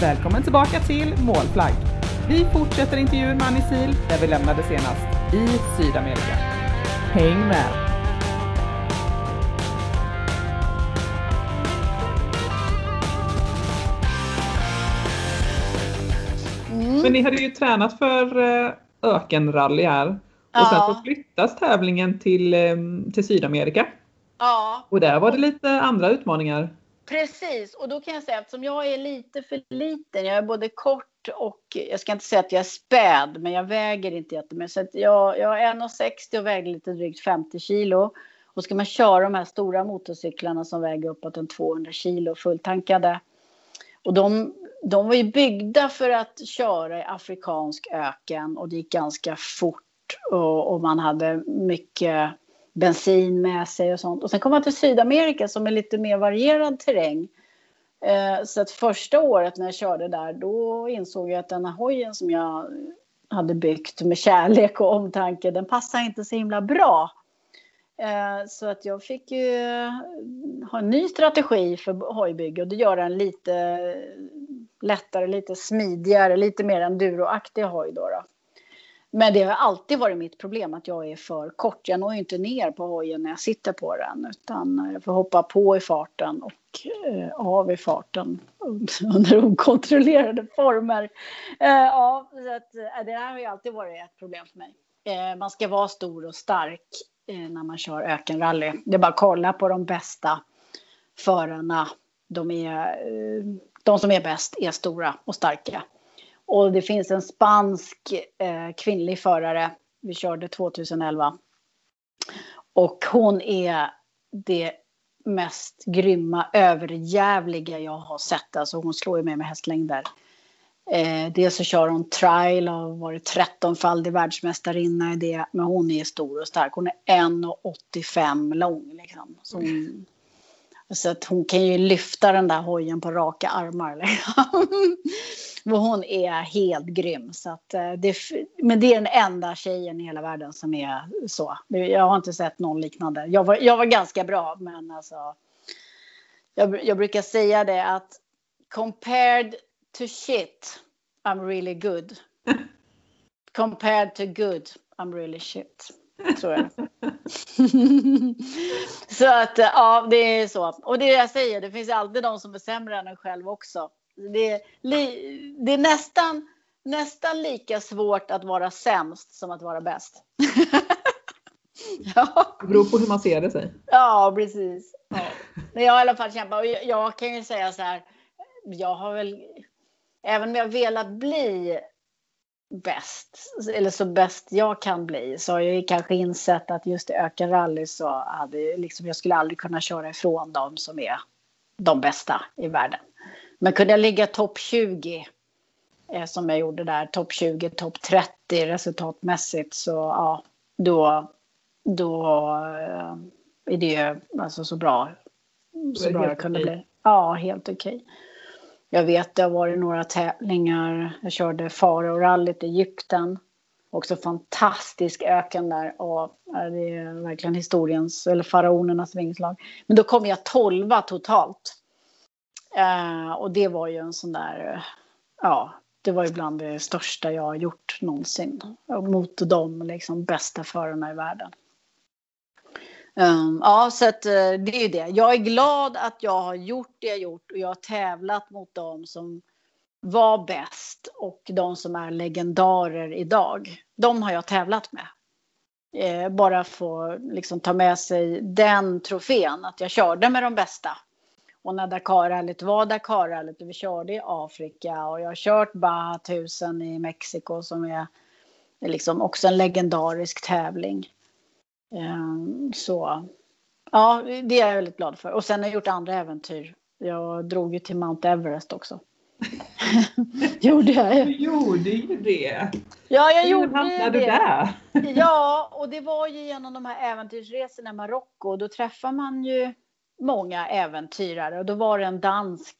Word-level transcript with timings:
Välkommen 0.00 0.42
tillbaka 0.42 0.80
till 0.80 1.14
Målflagg. 1.22 1.72
Vi 2.28 2.44
fortsätter 2.52 2.96
intervjun 2.96 3.36
med 3.36 3.46
Annie 3.46 3.62
Sil 3.70 3.90
där 4.08 4.18
vi 4.20 4.26
lämnade 4.26 4.62
senast, 4.62 5.06
i 5.34 5.46
Sydamerika. 5.82 6.34
Häng 7.12 7.38
med! 7.48 7.86
Mm. 16.72 17.02
Men 17.02 17.12
ni 17.12 17.22
hade 17.22 17.36
ju 17.36 17.50
tränat 17.50 17.98
för 17.98 18.38
eh, 18.66 18.70
ökenrally 19.02 19.82
här. 19.84 20.06
Och 20.08 20.14
Ja. 20.52 20.66
sen 20.70 20.94
så 20.94 21.02
flyttas 21.04 21.56
tävlingen 21.56 22.18
till, 22.18 22.54
eh, 22.54 22.60
till 23.14 23.26
Sydamerika. 23.26 23.86
Ja, 24.38 24.86
Och 24.88 25.00
där 25.00 25.20
var 25.20 25.30
det 25.30 25.38
lite 25.38 25.80
andra 25.80 26.10
utmaningar 26.10 26.68
precis. 27.10 27.74
Och 27.74 27.88
då 27.88 28.00
kan 28.00 28.14
jag 28.14 28.22
säga 28.22 28.40
eftersom 28.40 28.64
jag 28.64 28.86
är 28.86 28.98
lite 28.98 29.42
för 29.42 29.62
liten. 29.68 30.24
Jag 30.24 30.36
är 30.36 30.42
både 30.42 30.68
kort 30.68 31.28
och 31.36 31.60
jag 31.70 32.00
ska 32.00 32.12
inte 32.12 32.24
säga 32.24 32.40
att 32.40 32.52
jag 32.52 32.60
är 32.60 32.64
späd, 32.64 33.42
men 33.42 33.52
jag 33.52 33.64
väger 33.64 34.12
inte 34.12 34.34
jättemycket. 34.34 34.72
Så 34.72 34.80
att 34.80 34.94
jag, 34.94 35.38
jag 35.38 35.62
är 35.62 35.74
1,60 35.74 36.38
och 36.38 36.46
väger 36.46 36.72
lite 36.72 36.92
drygt 36.92 37.20
50 37.20 37.58
kilo. 37.58 38.12
Och 38.54 38.64
ska 38.64 38.74
man 38.74 38.84
köra 38.84 39.24
de 39.24 39.34
här 39.34 39.44
stora 39.44 39.84
motorcyklarna 39.84 40.64
som 40.64 40.80
väger 40.82 41.08
uppåt 41.08 41.36
en 41.36 41.46
200 41.46 41.92
kilo 41.92 42.34
fulltankade. 42.34 43.20
Och 44.04 44.14
de, 44.14 44.54
de 44.82 45.08
var 45.08 45.14
ju 45.14 45.24
byggda 45.24 45.88
för 45.88 46.10
att 46.10 46.48
köra 46.48 46.98
i 46.98 47.02
afrikansk 47.02 47.86
öken 47.92 48.56
och 48.56 48.68
det 48.68 48.76
gick 48.76 48.92
ganska 48.92 49.36
fort 49.36 49.82
och, 50.30 50.72
och 50.72 50.80
man 50.80 50.98
hade 50.98 51.42
mycket 51.46 52.30
bensin 52.72 53.40
med 53.40 53.68
sig 53.68 53.92
och 53.92 54.00
sånt. 54.00 54.22
Och 54.22 54.30
sen 54.30 54.40
kom 54.40 54.50
man 54.50 54.62
till 54.62 54.76
Sydamerika 54.76 55.48
som 55.48 55.66
är 55.66 55.70
lite 55.70 55.98
mer 55.98 56.16
varierad 56.16 56.78
terräng. 56.78 57.28
Eh, 58.04 58.44
så 58.44 58.60
att 58.60 58.70
första 58.70 59.20
året 59.20 59.56
när 59.56 59.64
jag 59.64 59.74
körde 59.74 60.08
där 60.08 60.32
då 60.32 60.88
insåg 60.88 61.30
jag 61.30 61.38
att 61.38 61.48
den 61.48 61.64
här 61.64 61.72
hojen 61.72 62.14
som 62.14 62.30
jag 62.30 62.66
hade 63.28 63.54
byggt 63.54 64.02
med 64.02 64.18
kärlek 64.18 64.80
och 64.80 64.92
omtanke 64.92 65.50
den 65.50 65.64
passar 65.64 66.00
inte 66.00 66.24
så 66.24 66.36
himla 66.36 66.60
bra. 66.60 67.10
Eh, 67.98 68.46
så 68.48 68.66
att 68.66 68.84
jag 68.84 69.02
fick 69.02 69.30
ju 69.30 69.54
eh, 69.54 69.90
ha 70.70 70.78
en 70.78 70.90
ny 70.90 71.08
strategi 71.08 71.76
för 71.76 72.12
hojbygge 72.14 72.62
och 72.62 72.68
det 72.68 72.76
gör 72.76 72.96
den 72.96 73.18
lite 73.18 73.78
lättare, 74.80 75.26
lite 75.26 75.56
smidigare, 75.56 76.36
lite 76.36 76.64
mer 76.64 76.80
enduroaktig 76.80 77.62
hoj 77.62 77.92
då. 77.92 78.00
då. 78.00 78.22
Men 79.12 79.32
det 79.32 79.42
har 79.42 79.52
alltid 79.52 79.98
varit 79.98 80.16
mitt 80.16 80.38
problem 80.38 80.74
att 80.74 80.88
jag 80.88 81.08
är 81.08 81.16
för 81.16 81.50
kort. 81.50 81.88
Jag 81.88 82.00
når 82.00 82.12
ju 82.12 82.18
inte 82.18 82.38
ner 82.38 82.70
på 82.70 82.86
hojen 82.86 83.22
när 83.22 83.30
jag 83.30 83.40
sitter 83.40 83.72
på 83.72 83.96
den 83.96 84.26
utan 84.30 84.90
jag 84.92 85.04
får 85.04 85.12
hoppa 85.12 85.42
på 85.42 85.76
i 85.76 85.80
farten 85.80 86.42
och 86.42 86.52
eh, 87.06 87.32
av 87.34 87.70
i 87.72 87.76
farten 87.76 88.40
under 89.14 89.44
okontrollerade 89.44 90.46
former. 90.56 91.02
Eh, 91.60 91.68
ja, 91.68 92.30
så 92.32 92.54
att, 92.54 92.74
eh, 92.74 93.04
det 93.06 93.12
här 93.12 93.32
har 93.32 93.38
ju 93.38 93.44
alltid 93.44 93.72
varit 93.72 94.04
ett 94.04 94.16
problem 94.18 94.46
för 94.46 94.58
mig. 94.58 94.74
Eh, 95.04 95.38
man 95.38 95.50
ska 95.50 95.68
vara 95.68 95.88
stor 95.88 96.26
och 96.26 96.34
stark 96.34 96.88
eh, 97.26 97.38
när 97.38 97.62
man 97.62 97.78
kör 97.78 98.02
ökenrally. 98.02 98.72
Det 98.84 98.94
är 98.94 98.98
bara 98.98 99.08
att 99.08 99.16
kolla 99.16 99.52
på 99.52 99.68
de 99.68 99.84
bästa 99.84 100.40
förarna. 101.18 101.88
De, 102.28 102.50
är, 102.50 102.76
eh, 102.76 103.44
de 103.82 103.98
som 103.98 104.10
är 104.10 104.20
bäst 104.20 104.56
är 104.58 104.70
stora 104.70 105.14
och 105.24 105.34
starka. 105.34 105.82
Och 106.50 106.72
det 106.72 106.82
finns 106.82 107.10
en 107.10 107.22
spansk 107.22 108.12
eh, 108.38 108.74
kvinnlig 108.76 109.18
förare. 109.18 109.70
Vi 110.02 110.14
körde 110.14 110.48
2011. 110.48 111.38
Och 112.72 113.04
hon 113.12 113.40
är 113.40 113.90
det 114.46 114.72
mest 115.24 115.84
grymma, 115.86 116.46
överjävliga 116.52 117.78
jag 117.78 117.98
har 117.98 118.18
sett. 118.18 118.56
Alltså 118.56 118.76
hon 118.76 118.94
slår 118.94 119.18
ju 119.18 119.24
mig 119.24 119.36
med 119.36 119.46
hästlängder. 119.46 120.02
Eh, 120.90 121.32
dels 121.32 121.56
så 121.56 121.64
kör 121.64 121.88
hon 121.88 122.10
trial 122.10 122.68
och 122.68 122.74
har 122.74 122.96
varit 122.96 123.36
13-faldig 123.36 124.10
världsmästarinna 124.10 125.12
i 125.12 125.16
det. 125.16 125.46
Men 125.52 125.66
hon 125.66 125.90
är 125.90 126.04
stor 126.04 126.40
och 126.40 126.48
stark. 126.48 126.72
Hon 126.72 126.86
är 126.86 126.92
1,85 127.06 128.54
lång 128.54 128.90
liksom. 129.02 129.36
Så 129.42 129.56
hon, 129.56 130.06
så 130.90 131.10
att 131.10 131.24
hon 131.24 131.44
kan 131.44 131.66
ju 131.66 131.78
lyfta 131.78 132.32
den 132.32 132.48
där 132.48 132.60
hojen 132.60 133.00
på 133.00 133.10
raka 133.10 133.48
armar. 133.48 133.96
Liksom. 133.96 134.66
Hon 135.78 136.04
är 136.04 136.32
helt 136.32 136.86
grym. 136.86 137.32
Så 137.32 137.50
att, 137.50 137.74
eh, 137.74 137.92
det, 137.92 138.16
men 138.62 138.80
det 138.80 138.94
är 138.94 138.94
den 138.94 139.06
enda 139.06 139.54
tjejen 139.54 140.00
i 140.00 140.04
hela 140.04 140.22
världen 140.22 140.52
som 140.52 140.74
är 140.74 141.26
så. 141.26 141.58
Jag 141.68 142.06
har 142.06 142.16
inte 142.16 142.32
sett 142.32 142.58
någon 142.58 142.80
liknande. 142.80 143.26
Jag 143.26 143.44
var, 143.44 143.56
jag 143.60 143.76
var 143.76 143.84
ganska 143.84 144.24
bra, 144.24 144.56
men 144.60 144.90
alltså. 144.90 145.34
Jag, 146.54 146.84
jag 146.84 146.96
brukar 146.96 147.22
säga 147.22 147.64
det 147.64 147.84
att 147.84 148.20
compared 148.68 149.54
to 149.98 150.06
shit, 150.08 150.80
I'm 151.24 151.46
really 151.46 151.74
good. 151.74 152.12
compared 153.52 154.14
to 154.14 154.26
good, 154.26 154.70
I'm 154.98 155.14
really 155.14 155.40
shit. 155.40 155.90
Tror 156.40 156.52
jag. 156.52 156.88
så 159.08 159.26
att 159.26 159.58
ja, 159.58 160.06
det 160.10 160.16
är 160.16 160.48
så. 160.48 160.68
Och 160.82 160.98
det 160.98 161.06
jag 161.06 161.30
säger, 161.30 161.60
det 161.60 161.70
finns 161.70 161.90
alltid 161.90 162.22
de 162.22 162.38
som 162.38 162.54
är 162.54 162.58
sämre 162.58 162.98
än 162.98 163.06
en 163.06 163.16
själv 163.16 163.48
också. 163.48 163.90
Det 164.32 164.50
är, 164.50 164.60
det 165.64 165.72
är 165.72 165.78
nästan, 165.78 166.48
nästan 166.84 167.42
lika 167.42 167.80
svårt 167.80 168.30
att 168.30 168.44
vara 168.44 168.70
sämst 168.70 169.34
som 169.34 169.50
att 169.50 169.62
vara 169.62 169.80
bäst. 169.80 170.24
ja. 172.14 172.56
Det 172.60 172.66
beror 172.66 172.84
på 172.84 172.98
hur 172.98 173.06
man 173.06 173.20
ser 173.20 173.40
det 173.40 173.50
sig. 173.50 173.74
Ja, 173.86 174.32
precis. 174.36 174.94
Ja. 175.08 175.20
Men 175.74 175.84
jag 175.84 175.92
har 175.92 175.98
i 175.98 176.02
alla 176.02 176.16
fall 176.16 176.32
kämpat 176.32 176.60
och 176.60 176.66
jag, 176.66 176.84
jag 176.84 177.18
kan 177.18 177.34
ju 177.34 177.44
säga 177.44 177.72
så 177.72 177.82
här. 177.82 178.04
Jag 178.64 178.94
har 178.94 179.14
väl, 179.14 179.38
även 180.26 180.48
om 180.48 180.54
jag 180.54 180.68
velat 180.68 181.10
bli 181.10 181.80
bäst, 182.70 183.38
eller 183.74 183.90
så 183.90 184.04
bäst 184.04 184.48
jag 184.50 184.82
kan 184.82 185.06
bli, 185.06 185.38
så 185.38 185.52
har 185.52 185.60
jag 185.60 185.74
ju 185.74 185.82
kanske 185.82 186.14
insett 186.14 186.70
att 186.70 186.86
just 186.86 187.10
i 187.10 187.12
ökenrally 187.12 187.86
så 187.86 188.08
hade 188.08 188.76
liksom, 188.76 189.06
jag 189.06 189.16
skulle 189.16 189.34
aldrig 189.34 189.58
kunna 189.58 189.80
köra 189.80 190.10
ifrån 190.10 190.52
dem 190.52 190.76
som 190.76 190.98
är 190.98 191.20
de 191.76 192.00
bästa 192.00 192.42
i 192.56 192.68
världen. 192.68 193.00
Men 193.58 193.72
kunde 193.72 193.92
jag 193.92 194.00
ligga 194.00 194.26
topp 194.26 194.58
20 194.58 195.26
eh, 196.12 196.24
som 196.24 196.48
jag 196.48 196.58
gjorde 196.58 196.84
där, 196.84 197.06
topp 197.06 197.32
20, 197.32 197.70
topp 197.70 198.00
30 198.00 198.66
resultatmässigt 198.66 199.74
så 199.74 199.90
ja, 199.90 200.44
då, 200.76 201.30
då 201.84 202.26
eh, 202.78 203.16
är 203.74 203.76
det 203.76 204.20
alltså 204.38 204.64
så 204.64 204.76
bra. 204.76 205.08
Så 205.96 206.10
bra 206.10 206.28
jag 206.28 206.38
kunde 206.38 206.60
bli. 206.60 206.86
Ja, 207.02 207.32
helt 207.32 207.68
okej. 207.68 207.96
Okay. 207.96 208.06
Jag 208.90 209.04
vet 209.04 209.34
det 209.34 209.42
har 209.42 209.50
varit 209.50 209.78
några 209.78 210.04
tävlingar. 210.04 211.18
Jag 211.22 211.32
körde 211.32 211.68
Farao-rallyt 211.68 212.62
i 212.62 212.66
Egypten. 212.66 213.38
Också 213.90 214.16
fantastisk 214.16 215.22
öken 215.22 215.68
där. 215.68 216.02
Och 216.02 216.34
det 216.44 216.96
är 216.96 217.22
verkligen 217.22 217.54
historiens, 217.54 218.26
eller 218.26 218.42
faraonernas 218.42 219.16
vingslag. 219.16 219.56
Men 219.86 219.96
då 219.96 220.02
kom 220.02 220.26
jag 220.26 220.44
tolva 220.44 221.02
totalt. 221.02 221.76
Eh, 222.76 223.32
och 223.32 223.50
det 223.50 223.68
var 223.68 223.86
ju 223.86 223.96
en 223.96 224.12
sån 224.12 224.32
där, 224.32 224.84
ja, 225.42 225.74
det 226.02 226.12
var 226.12 226.24
ju 226.24 226.32
bland 226.32 226.58
det 226.58 226.78
största 226.78 227.32
jag 227.32 227.42
har 227.42 227.54
gjort 227.54 227.98
någonsin. 228.00 228.60
Mot 228.88 229.36
de 229.36 229.82
liksom 229.82 230.24
bästa 230.24 230.64
förarna 230.64 231.10
i 231.10 231.14
världen. 231.14 231.50
Um, 233.16 233.60
ja, 233.64 233.90
så 233.92 234.08
att, 234.08 234.26
uh, 234.26 234.64
det 234.64 234.76
är 234.76 234.82
ju 234.82 234.88
det. 234.88 235.06
Jag 235.08 235.32
är 235.32 235.36
glad 235.36 235.96
att 235.96 236.16
jag 236.20 236.40
har 236.40 236.54
gjort 236.54 236.96
det 236.98 237.06
jag 237.06 237.18
gjort 237.18 237.50
och 237.50 237.58
jag 237.58 237.68
har 237.68 237.74
tävlat 237.74 238.50
mot 238.50 238.74
dem 238.74 239.06
som 239.06 239.42
var 240.00 240.46
bäst 240.46 241.08
och 241.14 241.42
de 241.44 241.76
som 241.76 241.96
är 241.96 242.10
legendarer 242.10 243.12
idag. 243.12 243.82
De 243.96 244.22
har 244.22 244.32
jag 244.32 244.46
tävlat 244.46 244.92
med. 244.92 245.06
Eh, 245.92 246.28
bara 246.28 246.64
få 246.64 247.16
liksom 247.18 247.60
ta 247.60 247.72
med 247.72 247.98
sig 247.98 248.40
den 248.40 249.00
trofén, 249.00 249.64
att 249.64 249.80
jag 249.80 249.90
körde 249.90 250.30
med 250.30 250.42
de 250.42 250.54
bästa. 250.54 250.90
Och 251.62 251.74
när 251.74 251.86
Dakarrallyt 251.86 252.62
var 252.62 252.86
Dakarrallyt 252.86 253.62
och 253.62 253.68
vi 253.68 253.72
körde 253.72 254.12
i 254.12 254.20
Afrika 254.24 255.06
och 255.06 255.20
jag 255.20 255.26
har 255.26 255.34
kört 255.34 255.72
Baja 255.72 256.14
1000 256.14 256.82
i 256.82 256.98
Mexiko 256.98 257.62
som 257.62 257.84
är, 257.84 258.06
är 258.80 258.88
liksom 258.88 259.22
också 259.22 259.48
en 259.48 259.56
legendarisk 259.56 260.46
tävling. 260.46 261.08
Um, 261.90 262.72
så 262.72 263.28
ja, 263.92 264.22
det 264.44 264.60
är 264.60 264.66
jag 264.66 264.74
väldigt 264.74 264.96
glad 264.96 265.18
för. 265.18 265.32
Och 265.32 265.44
sen 265.44 265.60
har 265.60 265.66
jag 265.66 265.74
gjort 265.74 265.88
andra 265.88 266.14
äventyr. 266.14 266.74
Jag 266.98 267.44
drog 267.44 267.74
ju 267.74 267.80
till 267.80 267.96
Mount 267.96 268.28
Everest 268.28 268.72
också. 268.72 269.00
gjorde 270.60 270.92
jag. 270.92 271.26
Du 271.26 271.32
gjorde 271.32 271.90
ju 271.90 272.16
det. 272.16 272.70
Ja, 273.08 273.30
jag 273.30 273.42
Hur 273.42 273.50
gjorde 273.50 273.76
hamnade 273.76 274.10
det. 274.10 274.18
du 274.18 274.26
där? 274.26 274.68
ja, 275.16 275.70
och 275.72 275.88
det 275.88 276.00
var 276.00 276.26
ju 276.28 276.40
genom 276.40 276.72
de 276.72 276.84
här 276.84 277.12
äventyrsresorna 277.12 277.90
i 277.90 277.92
Marocko. 277.92 278.56
Då 278.56 278.68
träffar 278.68 279.12
man 279.12 279.44
ju 279.44 279.74
många 280.22 280.66
äventyrare 280.66 281.58
och 281.58 281.66
då 281.66 281.74
var 281.74 281.98
det 281.98 282.04
en 282.04 282.20
dansk 282.20 282.76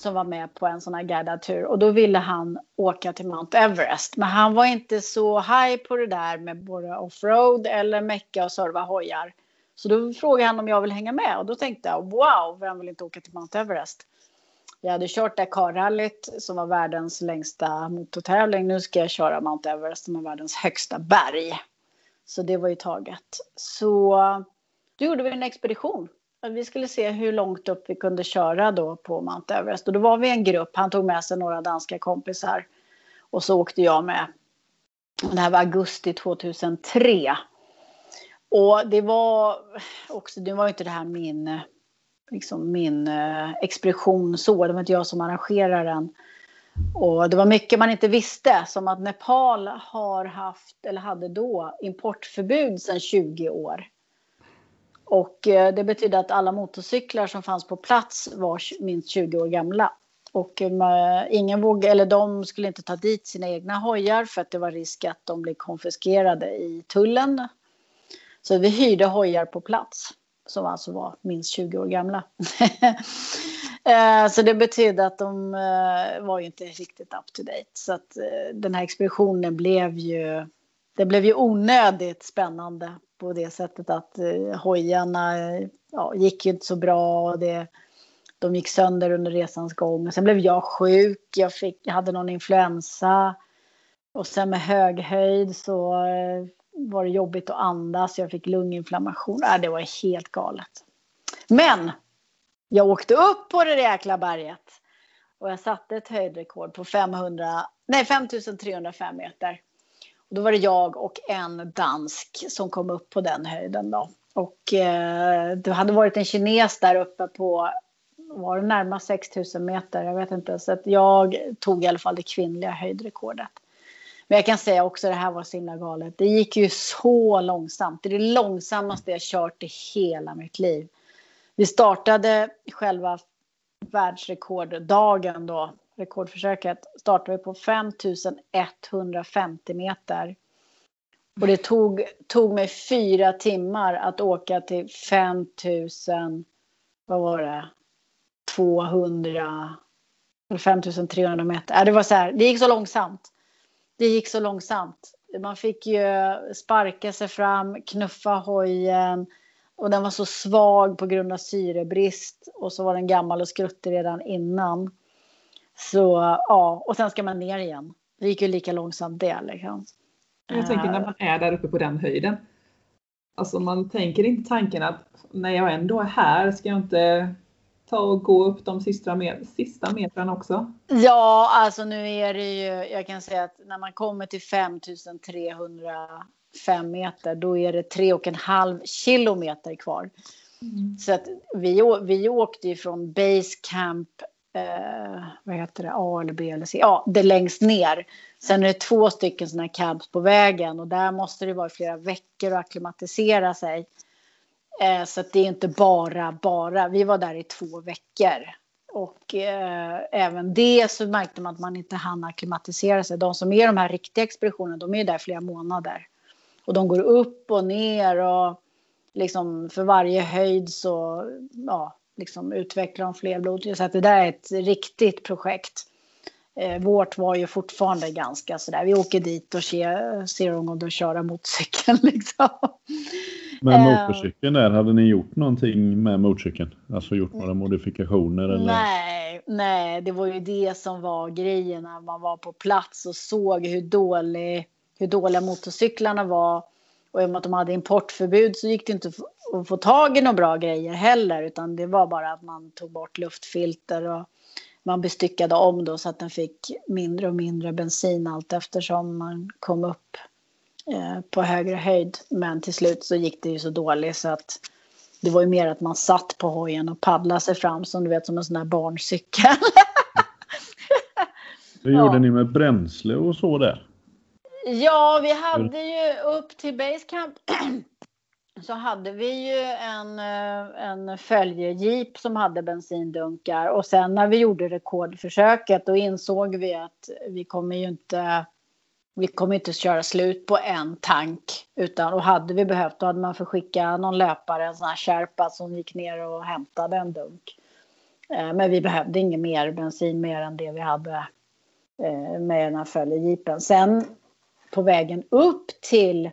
som 0.00 0.14
var 0.14 0.24
med 0.24 0.54
på 0.54 0.66
en 0.66 0.80
sån 0.80 0.94
här 0.94 1.02
guidad 1.02 1.42
tur 1.42 1.64
och 1.64 1.78
då 1.78 1.90
ville 1.90 2.18
han 2.18 2.58
åka 2.76 3.12
till 3.12 3.26
Mount 3.26 3.58
Everest. 3.58 4.16
Men 4.16 4.28
han 4.28 4.54
var 4.54 4.64
inte 4.64 5.00
så 5.00 5.40
high 5.40 5.76
på 5.76 5.96
det 5.96 6.06
där 6.06 6.38
med 6.38 6.64
både 6.64 6.96
offroad 6.96 7.66
eller 7.66 8.00
mecka 8.00 8.44
och 8.44 8.52
serva 8.52 8.80
hojar. 8.80 9.34
Så 9.74 9.88
då 9.88 10.12
frågade 10.12 10.46
han 10.46 10.60
om 10.60 10.68
jag 10.68 10.80
vill 10.80 10.92
hänga 10.92 11.12
med 11.12 11.38
och 11.38 11.46
då 11.46 11.54
tänkte 11.54 11.88
jag 11.88 12.10
wow, 12.10 12.58
vem 12.60 12.78
vill 12.78 12.88
inte 12.88 13.04
åka 13.04 13.20
till 13.20 13.34
Mount 13.34 13.58
Everest? 13.58 14.06
Jag 14.80 14.92
hade 14.92 15.08
kört 15.08 15.36
Dakar-rallyt 15.36 16.28
som 16.38 16.56
var 16.56 16.66
världens 16.66 17.20
längsta 17.20 17.88
motortävling. 17.88 18.66
Nu 18.66 18.80
ska 18.80 18.98
jag 18.98 19.10
köra 19.10 19.40
Mount 19.40 19.70
Everest 19.70 20.04
som 20.04 20.16
är 20.16 20.20
världens 20.20 20.54
högsta 20.54 20.98
berg. 20.98 21.52
Så 22.24 22.42
det 22.42 22.56
var 22.56 22.68
ju 22.68 22.74
taget. 22.74 23.38
Så 23.56 24.16
då 24.96 25.04
gjorde 25.04 25.22
vi 25.22 25.30
en 25.30 25.42
expedition. 25.42 26.08
Vi 26.48 26.64
skulle 26.64 26.88
se 26.88 27.10
hur 27.10 27.32
långt 27.32 27.68
upp 27.68 27.84
vi 27.88 27.94
kunde 27.94 28.24
köra 28.24 28.72
då 28.72 28.96
på 28.96 29.20
Mount 29.20 29.54
Everest. 29.54 29.86
Och 29.86 29.92
då 29.92 30.00
var 30.00 30.18
vi 30.18 30.30
en 30.30 30.44
grupp. 30.44 30.70
Han 30.72 30.90
tog 30.90 31.04
med 31.04 31.24
sig 31.24 31.38
några 31.38 31.60
danska 31.60 31.98
kompisar. 31.98 32.66
Och 33.30 33.44
så 33.44 33.60
åkte 33.60 33.82
jag 33.82 34.04
med. 34.04 34.26
Det 35.32 35.40
här 35.40 35.50
var 35.50 35.58
augusti 35.58 36.12
2003. 36.12 37.36
Och 38.48 38.88
det 38.88 39.00
var 39.00 39.56
också, 40.08 40.40
det 40.40 40.52
var 40.52 40.68
inte 40.68 40.84
det 40.84 40.90
här 40.90 41.04
min, 41.04 41.60
liksom 42.30 42.72
min 42.72 43.08
eh, 43.08 43.52
expedition 43.62 44.38
så. 44.38 44.66
Det 44.66 44.72
var 44.72 44.80
inte 44.80 44.92
jag 44.92 45.06
som 45.06 45.20
arrangerade 45.20 45.90
den. 45.90 46.14
Och 46.94 47.30
det 47.30 47.36
var 47.36 47.46
mycket 47.46 47.78
man 47.78 47.90
inte 47.90 48.08
visste, 48.08 48.64
som 48.66 48.88
att 48.88 49.00
Nepal 49.00 49.68
har 49.68 50.24
haft, 50.24 50.86
eller 50.86 51.00
hade 51.00 51.28
då, 51.28 51.78
importförbud 51.82 52.82
sedan 52.82 53.00
20 53.00 53.48
år. 53.48 53.89
Och 55.10 55.48
eh, 55.48 55.74
det 55.74 55.84
betydde 55.84 56.18
att 56.18 56.30
alla 56.30 56.52
motorcyklar 56.52 57.26
som 57.26 57.42
fanns 57.42 57.66
på 57.66 57.76
plats 57.76 58.28
var 58.32 58.60
minst 58.80 59.08
20 59.08 59.38
år 59.38 59.46
gamla. 59.46 59.92
Och 60.32 60.62
eh, 60.62 61.26
ingen 61.30 61.60
våg, 61.60 61.84
eller 61.84 62.06
de 62.06 62.44
skulle 62.44 62.66
inte 62.68 62.82
ta 62.82 62.96
dit 62.96 63.26
sina 63.26 63.48
egna 63.48 63.78
hojar 63.78 64.24
för 64.24 64.40
att 64.40 64.50
det 64.50 64.58
var 64.58 64.70
risk 64.70 65.04
att 65.04 65.20
de 65.24 65.42
blev 65.42 65.54
konfiskerade 65.54 66.46
i 66.56 66.84
tullen. 66.86 67.48
Så 68.42 68.58
vi 68.58 68.68
hyrde 68.68 69.06
hojar 69.06 69.44
på 69.46 69.60
plats 69.60 70.10
som 70.46 70.66
alltså 70.66 70.92
var 70.92 71.16
minst 71.20 71.50
20 71.50 71.78
år 71.78 71.86
gamla. 71.86 72.24
Eh, 73.84 74.28
så 74.28 74.42
det 74.42 74.54
betydde 74.54 75.06
att 75.06 75.18
de 75.18 75.52
var 76.20 76.38
ju 76.38 76.46
inte 76.46 76.64
riktigt 76.64 77.14
up 77.14 77.32
to 77.32 77.42
date. 77.42 77.70
Så 77.72 77.92
att 77.92 78.16
den 78.54 78.74
här 78.74 78.82
expeditionen 78.82 79.56
blev 79.56 79.98
ju, 79.98 80.46
det 81.00 81.06
blev 81.06 81.24
ju 81.24 81.34
onödigt 81.34 82.22
spännande 82.22 82.92
på 83.18 83.32
det 83.32 83.50
sättet 83.50 83.90
att 83.90 84.18
eh, 84.18 84.60
hojarna 84.60 85.38
eh, 85.38 85.68
ja, 85.90 86.14
gick 86.14 86.46
ju 86.46 86.52
inte 86.52 86.66
så 86.66 86.76
bra. 86.76 87.30
Och 87.30 87.38
det, 87.38 87.66
de 88.38 88.54
gick 88.54 88.68
sönder 88.68 89.10
under 89.10 89.30
resans 89.30 89.74
gång. 89.74 90.12
sen 90.12 90.24
blev 90.24 90.38
jag 90.38 90.64
sjuk. 90.64 91.28
Jag, 91.36 91.52
fick, 91.52 91.80
jag 91.82 91.94
hade 91.94 92.12
någon 92.12 92.28
influensa. 92.28 93.36
Och 94.12 94.26
sen 94.26 94.50
med 94.50 94.60
hög 94.60 95.00
höjd 95.00 95.56
så 95.56 95.92
eh, 95.92 96.46
var 96.72 97.04
det 97.04 97.10
jobbigt 97.10 97.50
att 97.50 97.60
andas. 97.60 98.18
Jag 98.18 98.30
fick 98.30 98.46
lunginflammation. 98.46 99.42
Äh, 99.42 99.60
det 99.60 99.68
var 99.68 100.02
helt 100.02 100.28
galet. 100.28 100.84
Men 101.48 101.90
jag 102.68 102.88
åkte 102.88 103.14
upp 103.14 103.48
på 103.50 103.64
det 103.64 103.80
jäkla 103.80 104.18
berget. 104.18 104.80
Och 105.38 105.50
jag 105.50 105.60
satte 105.60 105.96
ett 105.96 106.08
höjdrekord 106.08 106.74
på 106.74 106.84
500, 106.84 107.46
nej 107.86 108.04
5305 108.04 109.16
meter. 109.16 109.60
Och 110.30 110.36
då 110.36 110.42
var 110.42 110.52
det 110.52 110.58
jag 110.58 110.96
och 110.96 111.20
en 111.28 111.72
dansk 111.74 112.44
som 112.48 112.70
kom 112.70 112.90
upp 112.90 113.10
på 113.10 113.20
den 113.20 113.46
höjden. 113.46 113.90
Då. 113.90 114.10
Och 114.32 114.74
eh, 114.74 115.56
det 115.56 115.72
hade 115.72 115.92
varit 115.92 116.16
en 116.16 116.24
kines 116.24 116.80
där 116.80 116.94
uppe 116.94 117.26
på 117.26 117.70
var 118.16 118.60
det 118.60 118.66
närmast 118.66 119.06
6000 119.06 119.64
meter, 119.64 120.02
jag 120.02 120.14
vet 120.14 120.30
inte. 120.30 120.58
Så 120.58 120.72
att 120.72 120.82
jag 120.84 121.36
tog 121.58 121.84
i 121.84 121.86
alla 121.86 121.98
fall 121.98 122.14
det 122.14 122.22
kvinnliga 122.22 122.70
höjdrekordet. 122.70 123.48
Men 124.28 124.36
jag 124.36 124.46
kan 124.46 124.58
säga 124.58 124.84
också 124.84 125.08
det 125.08 125.14
här 125.14 125.30
var 125.30 125.42
så 125.42 125.56
himla 125.56 125.76
galet. 125.76 126.18
Det 126.18 126.26
gick 126.26 126.56
ju 126.56 126.68
så 126.68 127.40
långsamt. 127.40 128.02
Det 128.02 128.08
är 128.08 128.18
det 128.18 128.32
långsammaste 128.32 129.10
jag 129.10 129.20
kört 129.20 129.62
i 129.62 129.68
hela 129.94 130.34
mitt 130.34 130.58
liv. 130.58 130.88
Vi 131.56 131.66
startade 131.66 132.48
själva 132.72 133.18
världsrekorddagen 133.90 135.46
då 135.46 135.74
rekordförsöket 136.00 136.78
startade 137.00 137.36
vi 137.36 137.44
på 137.44 137.54
5150 137.54 139.74
meter. 139.74 140.36
Och 141.40 141.46
det 141.46 141.56
tog, 141.56 142.04
tog 142.26 142.54
mig 142.54 142.68
fyra 142.68 143.32
timmar 143.32 143.94
att 143.94 144.20
åka 144.20 144.60
till 144.60 144.88
5000, 144.88 146.44
vad 147.06 147.20
var 147.20 147.38
det, 147.38 147.68
200 148.56 149.76
eller 150.50 150.58
5300 150.58 151.44
meter. 151.44 151.78
Äh, 151.78 151.84
det 151.84 151.92
var 151.92 152.02
så 152.02 152.14
här, 152.14 152.32
det 152.32 152.44
gick 152.44 152.58
så 152.58 152.68
långsamt. 152.68 153.28
Det 153.98 154.06
gick 154.06 154.28
så 154.28 154.40
långsamt. 154.40 155.14
Man 155.40 155.56
fick 155.56 155.86
ju 155.86 156.02
sparka 156.54 157.12
sig 157.12 157.28
fram, 157.28 157.82
knuffa 157.82 158.34
hojen 158.34 159.26
och 159.76 159.90
den 159.90 160.02
var 160.02 160.10
så 160.10 160.26
svag 160.26 160.98
på 160.98 161.06
grund 161.06 161.32
av 161.32 161.36
syrebrist 161.36 162.48
och 162.54 162.72
så 162.72 162.84
var 162.84 162.94
den 162.94 163.06
gammal 163.06 163.40
och 163.40 163.48
skruttig 163.48 163.90
redan 163.90 164.20
innan. 164.20 164.90
Så 165.80 166.38
ja, 166.48 166.82
och 166.86 166.96
sen 166.96 167.10
ska 167.10 167.22
man 167.22 167.38
ner 167.38 167.58
igen. 167.58 167.94
Det 168.20 168.28
gick 168.28 168.42
ju 168.42 168.48
lika 168.48 168.72
långsamt 168.72 169.20
det. 169.20 169.40
Liksom. 169.42 169.84
Jag 170.46 170.66
tänker 170.66 170.90
när 170.90 171.00
man 171.00 171.14
är 171.18 171.38
där 171.38 171.52
uppe 171.52 171.68
på 171.68 171.78
den 171.78 171.98
höjden. 171.98 172.36
Alltså 173.36 173.60
man 173.60 173.88
tänker 173.88 174.24
inte 174.24 174.48
tanken 174.48 174.82
att 174.82 175.24
när 175.30 175.50
jag 175.50 175.74
ändå 175.74 176.00
är 176.00 176.04
här 176.04 176.52
ska 176.52 176.68
jag 176.68 176.78
inte 176.78 177.34
ta 177.90 177.98
och 177.98 178.22
gå 178.22 178.44
upp 178.44 178.64
de 178.64 178.80
sista, 178.80 179.14
met 179.14 179.48
sista 179.48 179.92
metrarna 179.92 180.32
också? 180.32 180.72
Ja, 180.86 181.50
alltså 181.54 181.84
nu 181.84 182.08
är 182.08 182.34
det 182.34 182.54
ju, 182.54 182.66
jag 182.92 183.06
kan 183.06 183.22
säga 183.22 183.42
att 183.42 183.60
när 183.66 183.78
man 183.78 183.92
kommer 183.92 184.26
till 184.26 184.42
5305 184.42 186.90
meter 186.90 187.34
då 187.34 187.58
är 187.58 187.72
det 187.72 187.82
tre 187.82 188.12
och 188.12 188.26
en 188.26 188.34
halv 188.34 188.80
kilometer 188.84 189.74
kvar. 189.74 190.10
Mm. 190.62 190.98
Så 190.98 191.14
att 191.14 191.24
vi, 191.56 191.82
vi 192.02 192.28
åkte 192.28 192.68
ju 192.68 192.76
från 192.76 193.12
base 193.12 193.56
camp 193.70 194.08
eh, 194.52 195.24
vad 195.44 195.56
heter 195.56 195.82
det, 195.82 195.92
A 195.94 196.20
eller 196.20 196.32
B 196.32 196.50
eller 196.50 196.66
C, 196.66 196.78
ja, 196.78 197.04
det 197.06 197.22
längst 197.22 197.62
ner. 197.62 198.06
Sen 198.38 198.62
är 198.62 198.66
det 198.66 198.80
två 198.80 199.10
stycken 199.10 199.48
sådana 199.48 199.62
här 199.62 199.74
cabs 199.74 200.08
på 200.08 200.20
vägen 200.20 200.80
och 200.80 200.86
där 200.86 201.12
måste 201.12 201.46
det 201.46 201.54
vara 201.54 201.68
flera 201.68 201.96
veckor 201.96 202.52
att 202.52 202.58
acklimatisera 202.58 203.54
sig. 203.54 203.86
Eh, 204.80 205.04
så 205.04 205.20
att 205.20 205.32
det 205.32 205.40
är 205.40 205.46
inte 205.46 205.68
bara, 205.68 206.38
bara, 206.42 206.88
vi 206.88 207.04
var 207.04 207.18
där 207.18 207.34
i 207.34 207.42
två 207.42 207.80
veckor. 207.80 208.48
Och 208.92 209.34
eh, 209.34 210.00
även 210.12 210.54
det 210.54 210.90
så 210.90 211.06
märkte 211.06 211.40
man 211.40 211.54
att 211.54 211.60
man 211.60 211.76
inte 211.76 211.96
hann 211.96 212.24
acklimatisera 212.24 213.04
sig. 213.04 213.18
De 213.18 213.34
som 213.34 213.52
är 213.52 213.66
de 213.66 213.76
här 213.76 213.88
riktiga 213.88 214.24
expeditionerna, 214.24 214.76
de 214.76 214.94
är 214.94 215.04
där 215.04 215.18
flera 215.18 215.40
månader. 215.40 216.06
Och 216.64 216.74
de 216.74 216.88
går 216.88 217.00
upp 217.00 217.50
och 217.50 217.64
ner 217.64 218.16
och 218.16 218.62
liksom 219.12 219.70
för 219.70 219.84
varje 219.84 220.20
höjd 220.20 220.68
så, 220.68 221.24
ja, 221.66 221.96
liksom 222.20 222.52
utveckla 222.52 223.04
de 223.04 223.14
fler 223.14 223.40
blodtryck. 223.40 223.76
Så 223.76 223.84
att 223.84 223.92
det 223.92 224.00
där 224.00 224.24
är 224.24 224.28
ett 224.28 224.52
riktigt 224.52 225.22
projekt. 225.22 225.86
Eh, 226.60 226.82
vårt 226.82 227.18
var 227.18 227.34
ju 227.34 227.46
fortfarande 227.46 228.10
ganska 228.10 228.58
sådär, 228.58 228.84
vi 228.84 228.94
åker 228.94 229.20
dit 229.20 229.54
och 229.54 229.64
ser, 229.64 230.26
ser 230.26 230.52
dem 230.52 230.68
och 230.68 230.92
köra 230.92 231.22
motorcykeln 231.22 231.98
liksom. 232.02 232.48
Men 233.60 233.74
eh, 233.74 234.08
motorcykeln 234.08 234.54
där, 234.54 234.70
hade 234.70 234.92
ni 234.92 235.02
gjort 235.02 235.36
någonting 235.36 236.02
med 236.02 236.20
motorcykeln? 236.20 236.74
Alltså 236.94 237.14
gjort 237.14 237.32
några 237.32 237.54
modifikationer? 237.54 238.44
Eller? 238.44 238.66
Nej, 238.66 239.42
nej, 239.46 240.00
det 240.00 240.12
var 240.12 240.26
ju 240.26 240.40
det 240.40 240.76
som 240.76 241.00
var 241.00 241.30
grejen 241.30 241.82
när 241.82 242.00
man 242.00 242.20
var 242.20 242.36
på 242.36 242.52
plats 242.52 243.06
och 243.06 243.16
såg 243.16 243.66
hur, 243.66 243.80
dålig, 243.80 244.66
hur 244.98 245.06
dåliga 245.06 245.40
motorcyklarna 245.40 246.24
var. 246.24 246.64
Och 247.12 247.22
i 247.22 247.24
och 247.24 247.30
med 247.30 247.36
att 247.36 247.42
de 247.42 247.52
hade 247.52 247.72
importförbud 247.72 248.56
så 248.56 248.68
gick 248.68 248.86
det 248.86 248.92
inte 248.92 249.08
att 249.52 249.68
få 249.68 249.76
tag 249.76 250.18
i 250.18 250.20
några 250.20 250.36
bra 250.36 250.56
grejer 250.56 250.92
heller. 250.92 251.42
Utan 251.42 251.76
det 251.76 251.86
var 251.86 252.06
bara 252.06 252.32
att 252.32 252.42
man 252.42 252.70
tog 252.70 252.90
bort 252.90 253.18
luftfilter 253.18 254.08
och 254.08 254.24
man 254.82 255.00
bestyckade 255.00 255.54
om 255.54 255.84
då 255.84 255.98
så 255.98 256.08
att 256.08 256.18
den 256.18 256.30
fick 256.30 256.70
mindre 256.88 257.28
och 257.28 257.34
mindre 257.34 257.72
bensin 257.72 258.26
allt 258.26 258.52
eftersom 258.52 259.18
man 259.18 259.50
kom 259.58 259.84
upp 259.84 260.16
eh, 260.86 261.20
på 261.30 261.42
högre 261.42 261.76
höjd. 261.76 262.18
Men 262.28 262.60
till 262.60 262.74
slut 262.74 263.04
så 263.04 263.16
gick 263.16 263.42
det 263.42 263.50
ju 263.50 263.58
så 263.58 263.70
dåligt 263.70 264.16
så 264.16 264.28
att 264.28 264.60
det 265.20 265.30
var 265.30 265.40
ju 265.40 265.46
mer 265.46 265.66
att 265.66 265.80
man 265.80 265.94
satt 265.94 266.38
på 266.38 266.48
hojen 266.48 266.88
och 266.88 267.00
paddlade 267.00 267.40
sig 267.40 267.54
fram 267.54 267.84
som 267.84 268.04
du 268.04 268.10
vet 268.10 268.26
som 268.26 268.38
en 268.38 268.44
sån 268.44 268.54
där 268.54 268.64
barncykel. 268.64 269.44
Hur 271.82 271.90
gjorde 271.90 272.14
ja. 272.14 272.18
ni 272.18 272.30
med 272.30 272.52
bränsle 272.52 273.14
och 273.14 273.36
så 273.36 273.58
där? 273.58 273.89
Ja, 274.72 275.20
vi 275.22 275.32
hade 275.32 275.82
ju 275.82 276.20
upp 276.20 276.56
till 276.56 276.76
Basecamp 276.76 277.34
så 278.62 278.72
hade 278.72 279.12
vi 279.12 279.48
ju 279.48 279.60
en, 279.64 280.18
eh, 280.18 280.88
en 280.88 281.18
följejeep 281.18 282.18
som 282.18 282.36
hade 282.36 282.62
bensindunkar 282.62 283.66
och 283.66 283.86
sen 283.86 284.14
när 284.14 284.28
vi 284.28 284.36
gjorde 284.36 284.68
rekordförsöket 284.68 285.86
då 285.86 285.96
insåg 285.96 286.56
vi 286.56 286.74
att 286.74 287.10
vi 287.28 287.44
kommer 287.44 287.76
ju 287.76 287.88
inte 287.88 288.46
vi 289.14 289.26
kommer 289.26 289.54
inte 289.54 289.72
köra 289.72 290.02
slut 290.02 290.46
på 290.46 290.58
en 290.58 290.96
tank 290.96 291.42
utan 291.76 292.12
och 292.12 292.22
hade 292.22 292.54
vi 292.54 292.64
behövt 292.64 292.98
då 292.98 293.06
hade 293.06 293.20
man 293.20 293.34
fått 293.34 293.48
skicka 293.48 293.96
någon 293.96 294.18
löpare, 294.18 294.66
en 294.66 294.74
sån 294.74 294.88
här 294.88 294.96
Sherpa 294.96 295.50
som 295.50 295.76
gick 295.76 295.94
ner 295.94 296.26
och 296.26 296.44
hämtade 296.44 296.96
en 296.96 297.12
dunk. 297.12 297.56
Eh, 298.28 298.52
men 298.52 298.70
vi 298.70 298.80
behövde 298.80 299.18
inget 299.18 299.40
mer 299.40 299.72
bensin 299.72 300.20
mer 300.20 300.42
än 300.42 300.56
det 300.56 300.72
vi 300.72 300.80
hade 300.80 301.26
eh, 302.02 302.40
med 302.40 302.66
den 302.66 302.76
här 302.76 302.84
följejeepen. 302.84 303.60
Sen 303.60 304.04
på 304.70 304.82
vägen 304.82 305.22
upp 305.30 305.66
till 305.80 306.30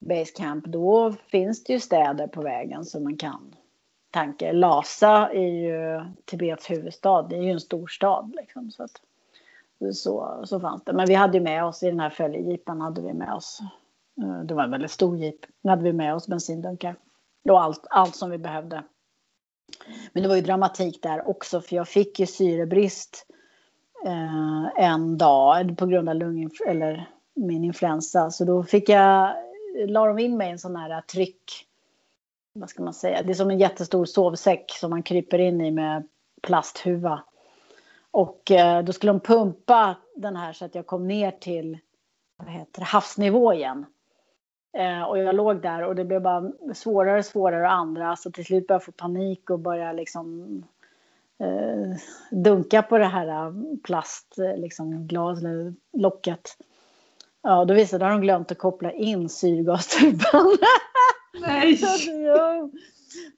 Basecamp, 0.00 0.66
då 0.66 1.14
finns 1.26 1.64
det 1.64 1.72
ju 1.72 1.80
städer 1.80 2.26
på 2.26 2.42
vägen 2.42 2.84
som 2.84 3.04
man 3.04 3.16
kan 3.16 3.54
tanke. 4.12 4.52
Lhasa 4.52 5.28
är 5.28 5.48
ju 5.48 6.04
Tibets 6.24 6.70
huvudstad. 6.70 7.22
Det 7.22 7.36
är 7.36 7.42
ju 7.42 7.50
en 7.50 7.60
stor 7.60 7.86
stad. 7.86 8.34
Liksom, 8.36 8.70
så, 8.70 8.82
att, 8.82 9.00
så, 9.94 10.42
så 10.44 10.60
fanns 10.60 10.84
det. 10.84 10.92
Men 10.92 11.06
vi 11.06 11.14
hade 11.14 11.40
med 11.40 11.64
oss 11.64 11.82
i 11.82 11.86
den 11.86 12.00
här 12.00 12.10
följejeepen 12.10 12.80
hade 12.80 13.02
vi 13.02 13.12
med 13.12 13.32
oss. 13.32 13.60
Eh, 14.22 14.40
det 14.44 14.54
var 14.54 14.64
en 14.64 14.70
väldigt 14.70 14.90
stor 14.90 15.16
jeep. 15.16 15.46
Nu 15.60 15.70
hade 15.70 15.82
vi 15.82 15.92
med 15.92 16.14
oss 16.14 16.28
bensindunkar. 16.28 16.96
Och 17.48 17.62
allt, 17.62 17.86
allt 17.90 18.16
som 18.16 18.30
vi 18.30 18.38
behövde. 18.38 18.82
Men 20.12 20.22
det 20.22 20.28
var 20.28 20.36
ju 20.36 20.42
dramatik 20.42 21.02
där 21.02 21.28
också 21.28 21.60
för 21.60 21.76
jag 21.76 21.88
fick 21.88 22.20
ju 22.20 22.26
syrebrist 22.26 23.26
eh, 24.06 24.84
en 24.84 25.18
dag 25.18 25.78
på 25.78 25.86
grund 25.86 26.08
av 26.08 26.14
lunginf 26.14 26.60
eller 26.66 27.10
min 27.34 27.64
influensa. 27.64 28.30
Så 28.30 28.44
då 28.44 28.62
fick 28.62 28.88
jag, 28.88 29.34
la 29.86 30.06
de 30.06 30.18
in 30.18 30.36
mig 30.36 30.48
i 30.48 30.50
en 30.50 30.58
sån 30.58 30.76
här 30.76 31.00
tryck, 31.00 31.66
vad 32.52 32.70
ska 32.70 32.82
man 32.82 32.94
säga, 32.94 33.22
det 33.22 33.32
är 33.32 33.34
som 33.34 33.50
en 33.50 33.58
jättestor 33.58 34.04
sovsäck 34.04 34.70
som 34.70 34.90
man 34.90 35.02
kryper 35.02 35.38
in 35.38 35.60
i 35.60 35.70
med 35.70 36.08
plasthuva. 36.42 37.22
Och 38.10 38.50
eh, 38.50 38.84
då 38.84 38.92
skulle 38.92 39.12
de 39.12 39.20
pumpa 39.20 39.96
den 40.16 40.36
här 40.36 40.52
så 40.52 40.64
att 40.64 40.74
jag 40.74 40.86
kom 40.86 41.08
ner 41.08 41.30
till 41.30 41.78
vad 42.36 42.48
heter 42.48 42.82
havsnivå 42.82 43.52
igen. 43.52 43.86
Eh, 44.78 45.02
och 45.02 45.18
jag 45.18 45.34
låg 45.34 45.62
där 45.62 45.82
och 45.82 45.94
det 45.94 46.04
blev 46.04 46.22
bara 46.22 46.52
svårare 46.74 47.18
och 47.18 47.24
svårare 47.24 47.66
att 47.66 47.72
andra. 47.72 48.16
Så 48.16 48.30
till 48.30 48.44
slut 48.44 48.66
började 48.66 48.74
jag 48.74 48.84
få 48.84 48.92
panik 48.92 49.50
och 49.50 49.58
börja 49.58 49.92
liksom 49.92 50.56
eh, 51.38 51.96
dunka 52.30 52.82
på 52.82 52.98
det 52.98 53.04
här 53.04 53.28
eh, 53.28 53.52
plastglas, 53.84 54.58
liksom, 54.58 54.92
eller 54.92 55.74
locket. 55.92 56.56
Ja, 57.42 57.64
då 57.64 57.74
visade 57.74 58.04
det 58.04 58.08
att 58.10 58.14
de 58.14 58.20
glömt 58.20 58.50
att 58.52 58.58
koppla 58.58 58.92
in 58.92 59.28
syrgastuben. 59.28 60.58
Nej! 61.40 61.76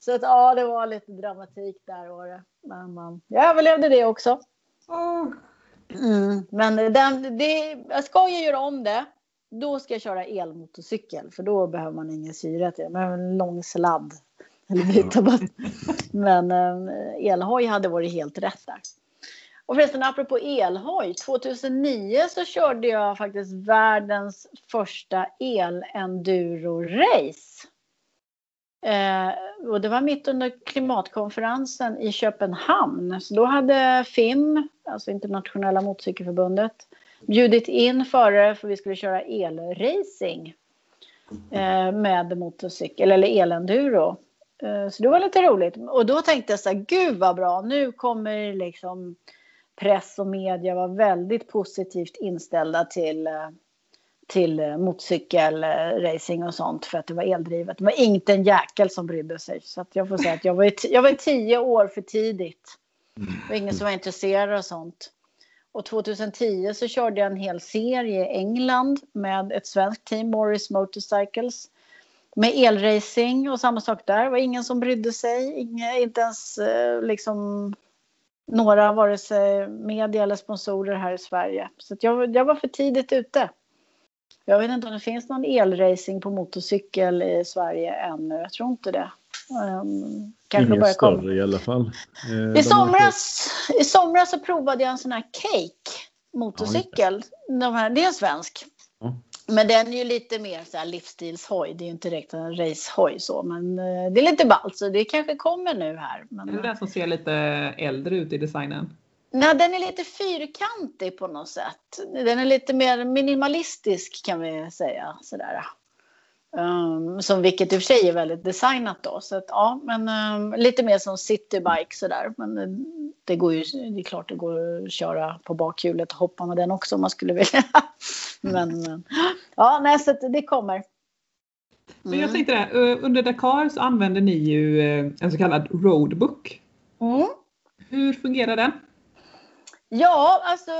så 0.00 0.14
att 0.14 0.22
ja, 0.22 0.54
det 0.54 0.64
var 0.64 0.86
lite 0.86 1.12
dramatik 1.12 1.76
där 1.86 2.08
var 2.08 2.26
det. 2.26 2.42
Men 2.68 2.94
man, 2.94 3.20
jag 3.26 3.50
överlevde 3.50 3.88
det 3.88 4.04
också. 4.04 4.40
Mm, 5.94 6.46
men 6.50 6.92
den, 6.92 7.38
det, 7.38 7.84
jag 7.88 8.04
ska 8.04 8.28
ju 8.28 8.44
göra 8.44 8.58
om 8.58 8.84
det. 8.84 9.04
Då 9.50 9.78
ska 9.78 9.94
jag 9.94 10.00
köra 10.00 10.24
elmotorcykel 10.24 11.30
för 11.30 11.42
då 11.42 11.66
behöver 11.66 11.92
man 11.92 12.10
ingen 12.10 12.34
syre 12.34 12.72
till. 12.72 12.88
Men 12.90 13.12
en 13.12 13.38
lång 13.38 13.62
sladd. 13.62 14.12
Eller 14.68 14.84
byta 14.84 15.38
Men 16.12 16.50
eh, 16.50 17.32
elhoj 17.32 17.66
hade 17.66 17.88
varit 17.88 18.12
helt 18.12 18.38
rätt 18.38 18.62
där. 18.66 18.80
Och 19.66 19.74
förresten 19.74 20.02
apropå 20.02 20.38
elhoj. 20.38 21.14
2009 21.14 22.26
så 22.30 22.44
körde 22.44 22.88
jag 22.88 23.18
faktiskt 23.18 23.52
världens 23.52 24.46
första 24.70 25.26
el-enduro-race. 25.38 27.68
Eh, 28.84 29.32
och 29.68 29.80
det 29.80 29.88
var 29.88 30.00
mitt 30.00 30.28
under 30.28 30.52
klimatkonferensen 30.66 32.00
i 32.00 32.12
Köpenhamn. 32.12 33.20
Så 33.20 33.34
då 33.34 33.44
hade 33.44 34.04
FIM, 34.06 34.68
alltså 34.84 35.10
Internationella 35.10 35.80
motorcykelförbundet, 35.80 36.86
bjudit 37.20 37.68
in 37.68 38.04
förare 38.04 38.54
för 38.54 38.68
vi 38.68 38.76
skulle 38.76 38.96
köra 38.96 39.20
elracing 39.20 40.54
eh, 41.50 41.92
med 41.92 42.38
motorcykel 42.38 43.12
eller 43.12 43.42
elenduro. 43.42 44.16
Eh, 44.62 44.88
så 44.88 45.02
det 45.02 45.08
var 45.08 45.20
lite 45.20 45.42
roligt. 45.42 45.76
Och 45.88 46.06
då 46.06 46.20
tänkte 46.20 46.52
jag 46.52 46.60
så 46.60 46.68
här, 46.68 46.84
gud 46.88 47.18
vad 47.18 47.36
bra, 47.36 47.60
nu 47.60 47.92
kommer 47.92 48.52
liksom 48.52 49.16
press 49.76 50.18
och 50.18 50.26
media 50.26 50.74
var 50.74 50.88
väldigt 50.88 51.48
positivt 51.48 52.16
inställda 52.16 52.84
till, 52.84 53.26
eh, 53.26 53.48
till 54.26 54.60
eh, 54.60 54.78
motorcykelracing 54.78 56.40
eh, 56.40 56.46
och 56.46 56.54
sånt 56.54 56.86
för 56.86 56.98
att 56.98 57.06
det 57.06 57.14
var 57.14 57.22
eldrivet. 57.22 57.78
Det 57.78 57.84
var 57.84 58.00
inte 58.00 58.32
en 58.32 58.44
jäkel 58.44 58.90
som 58.90 59.06
brydde 59.06 59.38
sig. 59.38 59.60
Så 59.62 59.80
att 59.80 59.96
jag 59.96 60.08
får 60.08 60.16
säga 60.18 60.34
att 60.34 60.44
jag 60.44 60.54
var, 60.54 60.72
jag 60.90 61.02
var 61.02 61.12
tio 61.12 61.58
år 61.58 61.86
för 61.86 62.00
tidigt. 62.00 62.78
Det 63.14 63.48
var 63.48 63.56
ingen 63.56 63.74
som 63.74 63.84
var 63.84 63.92
intresserad 63.92 64.58
av 64.58 64.62
sånt. 64.62 65.10
Och 65.72 65.84
2010 65.84 66.74
så 66.74 66.88
körde 66.88 67.20
jag 67.20 67.30
en 67.32 67.36
hel 67.36 67.60
serie 67.60 68.24
i 68.24 68.36
England 68.36 69.00
med 69.12 69.52
ett 69.52 69.66
svenskt 69.66 70.04
team, 70.04 70.30
Morris 70.30 70.70
Motorcycles. 70.70 71.70
Med 72.36 72.52
elracing 72.54 73.50
och 73.50 73.60
samma 73.60 73.80
sak 73.80 74.06
där. 74.06 74.24
Det 74.24 74.30
var 74.30 74.38
ingen 74.38 74.64
som 74.64 74.80
brydde 74.80 75.12
sig. 75.12 75.52
Inga, 75.52 75.98
inte 75.98 76.20
ens 76.20 76.58
liksom 77.02 77.74
några, 78.46 78.92
vare 78.92 79.18
sig 79.18 79.68
media 79.68 80.22
eller 80.22 80.36
sponsorer 80.36 80.94
här 80.94 81.12
i 81.12 81.18
Sverige. 81.18 81.68
Så 81.78 81.96
jag, 82.00 82.36
jag 82.36 82.44
var 82.44 82.54
för 82.54 82.68
tidigt 82.68 83.12
ute. 83.12 83.50
Jag 84.44 84.58
vet 84.58 84.70
inte 84.70 84.86
om 84.86 84.92
det 84.92 85.00
finns 85.00 85.28
någon 85.28 85.44
elracing 85.44 86.20
på 86.20 86.30
motorcykel 86.30 87.22
i 87.22 87.44
Sverige 87.44 87.94
ännu. 87.94 88.34
Jag 88.34 88.52
tror 88.52 88.70
inte 88.70 88.92
det. 88.92 89.10
Um, 89.80 90.32
kanske 90.48 90.74
Inget 90.74 90.94
större 90.94 91.16
komma. 91.16 91.32
i 91.32 91.40
alla 91.40 91.58
fall. 91.58 91.90
Eh, 92.30 92.60
I, 92.60 92.62
somras, 92.62 93.48
I 93.80 93.84
somras 93.84 94.30
så 94.30 94.38
provade 94.38 94.82
jag 94.82 94.90
en 94.90 94.98
sån 94.98 95.12
här 95.12 95.24
Cake 95.32 95.98
motorcykel. 96.34 97.22
Ja, 97.48 97.54
De 97.54 97.74
här, 97.74 97.90
det 97.90 98.02
är 98.02 98.06
en 98.06 98.14
svensk. 98.14 98.64
Men 99.46 99.68
den 99.68 99.92
är 99.92 99.98
ju 99.98 100.04
lite 100.04 100.38
mer 100.38 100.64
så 100.64 100.76
här 100.76 100.86
livsstilshoj. 100.86 101.74
Det 101.74 101.84
är 101.84 101.86
ju 101.86 101.92
inte 101.92 102.10
direkt 102.10 102.34
en 102.34 102.56
racehoj 102.56 103.20
så, 103.20 103.42
men 103.42 103.78
eh, 103.78 104.12
det 104.12 104.20
är 104.20 104.30
lite 104.30 104.46
ballt 104.46 104.76
så 104.76 104.88
det 104.88 105.04
kanske 105.04 105.36
kommer 105.36 105.74
nu 105.74 105.96
här. 105.96 106.26
Men... 106.28 106.48
Är 106.48 106.52
det 106.52 106.62
den 106.62 106.76
som 106.76 106.88
ser 106.88 107.06
lite 107.06 107.32
äldre 107.78 108.16
ut 108.16 108.32
i 108.32 108.38
designen? 108.38 108.96
Nej, 109.30 109.54
den 109.54 109.74
är 109.74 109.78
lite 109.78 110.04
fyrkantig 110.04 111.18
på 111.18 111.26
något 111.26 111.48
sätt. 111.48 112.00
Den 112.12 112.38
är 112.38 112.44
lite 112.44 112.74
mer 112.74 113.04
minimalistisk 113.04 114.24
kan 114.24 114.40
vi 114.40 114.70
säga 114.70 115.18
sådär. 115.22 115.64
Um, 116.56 117.22
som 117.22 117.42
vilket 117.42 117.72
i 117.72 117.76
och 117.76 117.80
för 117.82 117.86
sig 117.86 118.08
är 118.08 118.12
väldigt 118.12 118.44
designat 118.44 118.96
då. 119.00 119.20
Så 119.20 119.36
att, 119.36 119.44
ja, 119.48 119.80
men 119.84 120.08
um, 120.08 120.54
lite 120.60 120.82
mer 120.82 120.98
som 120.98 121.18
citybike 121.18 121.96
sådär. 121.96 122.34
Men 122.36 122.58
uh, 122.58 122.78
det 123.24 123.36
går 123.36 123.54
ju, 123.54 123.62
det 123.90 124.00
är 124.00 124.04
klart 124.04 124.28
det 124.28 124.34
går 124.34 124.84
att 124.84 124.92
köra 124.92 125.38
på 125.44 125.54
bakhjulet 125.54 126.12
och 126.12 126.18
hoppa 126.18 126.46
med 126.46 126.56
den 126.56 126.70
också 126.70 126.94
om 126.94 127.00
man 127.00 127.10
skulle 127.10 127.32
vilja. 127.32 127.62
men 128.40 128.70
uh, 128.70 128.98
ja, 129.56 129.80
nej, 129.82 129.98
så 129.98 130.12
det 130.12 130.42
kommer. 130.42 130.74
Mm. 130.74 130.84
Men 132.02 132.18
jag 132.18 132.32
tänkte 132.32 132.52
det, 132.52 132.96
under 133.02 133.22
Dakar 133.22 133.68
så 133.68 133.80
använder 133.80 134.20
ni 134.20 134.32
ju 134.32 134.80
en 135.20 135.30
så 135.32 135.38
kallad 135.38 135.68
roadbook. 135.84 136.62
Mm. 137.00 137.26
Hur 137.88 138.12
fungerar 138.12 138.56
den? 138.56 138.72
Ja, 139.88 140.42
alltså 140.44 140.72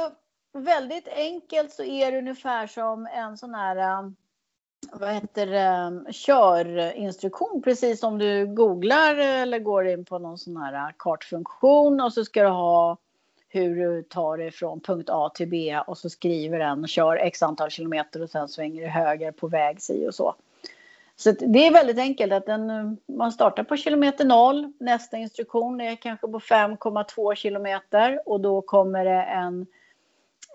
väldigt 0.59 1.09
enkelt 1.09 1.73
så 1.73 1.85
är 1.85 2.13
det 2.13 2.19
ungefär 2.19 2.67
som 2.67 3.07
en 3.07 3.37
sån 3.37 3.55
här 3.55 3.77
vad 4.93 5.15
heter 5.15 5.47
det, 5.47 6.13
körinstruktion 6.13 7.63
precis 7.65 8.01
som 8.01 8.19
du 8.19 8.47
googlar 8.47 9.17
eller 9.17 9.59
går 9.59 9.87
in 9.87 10.05
på 10.05 10.19
någon 10.19 10.39
sån 10.39 10.57
här 10.57 10.95
kartfunktion 10.99 12.01
och 12.01 12.13
så 12.13 12.25
ska 12.25 12.43
du 12.43 12.49
ha 12.49 12.97
hur 13.49 13.77
du 13.77 14.03
tar 14.03 14.39
dig 14.39 14.51
från 14.51 14.81
punkt 14.81 15.09
A 15.13 15.31
till 15.35 15.49
B 15.49 15.81
och 15.87 15.99
så 15.99 16.11
skriver 16.11 16.59
den 16.59 16.87
kör 16.87 17.17
x 17.17 17.43
antal 17.43 17.71
kilometer 17.71 18.23
och 18.23 18.31
sen 18.31 18.49
svänger 18.49 18.83
du 18.83 18.89
höger 18.89 19.33
på 19.33 19.49
väg 19.49 19.83
si 19.83 20.09
och 20.09 20.15
så. 20.15 20.35
Så 21.17 21.33
det 21.33 21.67
är 21.67 21.73
väldigt 21.73 21.99
enkelt 21.99 22.33
att 22.33 22.47
den, 22.47 22.97
man 23.07 23.33
startar 23.33 23.65
på 23.65 23.77
kilometer 23.77 24.25
noll. 24.25 24.73
Nästa 24.81 25.17
instruktion 25.17 25.81
är 25.81 25.97
kanske 25.97 26.29
på 26.29 26.41
5,2 26.41 27.35
kilometer 27.35 28.29
och 28.29 28.41
då 28.41 28.63
kommer 28.63 29.05
det 29.05 29.23
en, 29.23 29.67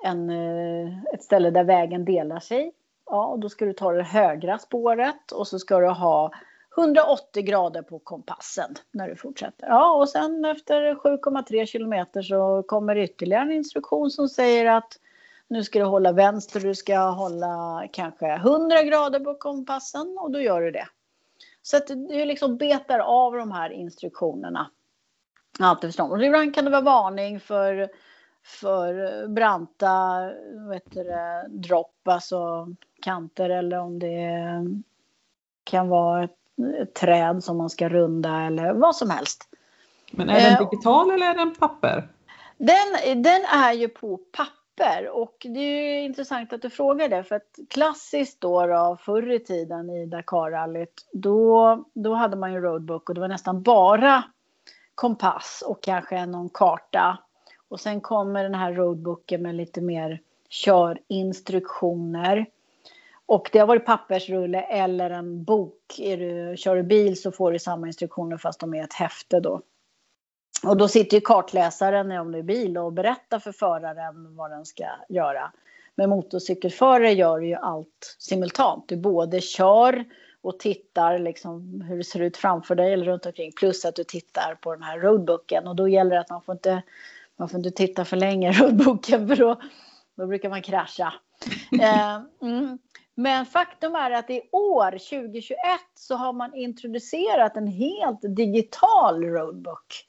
en, 0.03 0.29
eh, 0.29 1.13
ett 1.13 1.23
ställe 1.23 1.49
där 1.49 1.63
vägen 1.63 2.05
delar 2.05 2.39
sig 2.39 2.71
Ja, 3.09 3.25
och 3.25 3.39
då 3.39 3.49
ska 3.49 3.65
du 3.65 3.73
ta 3.73 3.91
det 3.91 4.03
högra 4.03 4.57
spåret 4.57 5.31
och 5.31 5.47
så 5.47 5.59
ska 5.59 5.79
du 5.79 5.87
ha 5.87 6.31
180 6.77 7.43
grader 7.43 7.81
på 7.81 7.99
kompassen 7.99 8.75
när 8.91 9.09
du 9.09 9.15
fortsätter. 9.15 9.67
Ja, 9.67 9.95
och 9.95 10.09
sen 10.09 10.45
efter 10.45 10.95
7,3 10.95 11.65
kilometer 11.65 12.21
så 12.21 12.63
kommer 12.67 12.97
ytterligare 12.97 13.43
en 13.43 13.51
instruktion 13.51 14.11
som 14.11 14.29
säger 14.29 14.65
att 14.65 14.99
nu 15.47 15.63
ska 15.63 15.79
du 15.79 15.85
hålla 15.85 16.11
vänster, 16.11 16.59
du 16.59 16.75
ska 16.75 16.99
hålla 16.99 17.87
kanske 17.91 18.33
100 18.33 18.83
grader 18.83 19.19
på 19.19 19.35
kompassen 19.35 20.17
och 20.19 20.31
då 20.31 20.41
gör 20.41 20.61
du 20.61 20.71
det. 20.71 20.87
Så 21.61 21.77
att 21.77 21.87
du 21.87 22.25
liksom 22.25 22.57
betar 22.57 22.99
av 22.99 23.33
de 23.33 23.51
här 23.51 23.69
instruktionerna. 23.69 24.71
Allt 25.59 25.99
Och 25.99 26.23
ibland 26.23 26.55
kan 26.55 26.65
det 26.65 26.71
vara 26.71 26.81
varning 26.81 27.39
för, 27.39 27.89
för 28.43 29.27
branta 29.27 30.31
vet 30.69 30.91
du, 30.91 31.13
dropp, 31.49 32.07
alltså 32.07 32.67
kanter 33.01 33.49
eller 33.49 33.79
om 33.79 33.99
det 33.99 34.29
kan 35.63 35.89
vara 35.89 36.23
ett, 36.23 36.35
ett 36.81 36.93
träd 36.93 37.43
som 37.43 37.57
man 37.57 37.69
ska 37.69 37.89
runda 37.89 38.41
eller 38.41 38.73
vad 38.73 38.95
som 38.95 39.09
helst. 39.09 39.49
Men 40.11 40.29
är 40.29 40.41
den 40.41 40.53
eh, 40.53 40.69
digital 40.69 41.11
eller 41.11 41.29
är 41.29 41.35
den 41.35 41.55
papper? 41.55 42.09
Den, 42.57 43.23
den 43.23 43.41
är 43.45 43.73
ju 43.73 43.87
på 43.87 44.17
papper 44.17 45.09
och 45.09 45.35
det 45.39 45.59
är 45.59 46.05
intressant 46.05 46.53
att 46.53 46.61
du 46.61 46.69
frågar 46.69 47.09
det 47.09 47.23
för 47.23 47.35
att 47.35 47.59
klassiskt 47.69 48.41
då, 48.41 48.65
då 48.65 48.97
förr 49.01 49.31
i 49.31 49.39
tiden 49.39 49.89
i 49.89 50.05
Dakarrallyt 50.05 51.07
då, 51.13 51.83
då 51.93 52.13
hade 52.13 52.37
man 52.37 52.53
ju 52.53 52.59
roadbook 52.59 53.09
och 53.09 53.15
det 53.15 53.21
var 53.21 53.27
nästan 53.27 53.61
bara 53.63 54.23
kompass 54.95 55.63
och 55.67 55.83
kanske 55.83 56.25
någon 56.25 56.49
karta. 56.49 57.17
Och 57.69 57.79
sen 57.79 58.01
kommer 58.01 58.43
den 58.43 58.55
här 58.55 58.73
roadbooken 58.73 59.41
med 59.41 59.55
lite 59.55 59.81
mer 59.81 60.21
körinstruktioner. 60.49 62.45
Och 63.29 63.49
det 63.51 63.59
har 63.59 63.67
varit 63.67 63.85
pappersrulle 63.85 64.61
eller 64.61 65.09
en 65.09 65.43
bok. 65.43 65.99
Är 65.99 66.17
du, 66.17 66.57
kör 66.57 66.75
du 66.75 66.83
bil 66.83 67.21
så 67.21 67.31
får 67.31 67.51
du 67.51 67.59
samma 67.59 67.87
instruktioner 67.87 68.37
fast 68.37 68.59
de 68.59 68.73
är 68.73 68.83
ett 68.83 68.93
häfte 68.93 69.39
då. 69.39 69.61
Och 70.63 70.77
då 70.77 70.87
sitter 70.87 71.17
ju 71.17 71.21
kartläsaren 71.21 72.11
om 72.11 72.31
du 72.31 72.39
är 72.39 72.43
bil 72.43 72.77
och 72.77 72.93
berättar 72.93 73.39
för 73.39 73.51
föraren 73.51 74.35
vad 74.35 74.51
den 74.51 74.65
ska 74.65 74.83
göra. 75.09 75.51
Men 75.95 76.09
motorcykelförare 76.09 77.11
gör 77.11 77.39
ju 77.39 77.55
allt 77.55 78.15
simultant. 78.19 78.85
Du 78.87 78.97
både 78.97 79.41
kör 79.41 80.05
och 80.41 80.59
tittar 80.59 81.19
liksom 81.19 81.81
hur 81.81 81.97
det 81.97 82.03
ser 82.03 82.21
ut 82.21 82.37
framför 82.37 82.75
dig 82.75 82.93
eller 82.93 83.05
runt 83.05 83.25
omkring. 83.25 83.51
Plus 83.51 83.85
att 83.85 83.95
du 83.95 84.03
tittar 84.03 84.55
på 84.55 84.73
den 84.73 84.83
här 84.83 84.99
roadbooken. 84.99 85.67
Och 85.67 85.75
då 85.75 85.87
gäller 85.87 86.15
det 86.15 86.21
att 86.21 86.29
man 86.29 86.41
får 86.41 86.53
inte, 86.53 86.83
man 87.37 87.49
får 87.49 87.57
inte 87.57 87.71
titta 87.71 88.05
för 88.05 88.17
länge 88.17 88.49
i 88.49 88.53
roadbooken 88.53 89.27
för 89.27 89.35
då, 89.35 89.61
då 90.15 90.27
brukar 90.27 90.49
man 90.49 90.61
krascha. 90.61 91.13
eh, 91.81 92.21
mm. 92.41 92.79
Men 93.19 93.45
faktum 93.45 93.95
är 93.95 94.11
att 94.11 94.29
i 94.29 94.41
år, 94.51 94.91
2021, 94.91 95.57
så 95.95 96.15
har 96.15 96.33
man 96.33 96.55
introducerat 96.55 97.57
en 97.57 97.67
helt 97.67 98.19
digital 98.21 99.23
roadbook. 99.23 100.05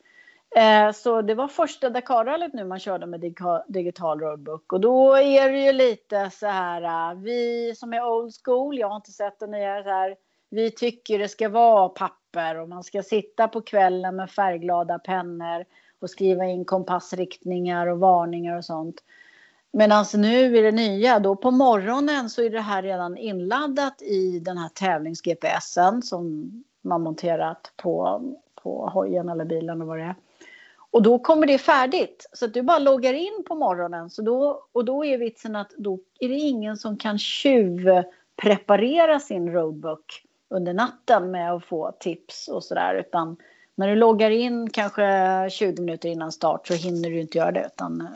Eh, 0.57 0.93
så 0.93 1.23
det 1.23 1.35
var 1.35 1.49
första 1.49 1.90
Dakarrallyt 1.90 2.55
nu 2.55 2.64
man 2.64 2.79
körde 2.79 3.07
med 3.07 3.35
digital 3.69 4.21
roadbook. 4.21 4.73
Och 4.73 4.81
då 4.81 5.14
är 5.14 5.50
det 5.50 5.59
ju 5.59 5.73
lite 5.73 6.31
så 6.31 6.47
här, 6.47 6.83
eh, 6.83 7.21
vi 7.21 7.73
som 7.76 7.93
är 7.93 8.07
old 8.07 8.33
school, 8.45 8.79
jag 8.79 8.88
har 8.88 8.97
inte 8.97 9.12
sett 9.12 9.38
det 9.38 9.47
nya 9.47 9.83
så 9.83 9.88
här, 9.88 10.17
vi 10.50 10.71
tycker 10.71 11.19
det 11.19 11.29
ska 11.29 11.49
vara 11.49 11.88
papper 11.88 12.57
och 12.57 12.69
man 12.69 12.85
ska 12.85 13.02
sitta 13.02 13.49
på 13.49 13.61
kvällen 13.61 14.17
med 14.17 14.31
färgglada 14.31 14.99
pennor 14.99 15.64
och 16.00 16.11
skriva 16.11 16.45
in 16.45 16.64
kompassriktningar 16.64 17.87
och 17.87 17.99
varningar 17.99 18.57
och 18.57 18.64
sånt. 18.64 19.02
Men 19.72 19.92
alltså 19.92 20.18
nu 20.18 20.58
i 20.58 20.60
det 20.60 20.72
nya, 20.72 21.18
då 21.18 21.36
på 21.36 21.50
morgonen 21.50 22.30
så 22.30 22.42
är 22.42 22.50
det 22.50 22.60
här 22.60 22.82
redan 22.82 23.16
inladdat 23.16 24.02
i 24.02 24.38
den 24.38 24.58
här 24.58 24.68
tävlings-GPSen 24.68 26.02
som 26.02 26.50
man 26.82 27.02
monterat 27.02 27.72
på, 27.76 28.22
på 28.62 28.88
hojen 28.88 29.28
eller 29.28 29.44
bilen 29.44 29.80
och 29.80 29.86
vad 29.86 29.98
det 29.98 30.04
är. 30.04 30.14
Och 30.90 31.02
då 31.02 31.18
kommer 31.18 31.46
det 31.46 31.58
färdigt. 31.58 32.30
Så 32.32 32.44
att 32.44 32.54
du 32.54 32.62
bara 32.62 32.78
loggar 32.78 33.14
in 33.14 33.44
på 33.48 33.54
morgonen. 33.54 34.10
Så 34.10 34.22
då, 34.22 34.64
och 34.72 34.84
då 34.84 35.04
är 35.04 35.18
vitsen 35.18 35.56
att 35.56 35.70
då 35.78 35.98
är 36.20 36.28
det 36.28 36.34
ingen 36.34 36.76
som 36.76 36.96
kan 36.96 37.18
tjuvpreparera 37.18 39.20
sin 39.20 39.52
roadbook 39.52 40.22
under 40.48 40.74
natten 40.74 41.30
med 41.30 41.52
att 41.52 41.64
få 41.64 41.92
tips 42.00 42.48
och 42.48 42.64
sådär. 42.64 42.94
Utan 42.94 43.36
när 43.74 43.88
du 43.88 43.94
loggar 43.94 44.30
in 44.30 44.70
kanske 44.70 45.48
20 45.50 45.82
minuter 45.82 46.08
innan 46.08 46.32
start 46.32 46.66
så 46.66 46.74
hinner 46.74 47.10
du 47.10 47.20
inte 47.20 47.38
göra 47.38 47.52
det. 47.52 47.70
Utan 47.74 48.08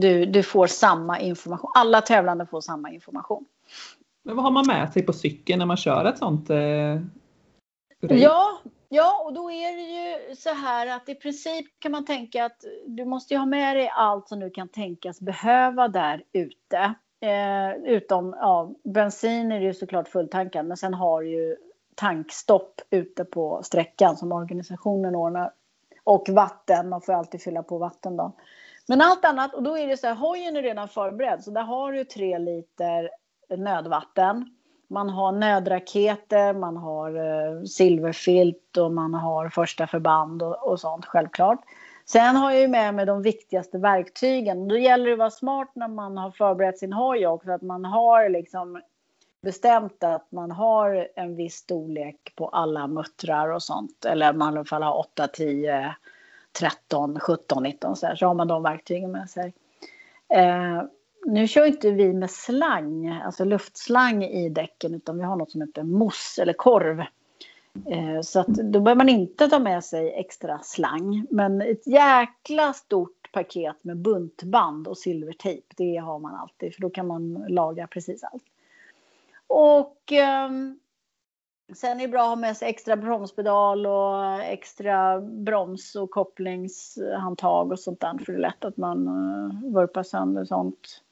du, 0.00 0.24
du 0.24 0.42
får 0.42 0.66
samma 0.66 1.20
information. 1.20 1.70
Alla 1.74 2.00
tävlande 2.00 2.46
får 2.46 2.60
samma 2.60 2.90
information. 2.90 3.44
Men 4.24 4.36
vad 4.36 4.44
har 4.44 4.50
man 4.50 4.66
med 4.66 4.92
sig 4.92 5.02
på 5.02 5.12
cykeln 5.12 5.58
när 5.58 5.66
man 5.66 5.76
kör 5.76 6.04
ett 6.04 6.18
sånt 6.18 6.50
eh, 6.50 7.00
Ja, 8.00 8.58
ja, 8.88 9.22
och 9.24 9.32
då 9.32 9.50
är 9.50 9.76
det 9.76 9.82
ju 9.82 10.36
så 10.36 10.54
här 10.54 10.96
att 10.96 11.08
i 11.08 11.14
princip 11.14 11.66
kan 11.78 11.92
man 11.92 12.04
tänka 12.04 12.44
att 12.44 12.64
du 12.86 13.04
måste 13.04 13.36
ha 13.36 13.46
med 13.46 13.76
dig 13.76 13.90
allt 13.94 14.28
som 14.28 14.40
du 14.40 14.50
kan 14.50 14.68
tänkas 14.68 15.20
behöva 15.20 15.88
där 15.88 16.22
ute. 16.32 16.94
Eh, 17.20 17.72
utom 17.84 18.36
ja, 18.40 18.70
bensin 18.84 19.52
är 19.52 19.60
det 19.60 19.66
ju 19.66 19.74
såklart 19.74 20.08
fulltankad, 20.08 20.66
men 20.66 20.76
sen 20.76 20.94
har 20.94 21.22
du 21.22 21.30
ju 21.30 21.56
tankstopp 21.94 22.80
ute 22.90 23.24
på 23.24 23.60
sträckan 23.62 24.16
som 24.16 24.32
organisationen 24.32 25.14
ordnar. 25.14 25.52
Och 26.04 26.28
vatten, 26.28 26.88
man 26.88 27.00
får 27.00 27.12
alltid 27.12 27.42
fylla 27.42 27.62
på 27.62 27.78
vatten 27.78 28.16
då. 28.16 28.32
Men 28.88 29.00
allt 29.00 29.24
annat, 29.24 29.54
och 29.54 29.62
då 29.62 29.78
är 29.78 29.86
det 29.86 29.96
så 29.96 30.06
här, 30.06 30.14
hojen 30.14 30.56
är 30.56 30.62
redan 30.62 30.88
förberedd, 30.88 31.42
så 31.42 31.50
där 31.50 31.62
har 31.62 31.92
du 31.92 32.04
tre 32.04 32.38
liter 32.38 33.10
nödvatten. 33.56 34.56
Man 34.88 35.10
har 35.10 35.32
nödraketer, 35.32 36.54
man 36.54 36.76
har 36.76 37.16
eh, 37.16 37.62
silverfilt 37.62 38.76
och 38.76 38.92
man 38.92 39.14
har 39.14 39.48
första 39.48 39.86
förband 39.86 40.42
och, 40.42 40.68
och, 40.68 40.80
sånt 40.80 41.06
självklart. 41.06 41.60
Sen 42.04 42.36
har 42.36 42.50
jag 42.50 42.60
ju 42.60 42.68
med 42.68 42.94
mig 42.94 43.06
de 43.06 43.22
viktigaste 43.22 43.78
verktygen. 43.78 44.68
Då 44.68 44.76
gäller 44.76 45.06
det 45.06 45.12
att 45.12 45.18
vara 45.18 45.30
smart 45.30 45.70
när 45.74 45.88
man 45.88 46.18
har 46.18 46.30
förberett 46.30 46.78
sin 46.78 46.92
hoj 46.92 47.26
också, 47.26 47.50
att 47.50 47.62
man 47.62 47.84
har 47.84 48.28
liksom 48.28 48.82
bestämt 49.42 50.04
att 50.04 50.32
man 50.32 50.50
har 50.50 51.08
en 51.16 51.36
viss 51.36 51.54
storlek 51.54 52.32
på 52.36 52.48
alla 52.48 52.86
muttrar 52.86 53.48
och 53.48 53.62
sånt. 53.62 54.04
Eller 54.04 54.32
man 54.32 54.54
i 54.54 54.56
alla 54.56 54.64
fall 54.64 54.82
har 54.82 54.98
8, 54.98 55.28
10, 55.28 55.96
13, 56.58 57.20
17, 57.20 57.62
19 57.62 57.96
så, 57.96 58.06
här, 58.06 58.16
så 58.16 58.26
har 58.26 58.34
man 58.34 58.48
de 58.48 58.62
verktygen 58.62 59.12
med 59.12 59.30
sig. 59.30 59.52
Eh, 60.28 60.82
nu 61.26 61.48
kör 61.48 61.66
inte 61.66 61.90
vi 61.90 62.12
med 62.12 62.30
slang, 62.30 63.08
alltså 63.08 63.44
luftslang 63.44 64.24
i 64.24 64.48
däcken, 64.48 64.94
utan 64.94 65.18
vi 65.18 65.24
har 65.24 65.36
något 65.36 65.50
som 65.50 65.60
heter 65.60 65.82
mousse 65.82 66.42
eller 66.42 66.52
korv. 66.52 67.00
Eh, 67.86 68.20
så 68.22 68.40
att 68.40 68.46
då 68.46 68.80
behöver 68.80 68.98
man 68.98 69.08
inte 69.08 69.48
ta 69.48 69.58
med 69.58 69.84
sig 69.84 70.12
extra 70.12 70.58
slang. 70.62 71.26
Men 71.30 71.62
ett 71.62 71.86
jäkla 71.86 72.72
stort 72.72 73.32
paket 73.32 73.84
med 73.84 73.96
buntband 73.96 74.88
och 74.88 74.98
silvertejp, 74.98 75.66
det 75.76 75.96
har 75.96 76.18
man 76.18 76.34
alltid, 76.34 76.74
för 76.74 76.80
då 76.80 76.90
kan 76.90 77.06
man 77.06 77.44
laga 77.48 77.86
precis 77.86 78.24
allt. 78.24 78.44
Och 79.46 80.12
eh, 80.12 80.50
sen 81.74 82.00
är 82.00 82.02
det 82.02 82.08
bra 82.08 82.22
att 82.22 82.28
ha 82.28 82.36
med 82.36 82.56
sig 82.56 82.68
extra 82.68 82.96
bromspedal 82.96 83.86
och 83.86 84.42
extra 84.42 85.20
broms 85.20 85.94
och 85.96 86.10
kopplingshandtag 86.10 87.72
och 87.72 87.78
sånt 87.78 88.00
där, 88.00 88.18
för 88.24 88.32
det 88.32 88.38
är 88.38 88.40
lätt 88.40 88.64
att 88.64 88.76
man 88.76 89.08
uh, 89.08 89.72
vurpar 89.72 90.02
sönder 90.02 90.44
sånt. 90.44 91.02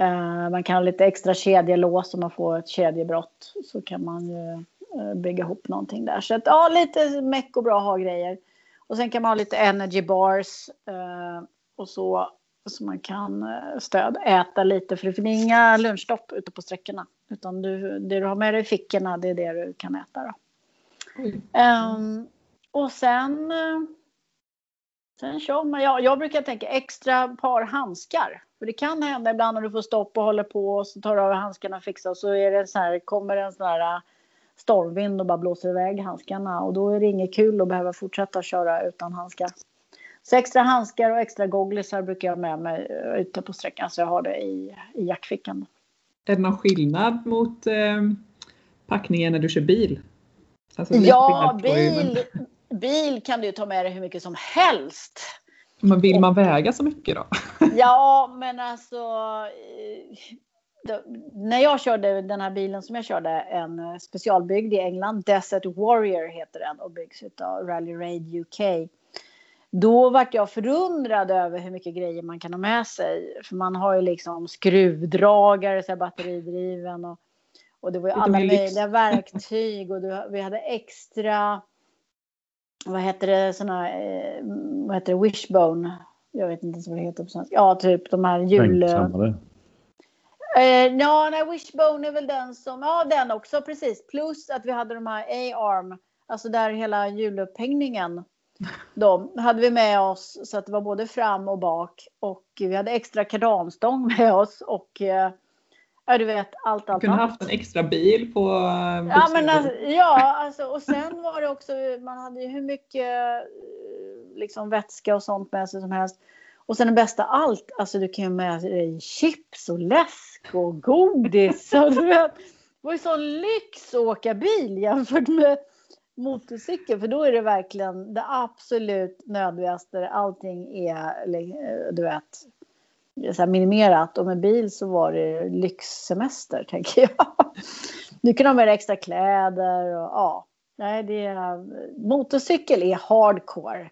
Uh, 0.00 0.50
man 0.50 0.62
kan 0.62 0.76
ha 0.76 0.82
lite 0.82 1.06
extra 1.06 1.34
kedjelås 1.34 2.14
om 2.14 2.20
man 2.20 2.30
får 2.30 2.58
ett 2.58 2.68
kedjebrott 2.68 3.54
så 3.64 3.82
kan 3.82 4.04
man 4.04 4.28
ju 4.28 4.64
uh, 5.00 5.14
bygga 5.14 5.44
ihop 5.44 5.68
någonting 5.68 6.04
där. 6.04 6.20
Så 6.20 6.34
att, 6.34 6.42
ja, 6.44 6.68
lite 6.68 7.20
meck 7.20 7.56
och 7.56 7.64
bra 7.64 7.78
att 7.78 7.84
ha 7.84 7.96
grejer. 7.96 8.38
Och 8.86 8.96
sen 8.96 9.10
kan 9.10 9.22
man 9.22 9.30
ha 9.30 9.34
lite 9.34 9.56
energy 9.56 10.02
bars 10.02 10.70
uh, 10.90 11.44
och 11.76 11.88
så 11.88 12.30
så 12.66 12.84
man 12.84 12.98
kan 12.98 13.46
stöd, 13.78 14.16
äta 14.26 14.64
lite 14.64 14.96
för 14.96 15.06
det 15.06 15.12
finns 15.12 15.44
inga 15.44 15.76
lunchstopp 15.76 16.32
ute 16.32 16.50
på 16.50 16.62
sträckorna. 16.62 17.06
Utan 17.30 17.62
du, 17.62 17.98
det 17.98 18.20
du 18.20 18.26
har 18.26 18.34
med 18.34 18.54
dig 18.54 18.60
i 18.60 18.64
fickorna 18.64 19.16
det 19.16 19.28
är 19.28 19.34
det 19.34 19.66
du 19.66 19.72
kan 19.72 19.94
äta. 19.94 20.20
Då. 20.24 20.32
Um, 21.60 22.28
och 22.70 22.92
sen, 22.92 23.52
sen 25.20 25.40
kör 25.40 25.64
man, 25.64 25.82
ja, 25.82 26.00
jag 26.00 26.18
brukar 26.18 26.42
tänka 26.42 26.66
extra 26.66 27.28
par 27.28 27.62
handskar. 27.62 28.42
För 28.60 28.66
det 28.66 28.72
kan 28.72 29.02
hända 29.02 29.30
ibland 29.30 29.54
när 29.54 29.62
du 29.62 29.70
får 29.70 29.82
stopp 29.82 30.18
och 30.18 30.24
håller 30.24 30.42
på 30.42 30.76
och 30.76 30.86
så 30.86 31.00
tar 31.00 31.16
du 31.16 31.22
av 31.22 31.32
handskarna 31.32 31.76
och 31.76 31.82
fixar 31.82 32.14
så 32.14 32.34
är 32.34 32.50
det 32.50 32.66
så 32.66 32.78
här, 32.78 32.98
kommer 32.98 33.36
en 33.36 33.52
sån 33.52 33.66
här 33.66 33.96
äh, 33.96 34.00
stormvind 34.56 35.20
och 35.20 35.26
bara 35.26 35.38
blåser 35.38 35.68
iväg 35.68 36.00
handskarna 36.00 36.60
och 36.60 36.72
då 36.72 36.90
är 36.90 37.00
det 37.00 37.06
inget 37.06 37.34
kul 37.34 37.60
att 37.60 37.68
behöva 37.68 37.92
fortsätta 37.92 38.42
köra 38.42 38.82
utan 38.82 39.12
handskar. 39.12 39.50
Så 40.22 40.36
extra 40.36 40.62
handskar 40.62 41.10
och 41.10 41.18
extra 41.18 41.46
gogglisar 41.46 42.02
brukar 42.02 42.28
jag 42.28 42.38
med 42.38 42.58
mig 42.58 42.86
äh, 42.90 43.20
ute 43.20 43.42
på 43.42 43.52
sträckan 43.52 43.90
så 43.90 44.00
jag 44.00 44.06
har 44.06 44.22
det 44.22 44.36
i, 44.36 44.76
i 44.94 45.04
jackfickan. 45.04 45.66
Är 46.30 46.36
det 46.36 46.42
någon 46.42 46.58
skillnad 46.58 47.26
mot 47.26 47.66
eh, 47.66 48.02
packningen 48.86 49.32
när 49.32 49.38
du 49.38 49.48
kör 49.48 49.60
bil? 49.60 50.00
Alltså, 50.76 50.94
ja, 50.94 51.58
bil, 51.62 52.18
bil 52.70 53.22
kan 53.24 53.40
du 53.40 53.52
ta 53.52 53.66
med 53.66 53.84
dig 53.84 53.92
hur 53.92 54.00
mycket 54.00 54.22
som 54.22 54.34
helst. 54.54 55.20
Men 55.80 56.00
vill 56.00 56.20
man 56.20 56.34
väga 56.34 56.72
så 56.72 56.84
mycket 56.84 57.14
då? 57.14 57.26
ja, 57.76 58.34
men 58.38 58.60
alltså. 58.60 58.96
Eh, 58.96 60.36
då, 60.84 61.02
när 61.32 61.58
jag 61.58 61.80
körde 61.80 62.22
den 62.22 62.40
här 62.40 62.50
bilen 62.50 62.82
som 62.82 62.96
jag 62.96 63.04
körde, 63.04 63.30
en 63.30 64.00
specialbyggd 64.00 64.72
i 64.72 64.78
England, 64.78 65.22
Desert 65.26 65.66
Warrior 65.66 66.28
heter 66.28 66.60
den 66.60 66.80
och 66.80 66.90
byggs 66.90 67.22
av 67.40 67.66
Rally 67.66 67.94
Raid 67.94 68.34
UK. 68.34 68.90
Då 69.70 70.10
vart 70.10 70.34
jag 70.34 70.50
förundrad 70.50 71.30
över 71.30 71.58
hur 71.58 71.70
mycket 71.70 71.94
grejer 71.94 72.22
man 72.22 72.40
kan 72.40 72.52
ha 72.52 72.58
med 72.58 72.86
sig. 72.86 73.42
För 73.44 73.56
man 73.56 73.76
har 73.76 73.94
ju 73.94 74.00
liksom 74.00 74.48
skruvdragare, 74.48 75.82
så 75.82 75.96
batteridriven 75.96 77.04
och, 77.04 77.18
och 77.80 77.92
det 77.92 77.98
var 77.98 78.08
ju 78.08 78.14
alla 78.14 78.38
möjliga 78.38 78.86
verktyg 78.86 79.90
och 79.90 80.00
du, 80.00 80.28
vi 80.30 80.40
hade 80.40 80.58
extra 80.58 81.62
vad 82.86 83.00
heter 83.00 83.26
det, 83.26 83.52
såna, 83.52 83.92
eh, 83.92 84.40
vad 84.86 84.96
heter 84.96 85.12
det, 85.12 85.20
wishbone. 85.20 85.98
Jag 86.30 86.48
vet 86.48 86.62
inte 86.62 86.90
vad 86.90 86.98
det 86.98 87.04
heter 87.04 87.24
på 87.24 87.30
svenska. 87.30 87.54
Ja, 87.54 87.74
typ 87.74 88.10
de 88.10 88.24
här 88.24 88.40
jul... 88.40 88.82
Eh, 90.56 90.86
ja, 90.86 91.28
nej, 91.30 91.50
wishbone 91.50 92.08
är 92.08 92.12
väl 92.12 92.26
den 92.26 92.54
som, 92.54 92.80
ja 92.82 93.04
den 93.04 93.30
också 93.30 93.60
precis. 93.62 94.06
Plus 94.06 94.50
att 94.50 94.66
vi 94.66 94.72
hade 94.72 94.94
de 94.94 95.06
här 95.06 95.22
A-arm, 95.22 95.98
alltså 96.26 96.48
där 96.48 96.70
hela 96.70 97.08
hjulupphängningen. 97.08 98.24
De 98.94 99.38
hade 99.38 99.60
vi 99.60 99.70
med 99.70 100.00
oss 100.00 100.38
så 100.44 100.58
att 100.58 100.66
det 100.66 100.72
var 100.72 100.80
både 100.80 101.06
fram 101.06 101.48
och 101.48 101.58
bak. 101.58 102.06
Och 102.20 102.44
vi 102.58 102.76
hade 102.76 102.90
extra 102.90 103.24
kardanstång 103.24 104.14
med 104.18 104.34
oss 104.34 104.60
och 104.60 105.02
eh, 105.02 105.30
Ja, 106.10 106.18
du 106.18 106.24
vet 106.24 106.50
allt, 106.64 106.90
allt. 106.90 107.00
Kunde 107.00 107.16
haft 107.16 107.42
en 107.42 107.50
extra 107.50 107.82
bil 107.82 108.32
på 108.32 108.40
eh, 108.40 109.08
Ja, 109.08 109.28
men 109.32 109.48
alltså, 109.48 109.72
ja, 109.72 110.34
alltså, 110.36 110.64
och 110.64 110.82
sen 110.82 111.22
var 111.22 111.40
det 111.40 111.48
också, 111.48 111.72
man 112.00 112.18
hade 112.18 112.42
ju 112.42 112.48
hur 112.48 112.62
mycket 112.62 113.06
eh, 113.06 114.36
liksom 114.36 114.70
vätska 114.70 115.14
och 115.14 115.22
sånt 115.22 115.52
med 115.52 115.68
sig 115.68 115.80
som 115.80 115.92
helst. 115.92 116.20
Och 116.66 116.76
sen 116.76 116.86
det 116.86 116.92
bästa 116.92 117.24
allt, 117.24 117.70
alltså 117.78 117.98
du 117.98 118.08
kan 118.08 118.24
ju 118.24 118.30
med 118.30 118.62
dig 118.62 119.00
chips 119.00 119.68
och 119.68 119.78
läsk 119.78 120.48
och 120.52 120.82
godis. 120.82 121.72
Och 121.86 121.92
du 121.92 122.06
vet, 122.06 122.36
det 122.36 122.42
var 122.80 122.92
ju 122.92 122.98
sån 122.98 123.32
lyx 123.32 123.94
att 123.94 124.00
åka 124.00 124.34
bil 124.34 124.78
jämfört 124.78 125.28
med 125.28 125.58
motorcykel. 126.20 127.00
För 127.00 127.08
då 127.08 127.24
är 127.24 127.32
det 127.32 127.40
verkligen 127.40 128.14
det 128.14 128.24
absolut 128.28 129.22
nödvändigaste. 129.26 130.08
Allting 130.08 130.88
är, 130.88 131.34
eh, 131.34 131.92
du 131.92 132.02
vet, 132.02 132.46
så 133.36 133.46
minimerat. 133.46 134.18
Och 134.18 134.26
med 134.26 134.40
bil 134.40 134.70
så 134.70 134.86
var 134.86 135.12
det 135.12 135.48
lyxsemester, 135.48 136.64
tänker 136.68 137.00
jag. 137.00 137.10
Du 138.22 138.34
kan 138.34 138.46
ha 138.46 138.54
med 138.54 138.68
dig 138.68 138.74
extra 138.74 138.96
kläder 138.96 139.84
och 139.84 140.10
ja. 140.12 140.46
Nej, 140.76 141.02
det 141.02 141.26
är, 141.26 141.64
motorcykel 142.08 142.82
är 142.82 142.94
hardcore. 142.94 143.90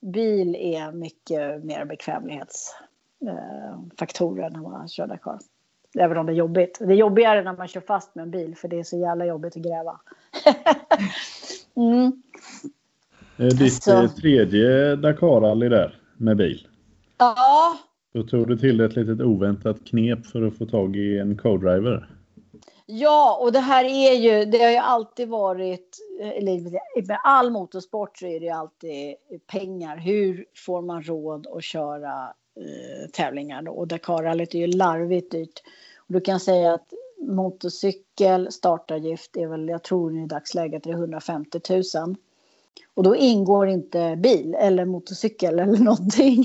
Bil 0.00 0.56
är 0.56 0.92
mycket 0.92 1.64
mer 1.64 1.84
bekvämlighetsfaktorer 1.84 4.44
eh, 4.44 4.50
när 4.50 4.60
man 4.60 4.88
kör 4.88 5.06
Dakar. 5.06 5.38
Även 5.98 6.18
om 6.18 6.26
det 6.26 6.32
är 6.32 6.36
jobbigt. 6.36 6.78
Det 6.80 6.92
är 6.92 6.96
jobbigare 6.96 7.42
när 7.42 7.52
man 7.52 7.68
kör 7.68 7.80
fast 7.80 8.14
med 8.14 8.22
en 8.22 8.30
bil 8.30 8.56
för 8.56 8.68
det 8.68 8.78
är 8.78 8.82
så 8.82 8.98
jävla 8.98 9.26
jobbigt 9.26 9.56
att 9.56 9.62
gräva. 9.62 10.00
mm. 11.76 12.22
Ditt 13.36 13.82
så. 13.82 14.08
tredje 14.08 14.96
Dakar-rally 14.96 15.68
där 15.68 16.00
med 16.16 16.36
bil. 16.36 16.66
Ja. 17.18 17.78
Då 18.12 18.22
tog 18.22 18.48
du 18.48 18.58
till 18.58 18.80
ett 18.80 18.96
litet 18.96 19.20
oväntat 19.20 19.84
knep 19.84 20.26
för 20.26 20.42
att 20.42 20.58
få 20.58 20.66
tag 20.66 20.96
i 20.96 21.18
en 21.18 21.38
co-driver. 21.38 22.08
Ja, 22.86 23.38
och 23.40 23.52
det 23.52 23.60
här 23.60 23.84
är 23.84 24.14
ju, 24.14 24.44
det 24.44 24.58
har 24.58 24.70
ju 24.70 24.76
alltid 24.76 25.28
varit, 25.28 25.98
med 27.08 27.18
all 27.24 27.50
motorsport 27.50 28.18
så 28.18 28.26
är 28.26 28.40
det 28.40 28.46
ju 28.46 28.52
alltid 28.52 29.14
pengar. 29.46 29.96
Hur 29.96 30.44
får 30.66 30.82
man 30.82 31.02
råd 31.02 31.46
att 31.46 31.64
köra 31.64 32.34
eh, 32.56 33.10
tävlingar 33.12 33.62
då? 33.62 33.72
Och 33.72 33.88
Dakarrallyt 33.88 34.54
är 34.54 34.58
ju 34.58 34.66
larvigt 34.66 35.32
dyrt. 35.32 35.62
Och 35.98 36.12
du 36.14 36.20
kan 36.20 36.40
säga 36.40 36.74
att 36.74 36.92
motorcykel 37.18 38.52
startavgift 38.52 39.36
är 39.36 39.46
väl, 39.46 39.68
jag 39.68 39.82
tror 39.82 40.18
i 40.18 40.26
dagsläget 40.26 40.82
det 40.82 40.90
är 40.90 40.94
150 40.94 41.60
000. 41.70 42.16
Och 42.94 43.02
då 43.02 43.16
ingår 43.16 43.68
inte 43.68 44.16
bil 44.16 44.54
eller 44.54 44.84
motorcykel 44.84 45.58
eller 45.58 45.78
någonting. 45.84 46.44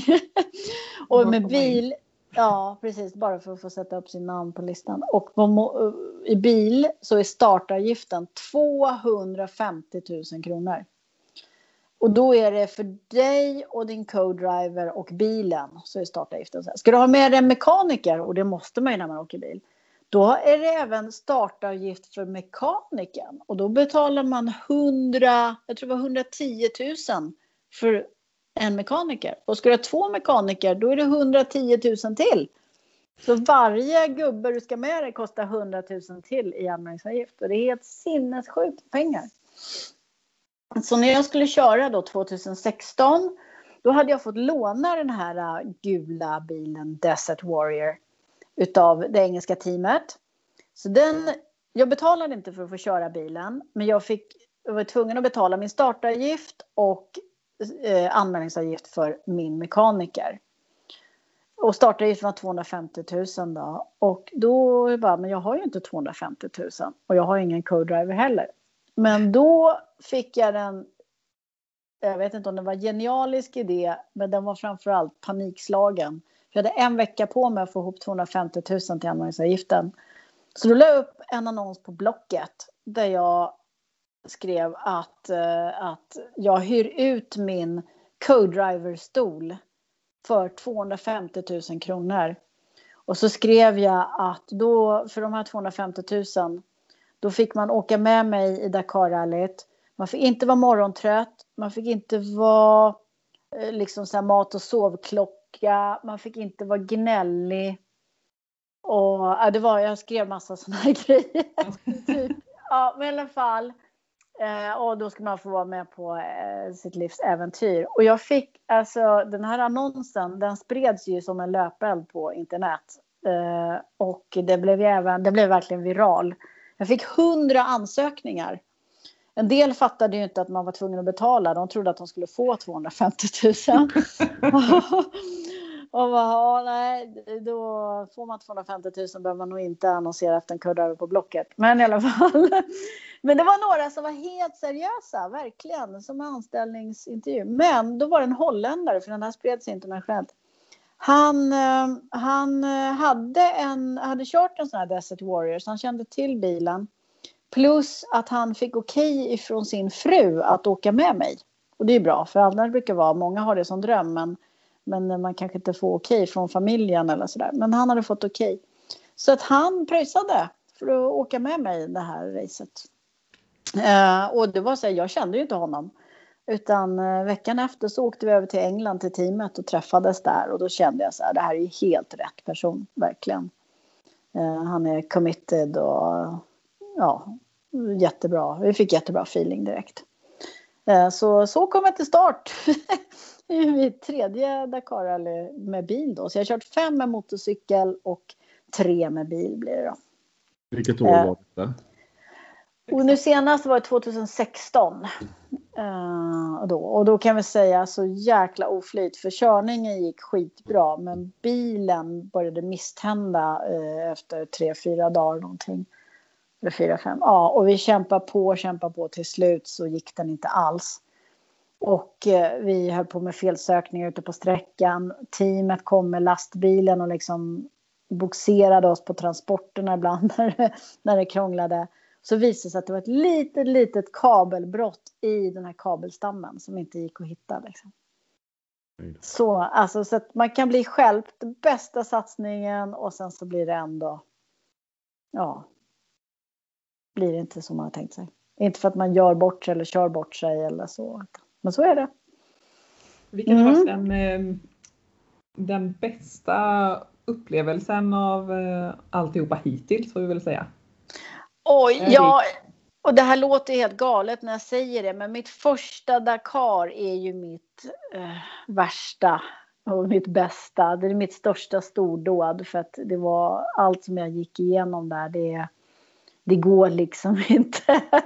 och 1.09 1.27
med 1.27 1.47
bil, 1.47 1.93
ja 2.35 2.77
precis, 2.81 3.13
bara 3.13 3.39
för 3.39 3.53
att 3.53 3.61
få 3.61 3.69
sätta 3.69 3.97
upp 3.97 4.09
sin 4.09 4.25
namn 4.25 4.51
på 4.51 4.61
listan. 4.61 5.03
Och 5.11 5.35
på, 5.35 5.93
i 6.25 6.35
bil 6.35 6.87
så 7.01 7.17
är 7.17 7.23
startavgiften 7.23 8.27
250 8.51 10.01
000 10.33 10.43
kronor. 10.43 10.85
Och 12.01 12.11
då 12.11 12.35
är 12.35 12.51
det 12.51 12.67
för 12.67 12.97
dig 13.07 13.65
och 13.69 13.85
din 13.85 14.05
co-driver 14.05 14.97
och 14.97 15.09
bilen 15.11 15.69
så 15.83 15.99
är 15.99 16.05
startavgiften. 16.05 16.63
Ska 16.75 16.91
du 16.91 16.97
ha 16.97 17.07
med 17.07 17.31
dig 17.31 17.37
en 17.37 17.47
mekaniker, 17.47 18.19
och 18.19 18.33
det 18.33 18.43
måste 18.43 18.81
man 18.81 18.93
ju 18.93 18.97
när 18.97 19.07
man 19.07 19.17
åker 19.17 19.37
bil, 19.37 19.61
då 20.11 20.31
är 20.43 20.57
det 20.57 20.67
även 20.67 21.11
startavgift 21.11 22.13
för 22.13 22.25
mekanikern 22.25 23.41
och 23.47 23.57
då 23.57 23.69
betalar 23.69 24.23
man 24.23 24.53
100, 24.69 25.55
jag 25.65 25.77
tror 25.77 25.89
det 25.89 25.95
var 25.95 26.01
110 26.01 26.69
000 27.09 27.31
för 27.73 28.07
en 28.59 28.75
mekaniker. 28.75 29.35
Och 29.45 29.57
ska 29.57 29.69
du 29.69 29.75
ha 29.75 29.83
två 29.83 30.09
mekaniker 30.09 30.75
då 30.75 30.91
är 30.91 30.95
det 30.95 31.03
110 31.03 31.79
000 32.03 32.15
till. 32.15 32.49
Så 33.25 33.35
varje 33.35 34.07
gubbe 34.07 34.51
du 34.51 34.61
ska 34.61 34.77
med 34.77 35.03
dig 35.03 35.11
kostar 35.11 35.43
100 35.43 35.83
000 35.89 36.21
till 36.21 36.53
i 36.53 36.67
anmälningsavgift 36.67 37.41
och 37.41 37.49
det 37.49 37.55
är 37.55 37.65
helt 37.65 37.85
sinnessjukt 37.85 38.91
pengar. 38.91 39.23
Så 40.83 40.97
när 40.97 41.11
jag 41.11 41.25
skulle 41.25 41.47
köra 41.47 41.89
då 41.89 42.01
2016 42.01 43.37
då 43.81 43.91
hade 43.91 44.11
jag 44.11 44.23
fått 44.23 44.37
låna 44.37 44.95
den 44.95 45.09
här 45.09 45.61
äh, 45.61 45.71
gula 45.81 46.45
bilen 46.47 46.97
Desert 46.97 47.43
Warrior 47.43 47.97
utav 48.61 49.05
det 49.09 49.19
engelska 49.19 49.55
teamet. 49.55 50.17
Så 50.73 50.89
den, 50.89 51.29
jag 51.73 51.89
betalade 51.89 52.33
inte 52.33 52.53
för 52.53 52.63
att 52.63 52.69
få 52.69 52.77
köra 52.77 53.09
bilen, 53.09 53.61
men 53.73 53.87
jag, 53.87 54.03
fick, 54.03 54.25
jag 54.63 54.73
var 54.73 54.83
tvungen 54.83 55.17
att 55.17 55.23
betala 55.23 55.57
min 55.57 55.69
startavgift 55.69 56.55
och 56.73 57.09
eh, 57.83 58.17
anmälningsavgift 58.17 58.87
för 58.87 59.17
min 59.25 59.57
mekaniker. 59.57 60.39
Och 61.55 61.75
startavgiften 61.75 62.27
var 62.27 62.33
250 62.33 63.03
000 63.37 63.53
då. 63.53 63.87
Och 63.99 64.29
då 64.33 64.97
bara, 64.97 65.17
men 65.17 65.29
jag 65.29 65.39
har 65.39 65.55
ju 65.55 65.63
inte 65.63 65.79
250 65.79 66.49
000 66.57 66.69
och 67.07 67.15
jag 67.15 67.23
har 67.23 67.37
ingen 67.37 67.63
co-driver 67.63 68.13
heller. 68.13 68.47
Men 68.95 69.31
då 69.31 69.79
fick 69.99 70.37
jag 70.37 70.53
den, 70.53 70.85
jag 71.99 72.17
vet 72.17 72.33
inte 72.33 72.49
om 72.49 72.55
det 72.55 72.61
var 72.61 72.75
genialisk 72.75 73.57
idé, 73.57 73.95
men 74.13 74.31
den 74.31 74.43
var 74.43 74.55
framförallt 74.55 75.21
panikslagen. 75.21 76.21
Jag 76.53 76.63
hade 76.63 76.75
en 76.75 76.97
vecka 76.97 77.27
på 77.27 77.49
mig 77.49 77.63
att 77.63 77.73
få 77.73 77.79
ihop 77.79 77.99
250 77.99 78.61
000 78.69 78.99
till 78.99 79.09
anmälningsavgiften. 79.09 79.91
Så 80.55 80.67
då 80.67 80.73
la 80.73 80.85
jag 80.85 80.99
upp 80.99 81.21
en 81.31 81.47
annons 81.47 81.83
på 81.83 81.91
Blocket 81.91 82.67
där 82.85 83.05
jag 83.05 83.53
skrev 84.27 84.75
att, 84.77 85.29
uh, 85.29 85.83
att 85.83 86.17
jag 86.35 86.59
hyr 86.59 86.93
ut 86.97 87.37
min 87.37 87.81
co-driver-stol 88.27 89.55
för 90.27 90.49
250 90.49 91.43
000 91.69 91.79
kronor. 91.79 92.35
Och 93.05 93.17
så 93.17 93.29
skrev 93.29 93.79
jag 93.79 94.07
att 94.19 94.47
då, 94.47 95.05
för 95.09 95.21
de 95.21 95.33
här 95.33 95.43
250 95.43 96.01
000, 96.37 96.61
då 97.19 97.31
fick 97.31 97.55
man 97.55 97.71
åka 97.71 97.97
med 97.97 98.25
mig 98.25 98.61
i 98.61 98.69
Dakarrallyt. 98.69 99.67
Man 99.95 100.07
fick 100.07 100.21
inte 100.21 100.45
vara 100.45 100.55
morgontrött, 100.55 101.45
man 101.57 101.71
fick 101.71 101.85
inte 101.85 102.19
vara 102.19 102.95
eh, 103.55 103.71
liksom 103.71 104.05
så 104.05 104.21
mat 104.21 104.55
och 104.55 104.61
sovklocka 104.61 105.40
bråka, 105.51 105.99
man 106.03 106.19
fick 106.19 106.37
inte 106.37 106.65
vara 106.65 106.79
gnällig. 106.79 107.77
Och 108.83 109.19
ja, 109.19 109.49
det 109.53 109.59
var, 109.59 109.79
jag 109.79 109.97
skrev 109.97 110.27
massa 110.27 110.55
sådana 110.57 110.81
här 110.81 110.93
grejer. 111.05 112.05
typ. 112.05 112.37
Ja, 112.69 112.95
men 112.97 113.07
i 113.07 113.09
alla 113.09 113.27
fall. 113.27 113.73
Eh, 114.39 114.81
och 114.81 114.97
då 114.97 115.09
ska 115.09 115.23
man 115.23 115.37
få 115.37 115.49
vara 115.49 115.65
med 115.65 115.91
på 115.91 116.15
eh, 116.15 116.73
sitt 116.73 116.95
livs 116.95 117.19
äventyr. 117.19 117.87
Och 117.95 118.03
jag 118.03 118.21
fick, 118.21 118.49
alltså 118.67 119.23
den 119.31 119.43
här 119.43 119.59
annonsen, 119.59 120.39
den 120.39 120.57
spreds 120.57 121.07
ju 121.07 121.21
som 121.21 121.39
en 121.39 121.51
löpeld 121.51 122.09
på 122.09 122.33
internet. 122.33 122.83
Eh, 123.25 123.81
och 123.97 124.25
det 124.45 124.57
blev, 124.57 124.81
även, 124.81 125.23
det 125.23 125.31
blev 125.31 125.49
verkligen 125.49 125.83
viral. 125.83 126.35
Jag 126.77 126.87
fick 126.87 127.03
hundra 127.03 127.61
ansökningar. 127.61 128.59
En 129.41 129.47
del 129.47 129.73
fattade 129.73 130.17
ju 130.17 130.23
inte 130.23 130.41
att 130.41 130.49
man 130.49 130.65
var 130.65 130.71
tvungen 130.71 130.99
att 130.99 131.05
betala. 131.05 131.53
De 131.53 131.67
trodde 131.67 131.89
att 131.89 131.97
de 131.97 132.07
skulle 132.07 132.27
få 132.27 132.57
250 132.57 133.27
000. 133.43 133.89
Och 135.91 136.11
bara, 136.11 136.63
nej, 136.63 137.25
då 137.41 137.57
får 138.15 138.25
man 138.25 138.39
250 138.39 138.89
000 138.97 139.07
behöver 139.23 139.37
man 139.37 139.49
nog 139.49 139.59
inte 139.59 139.89
annonsera 139.89 140.37
efter 140.37 140.53
en 140.53 140.59
kuddare 140.59 140.95
på 140.95 141.07
Blocket. 141.07 141.47
Men 141.55 141.81
i 141.81 141.83
alla 141.83 142.01
fall. 142.01 142.31
Men 143.21 143.37
det 143.37 143.43
var 143.43 143.77
några 143.77 143.89
som 143.89 144.03
var 144.03 144.11
helt 144.11 144.55
seriösa, 144.55 145.29
verkligen, 145.29 146.01
som 146.01 146.21
anställningsintervju. 146.21 147.45
Men 147.45 147.97
då 147.97 148.07
var 148.07 148.19
det 148.19 148.25
en 148.25 148.31
holländare, 148.31 149.01
för 149.01 149.11
den 149.11 149.23
här 149.23 149.31
spreds 149.31 149.67
internationellt. 149.67 150.29
Han, 150.97 151.53
eh, 151.53 151.87
han 152.09 152.63
eh, 152.63 152.93
hade, 152.93 153.41
en, 153.41 153.97
hade 153.97 154.25
kört 154.25 154.59
en 154.59 154.67
sån 154.67 154.79
här 154.79 154.87
Desert 154.87 155.21
Warrior, 155.21 155.59
så 155.59 155.71
han 155.71 155.77
kände 155.77 156.05
till 156.05 156.37
bilen. 156.37 156.87
Plus 157.53 158.05
att 158.13 158.29
han 158.29 158.55
fick 158.55 158.75
okej 158.75 159.21
okay 159.21 159.33
ifrån 159.33 159.65
sin 159.65 159.91
fru 159.91 160.41
att 160.41 160.67
åka 160.67 160.91
med 160.91 161.15
mig. 161.15 161.37
Och 161.77 161.85
det 161.85 161.93
är 161.93 161.99
bra, 161.99 162.25
för 162.25 162.39
annars 162.39 162.71
brukar 162.71 162.93
vara, 162.93 163.13
många 163.13 163.41
har 163.41 163.55
det 163.55 163.65
som 163.65 163.81
dröm, 163.81 164.13
men 164.13 164.37
men 164.83 165.21
man 165.21 165.33
kanske 165.33 165.57
inte 165.57 165.73
får 165.73 165.95
okej 165.95 166.27
från 166.27 166.49
familjen 166.49 167.09
eller 167.09 167.27
sådär. 167.27 167.49
Men 167.53 167.73
han 167.73 167.89
hade 167.89 168.03
fått 168.03 168.23
okej. 168.23 168.61
Så 169.15 169.31
att 169.31 169.41
han 169.41 169.85
pröjsade 169.85 170.49
för 170.79 170.87
att 170.87 171.11
åka 171.11 171.39
med 171.39 171.59
mig 171.59 171.87
det 171.87 171.99
här 171.99 172.25
racet. 172.25 172.69
Eh, 173.77 174.37
och 174.37 174.49
det 174.49 174.61
var 174.61 174.75
så 174.75 174.87
här, 174.87 174.93
jag 174.93 175.09
kände 175.09 175.37
ju 175.37 175.41
inte 175.41 175.55
honom. 175.55 175.89
Utan 176.47 176.99
eh, 176.99 177.23
veckan 177.23 177.59
efter 177.59 177.87
så 177.87 178.05
åkte 178.05 178.25
vi 178.25 178.31
över 178.31 178.47
till 178.47 178.59
England 178.59 178.99
till 178.99 179.11
teamet 179.11 179.57
och 179.57 179.65
träffades 179.65 180.23
där. 180.23 180.51
Och 180.51 180.59
då 180.59 180.69
kände 180.69 181.03
jag 181.03 181.13
så 181.13 181.23
här, 181.23 181.33
det 181.33 181.39
här 181.39 181.55
är 181.55 181.59
ju 181.59 181.69
helt 181.81 182.13
rätt 182.13 182.45
person, 182.45 182.87
verkligen. 182.95 183.49
Eh, 184.35 184.63
han 184.63 184.85
är 184.85 185.09
committed 185.09 185.77
och 185.77 186.33
ja, 187.01 187.37
jättebra. 187.99 188.59
Vi 188.59 188.73
fick 188.73 188.93
jättebra 188.93 189.21
feeling 189.21 189.63
direkt. 189.63 190.03
Eh, 190.85 191.09
så, 191.09 191.47
så 191.47 191.67
kom 191.67 191.81
jag 191.85 191.95
till 191.95 192.05
start. 192.05 192.51
i 193.47 193.71
mitt 193.71 194.01
tredje 194.01 194.65
Dakar 194.65 195.19
med 195.59 195.85
bil 195.85 196.15
då. 196.15 196.29
Så 196.29 196.37
jag 196.37 196.41
har 196.41 196.45
kört 196.45 196.63
fem 196.63 196.97
med 196.97 197.09
motorcykel 197.09 197.97
och 198.03 198.21
tre 198.77 199.09
med 199.09 199.27
bil 199.29 199.57
blir 199.57 199.75
det 199.75 199.85
då. 199.85 199.95
Vilket 200.69 201.01
år 201.01 201.07
var 201.07 201.25
eh, 201.25 201.35
det? 201.53 201.73
Och 202.91 203.05
nu 203.05 203.17
senast 203.17 203.65
var 203.65 203.79
det 203.79 203.85
2016. 203.85 204.93
Uh, 204.93 205.05
eh, 205.77 206.67
då. 206.67 206.79
Och 206.79 207.05
då 207.05 207.17
kan 207.17 207.35
vi 207.35 207.43
säga 207.43 207.85
så 207.85 208.05
jäkla 208.05 208.67
oflyt 208.67 209.17
för 209.17 209.29
körningen 209.29 210.03
gick 210.03 210.21
skitbra 210.21 210.97
men 210.97 211.31
bilen 211.41 212.27
började 212.27 212.61
misstända 212.61 213.61
uh, 213.69 214.11
efter 214.11 214.45
tre, 214.45 214.73
fyra 214.83 215.09
dagar 215.09 215.41
någonting. 215.41 215.85
Eller 216.61 216.71
fyra, 216.71 216.97
fem. 216.97 217.17
Ja, 217.21 217.49
och 217.49 217.67
vi 217.67 217.77
kämpade 217.77 218.25
på, 218.25 218.55
kämpade 218.55 218.93
på 218.93 219.07
till 219.07 219.25
slut 219.25 219.67
så 219.67 219.87
gick 219.87 220.15
den 220.15 220.29
inte 220.29 220.47
alls. 220.47 221.01
Och 221.79 222.27
eh, 222.27 222.59
vi 222.59 222.89
höll 222.89 223.05
på 223.05 223.19
med 223.19 223.35
felsökningar 223.35 224.09
ute 224.09 224.21
på 224.21 224.33
sträckan. 224.33 225.13
Teamet 225.37 225.85
kom 225.85 226.09
med 226.09 226.23
lastbilen 226.23 227.01
och 227.01 227.07
liksom 227.07 227.69
boxerade 228.09 228.87
oss 228.87 229.05
på 229.05 229.13
transporterna 229.13 229.93
ibland 229.93 230.33
när 230.37 230.55
det, 230.57 230.73
när 231.01 231.17
det 231.17 231.25
krånglade. 231.25 231.87
Så 232.21 232.35
visade 232.35 232.67
det 232.67 232.71
sig 232.71 232.79
att 232.79 232.87
det 232.87 232.93
var 232.93 232.99
ett 232.99 233.07
litet, 233.07 233.67
litet 233.67 234.11
kabelbrott 234.13 235.01
i 235.21 235.49
den 235.49 235.65
här 235.65 235.75
kabelstammen 235.77 236.59
som 236.59 236.77
inte 236.77 236.99
gick 236.99 237.21
att 237.21 237.27
hitta. 237.27 237.59
Liksom. 237.59 237.91
Så, 239.21 239.55
alltså, 239.55 240.03
så 240.03 240.15
att 240.15 240.35
man 240.35 240.49
kan 240.49 240.69
bli 240.69 240.83
själv 240.83 241.21
den 241.37 241.53
bästa 241.53 242.03
satsningen 242.03 242.93
och 242.93 243.13
sen 243.13 243.31
så 243.31 243.45
blir 243.45 243.65
det 243.65 243.73
ändå, 243.73 244.23
ja, 245.31 245.63
blir 247.13 247.31
det 247.31 247.37
inte 247.37 247.61
som 247.61 247.77
man 247.77 247.83
har 247.83 247.91
tänkt 247.91 248.13
sig. 248.13 248.27
Inte 248.59 248.79
för 248.79 248.87
att 248.87 248.95
man 248.95 249.13
gör 249.13 249.35
bort 249.35 249.65
sig 249.65 249.71
eller 249.71 249.85
kör 249.85 250.09
bort 250.09 250.35
sig 250.35 250.63
eller 250.63 250.87
så. 250.87 251.23
Men 251.61 251.73
så 251.73 251.83
är 251.83 251.95
det. 251.95 252.07
Vilken 253.29 253.57
mm. 253.57 253.73
var 253.73 253.85
den, 253.85 254.11
eh, 254.11 254.55
den 255.55 255.91
bästa 256.01 256.97
upplevelsen 257.25 258.13
av 258.13 258.51
eh, 258.51 258.93
alltihopa 259.09 259.55
hittills 259.55 260.13
får 260.13 260.19
vi 260.19 260.27
väl 260.27 260.41
säga? 260.41 260.65
Oj, 261.63 262.05
ja, 262.07 262.41
och 263.01 263.13
det 263.15 263.21
här 263.21 263.37
låter 263.37 263.73
helt 263.73 263.97
galet 263.97 264.41
när 264.41 264.51
jag 264.51 264.61
säger 264.61 265.03
det, 265.03 265.13
men 265.13 265.31
mitt 265.31 265.49
första 265.49 266.19
Dakar 266.19 266.91
är 266.91 267.15
ju 267.15 267.33
mitt 267.33 267.85
eh, 268.13 268.37
värsta 268.67 269.41
och 269.85 270.09
mitt 270.09 270.27
bästa. 270.27 270.95
Det 270.95 271.07
är 271.07 271.13
mitt 271.13 271.33
största 271.33 271.81
stordåd 271.81 272.67
för 272.67 272.79
att 272.79 272.99
det 273.05 273.17
var 273.17 273.65
allt 273.77 274.03
som 274.03 274.17
jag 274.17 274.29
gick 274.29 274.59
igenom 274.59 275.09
där. 275.09 275.29
Det, 275.29 275.67
det 276.51 276.55
går 276.55 276.89
liksom 276.89 277.43
inte 277.49 278.01
att 278.05 278.25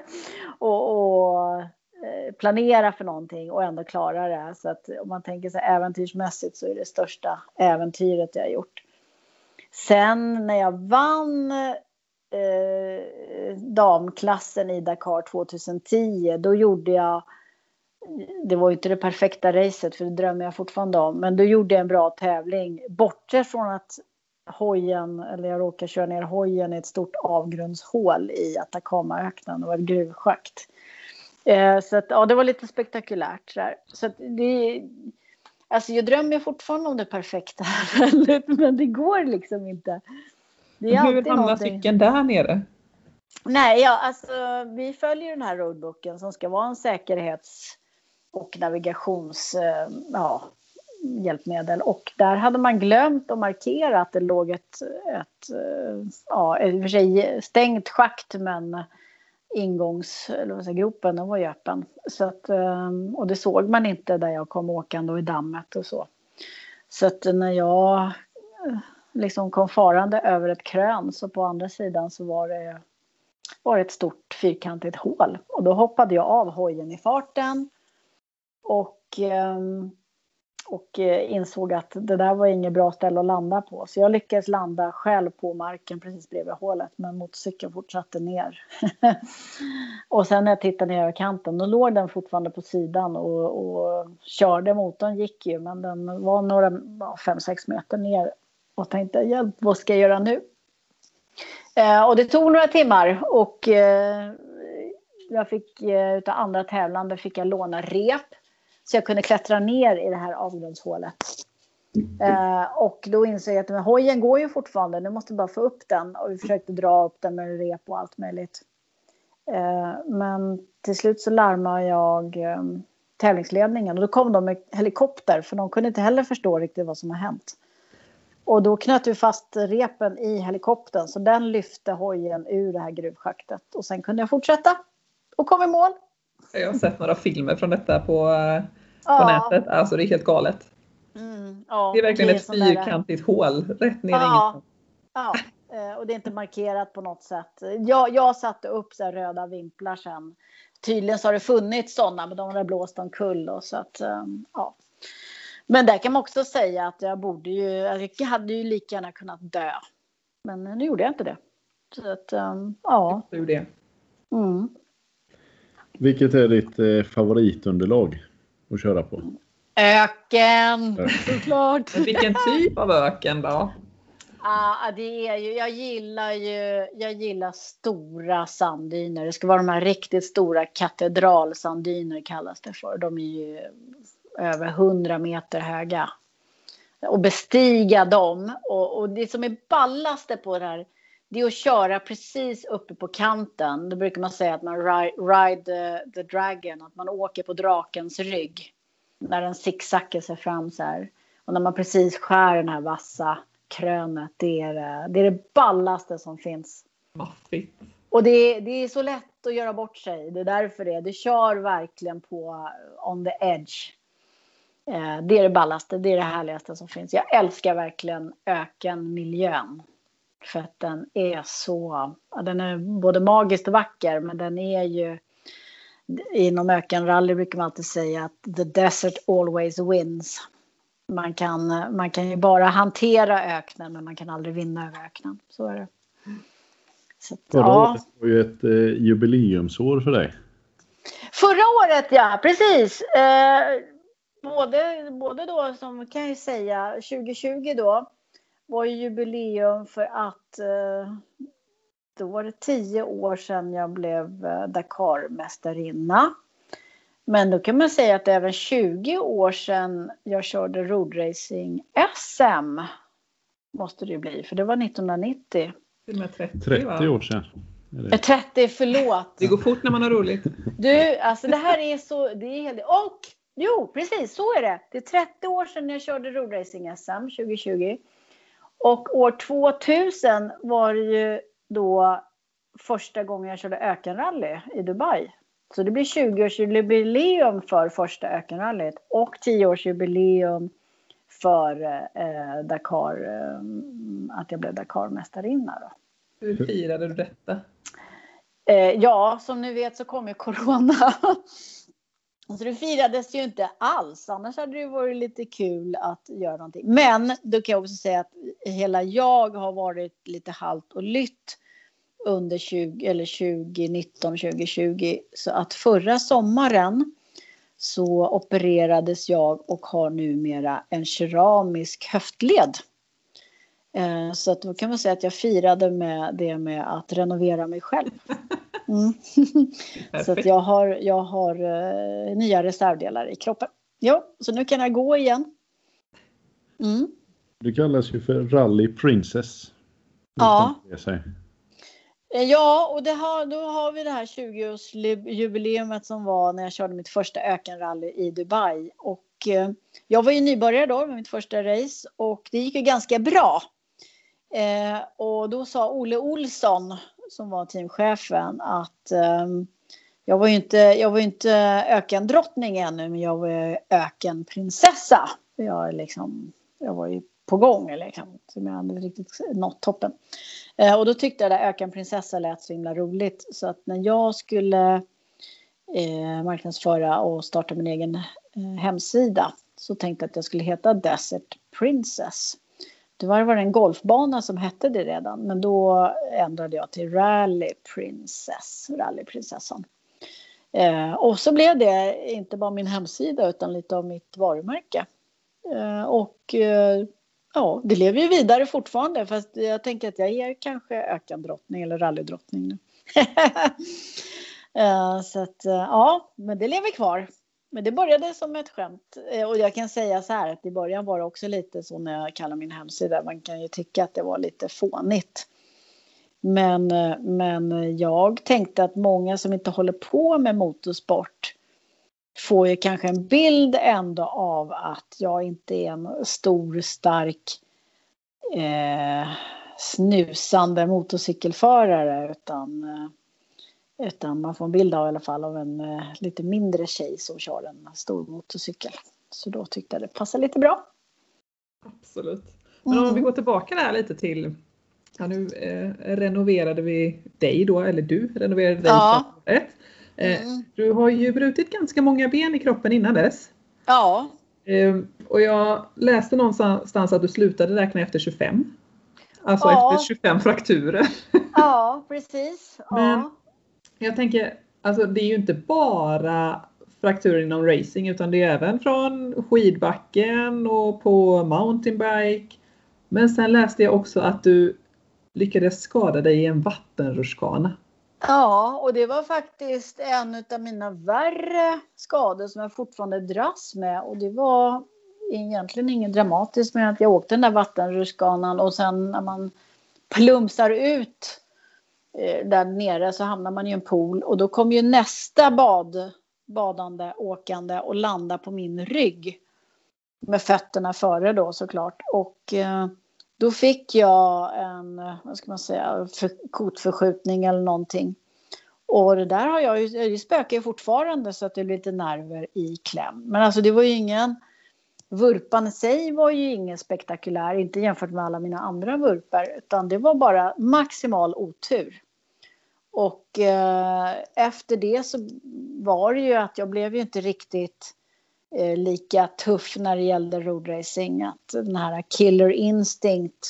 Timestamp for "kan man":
155.98-156.20, 231.34-232.12, 257.60-257.90, 324.74-325.00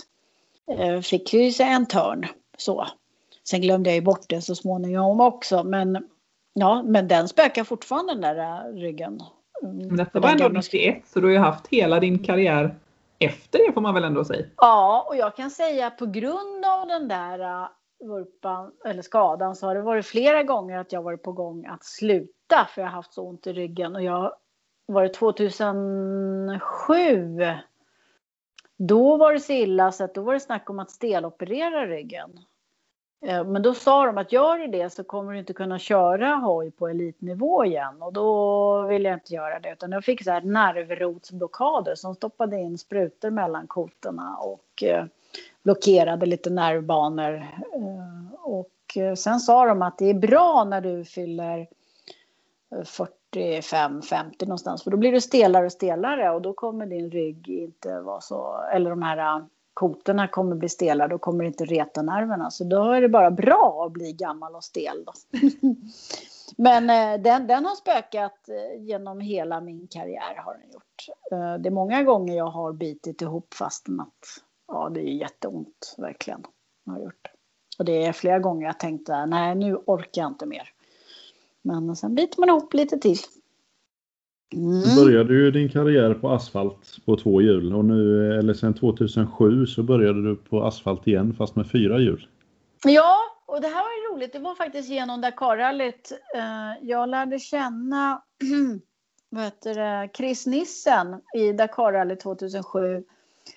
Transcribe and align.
eh, 0.77 1.01
fick 1.01 1.33
ju 1.33 1.51
sig 1.51 1.65
en 1.65 1.85
törn. 1.85 2.25
Så. 2.57 2.87
Sen 3.43 3.61
glömde 3.61 3.89
jag 3.89 3.95
ju 3.95 4.01
bort 4.01 4.25
det 4.29 4.41
så 4.41 4.55
småningom 4.55 5.21
också. 5.21 5.63
Men 5.63 6.07
Ja, 6.59 6.83
men 6.83 7.07
den 7.07 7.27
spökar 7.27 7.63
fortfarande 7.63 8.13
den 8.13 8.21
där 8.21 8.67
äh, 8.67 8.73
ryggen. 8.73 9.21
Mm, 9.63 9.87
men 9.87 9.97
detta 9.97 10.19
var 10.19 10.29
ändå 10.29 10.47
91 10.47 11.03
så 11.07 11.19
du 11.19 11.27
har 11.27 11.31
ju 11.31 11.39
haft 11.39 11.67
hela 11.67 11.99
din 11.99 12.23
karriär 12.23 12.75
efter 13.19 13.59
det 13.67 13.73
får 13.73 13.81
man 13.81 13.93
väl 13.93 14.03
ändå 14.03 14.25
säga. 14.25 14.45
Ja, 14.57 15.05
och 15.09 15.15
jag 15.15 15.35
kan 15.35 15.51
säga 15.51 15.89
på 15.89 16.05
grund 16.05 16.65
av 16.65 16.87
den 16.87 17.07
där 17.07 17.39
äh, 17.39 17.67
vurpan 17.99 18.71
eller 18.85 19.01
skadan 19.01 19.55
så 19.55 19.67
har 19.67 19.75
det 19.75 19.81
varit 19.81 20.05
flera 20.05 20.43
gånger 20.43 20.77
att 20.77 20.91
jag 20.91 21.01
varit 21.01 21.23
på 21.23 21.31
gång 21.31 21.65
att 21.65 21.85
sluta 21.85 22.67
för 22.69 22.81
jag 22.81 22.87
har 22.87 22.95
haft 22.95 23.13
så 23.13 23.27
ont 23.27 23.47
i 23.47 23.53
ryggen. 23.53 23.95
Och 23.95 24.03
jag 24.03 24.35
var 24.85 25.03
det 25.03 25.09
2007 25.09 27.39
då 28.77 29.17
var 29.17 29.33
det 29.33 29.39
så 29.39 29.53
illa 29.53 29.91
så 29.91 30.03
att 30.03 30.13
då 30.13 30.21
var 30.21 30.33
det 30.33 30.39
snack 30.39 30.69
om 30.69 30.79
att 30.79 30.91
steloperera 30.91 31.85
ryggen. 31.85 32.39
Eh, 33.25 33.43
men 33.43 33.61
då 33.61 33.73
sa 33.73 34.05
de 34.05 34.17
att 34.17 34.31
gör 34.31 34.57
du 34.57 34.67
det 34.67 34.89
så 34.89 35.03
kommer 35.03 35.33
du 35.33 35.39
inte 35.39 35.53
kunna 35.53 35.79
köra 35.79 36.35
hoj 36.35 36.71
på 36.71 36.87
elitnivå 36.87 37.65
igen. 37.65 38.01
Och 38.01 38.13
då 38.13 38.81
ville 38.81 39.09
jag 39.09 39.15
inte 39.15 39.33
göra 39.33 39.59
det 39.59 39.71
utan 39.71 39.91
jag 39.91 40.03
fick 40.03 40.23
så 40.23 40.31
här 40.31 40.41
nervrotsblockader 40.41 41.95
som 41.95 42.15
stoppade 42.15 42.57
in 42.57 42.77
sprutor 42.77 43.29
mellan 43.29 43.67
kotorna. 43.67 44.37
Och 44.37 44.83
eh, 44.83 45.05
blockerade 45.65 46.25
lite 46.25 46.49
nervbanor. 46.49 47.33
Eh, 47.73 48.33
och 48.41 48.97
eh, 48.97 49.13
sen 49.13 49.39
sa 49.39 49.65
de 49.65 49.81
att 49.81 49.97
det 49.97 50.09
är 50.09 50.13
bra 50.13 50.63
när 50.63 50.81
du 50.81 51.05
fyller 51.05 51.67
eh, 52.71 53.07
45-50 53.35 54.45
någonstans 54.45 54.83
för 54.83 54.91
då 54.91 54.97
blir 54.97 55.11
du 55.11 55.21
stelare 55.21 55.65
och 55.65 55.71
stelare 55.71 56.29
och 56.29 56.41
då 56.41 56.53
kommer 56.53 56.85
din 56.85 57.11
rygg 57.11 57.49
inte 57.49 57.99
vara 57.99 58.21
så, 58.21 58.61
eller 58.73 58.89
de 58.89 59.01
här 59.01 59.45
kotorna 59.73 60.27
kommer 60.27 60.55
bli 60.55 60.69
stela, 60.69 61.07
då 61.07 61.17
kommer 61.17 61.43
det 61.43 61.47
inte 61.47 61.65
reta 61.65 62.01
nerverna. 62.01 62.51
Så 62.51 62.63
då 62.63 62.91
är 62.91 63.01
det 63.01 63.09
bara 63.09 63.31
bra 63.31 63.83
att 63.85 63.91
bli 63.91 64.13
gammal 64.13 64.55
och 64.55 64.63
stel. 64.63 65.05
Då. 65.05 65.13
Men 66.57 66.87
den, 67.23 67.47
den 67.47 67.65
har 67.65 67.75
spökat 67.75 68.49
genom 68.77 69.19
hela 69.19 69.61
min 69.61 69.87
karriär. 69.87 70.35
har 70.37 70.53
den 70.53 70.71
gjort. 70.71 71.05
Det 71.63 71.69
är 71.69 71.71
många 71.71 72.03
gånger 72.03 72.37
jag 72.37 72.47
har 72.47 72.73
bitit 72.73 73.21
ihop 73.21 73.53
fastän 73.53 73.99
att 73.99 74.44
ja, 74.67 74.89
det 74.89 74.99
är 74.99 75.13
jätteont 75.13 75.95
verkligen. 75.97 76.43
Har 76.85 76.99
gjort. 76.99 77.27
Och 77.79 77.85
det 77.85 78.05
är 78.05 78.13
flera 78.13 78.39
gånger 78.39 78.65
jag 78.65 78.79
tänkte 78.79 79.25
nej 79.25 79.55
nu 79.55 79.75
orkar 79.75 80.21
jag 80.21 80.31
inte 80.31 80.45
mer. 80.45 80.69
Men 81.61 81.95
sen 81.95 82.15
biter 82.15 82.39
man 82.39 82.49
ihop 82.49 82.73
lite 82.73 82.97
till. 82.97 83.17
Mm. 84.53 84.81
Du 84.81 84.95
började 84.95 85.33
ju 85.33 85.51
din 85.51 85.69
karriär 85.69 86.13
på 86.13 86.29
asfalt 86.29 87.05
på 87.05 87.17
två 87.17 87.41
hjul 87.41 87.75
och 87.75 87.85
nu, 87.85 88.33
eller 88.39 88.53
sen 88.53 88.73
2007 88.73 89.65
så 89.65 89.83
började 89.83 90.23
du 90.23 90.35
på 90.35 90.63
asfalt 90.63 91.07
igen 91.07 91.33
fast 91.37 91.55
med 91.55 91.71
fyra 91.71 91.99
hjul. 91.99 92.27
Ja, 92.83 93.17
och 93.45 93.61
det 93.61 93.67
här 93.67 93.83
var 93.83 93.89
ju 93.89 94.15
roligt. 94.15 94.33
Det 94.33 94.39
var 94.39 94.55
faktiskt 94.55 94.89
genom 94.89 95.21
Dakarrallyt. 95.21 96.11
Eh, 96.35 96.87
jag 96.87 97.09
lärde 97.09 97.39
känna 97.39 98.21
vad 99.29 99.43
heter 99.43 99.75
det, 99.75 100.09
Chris 100.17 100.45
Nissen 100.45 101.21
i 101.35 101.51
Dakarrallyt 101.51 102.19
2007. 102.19 103.03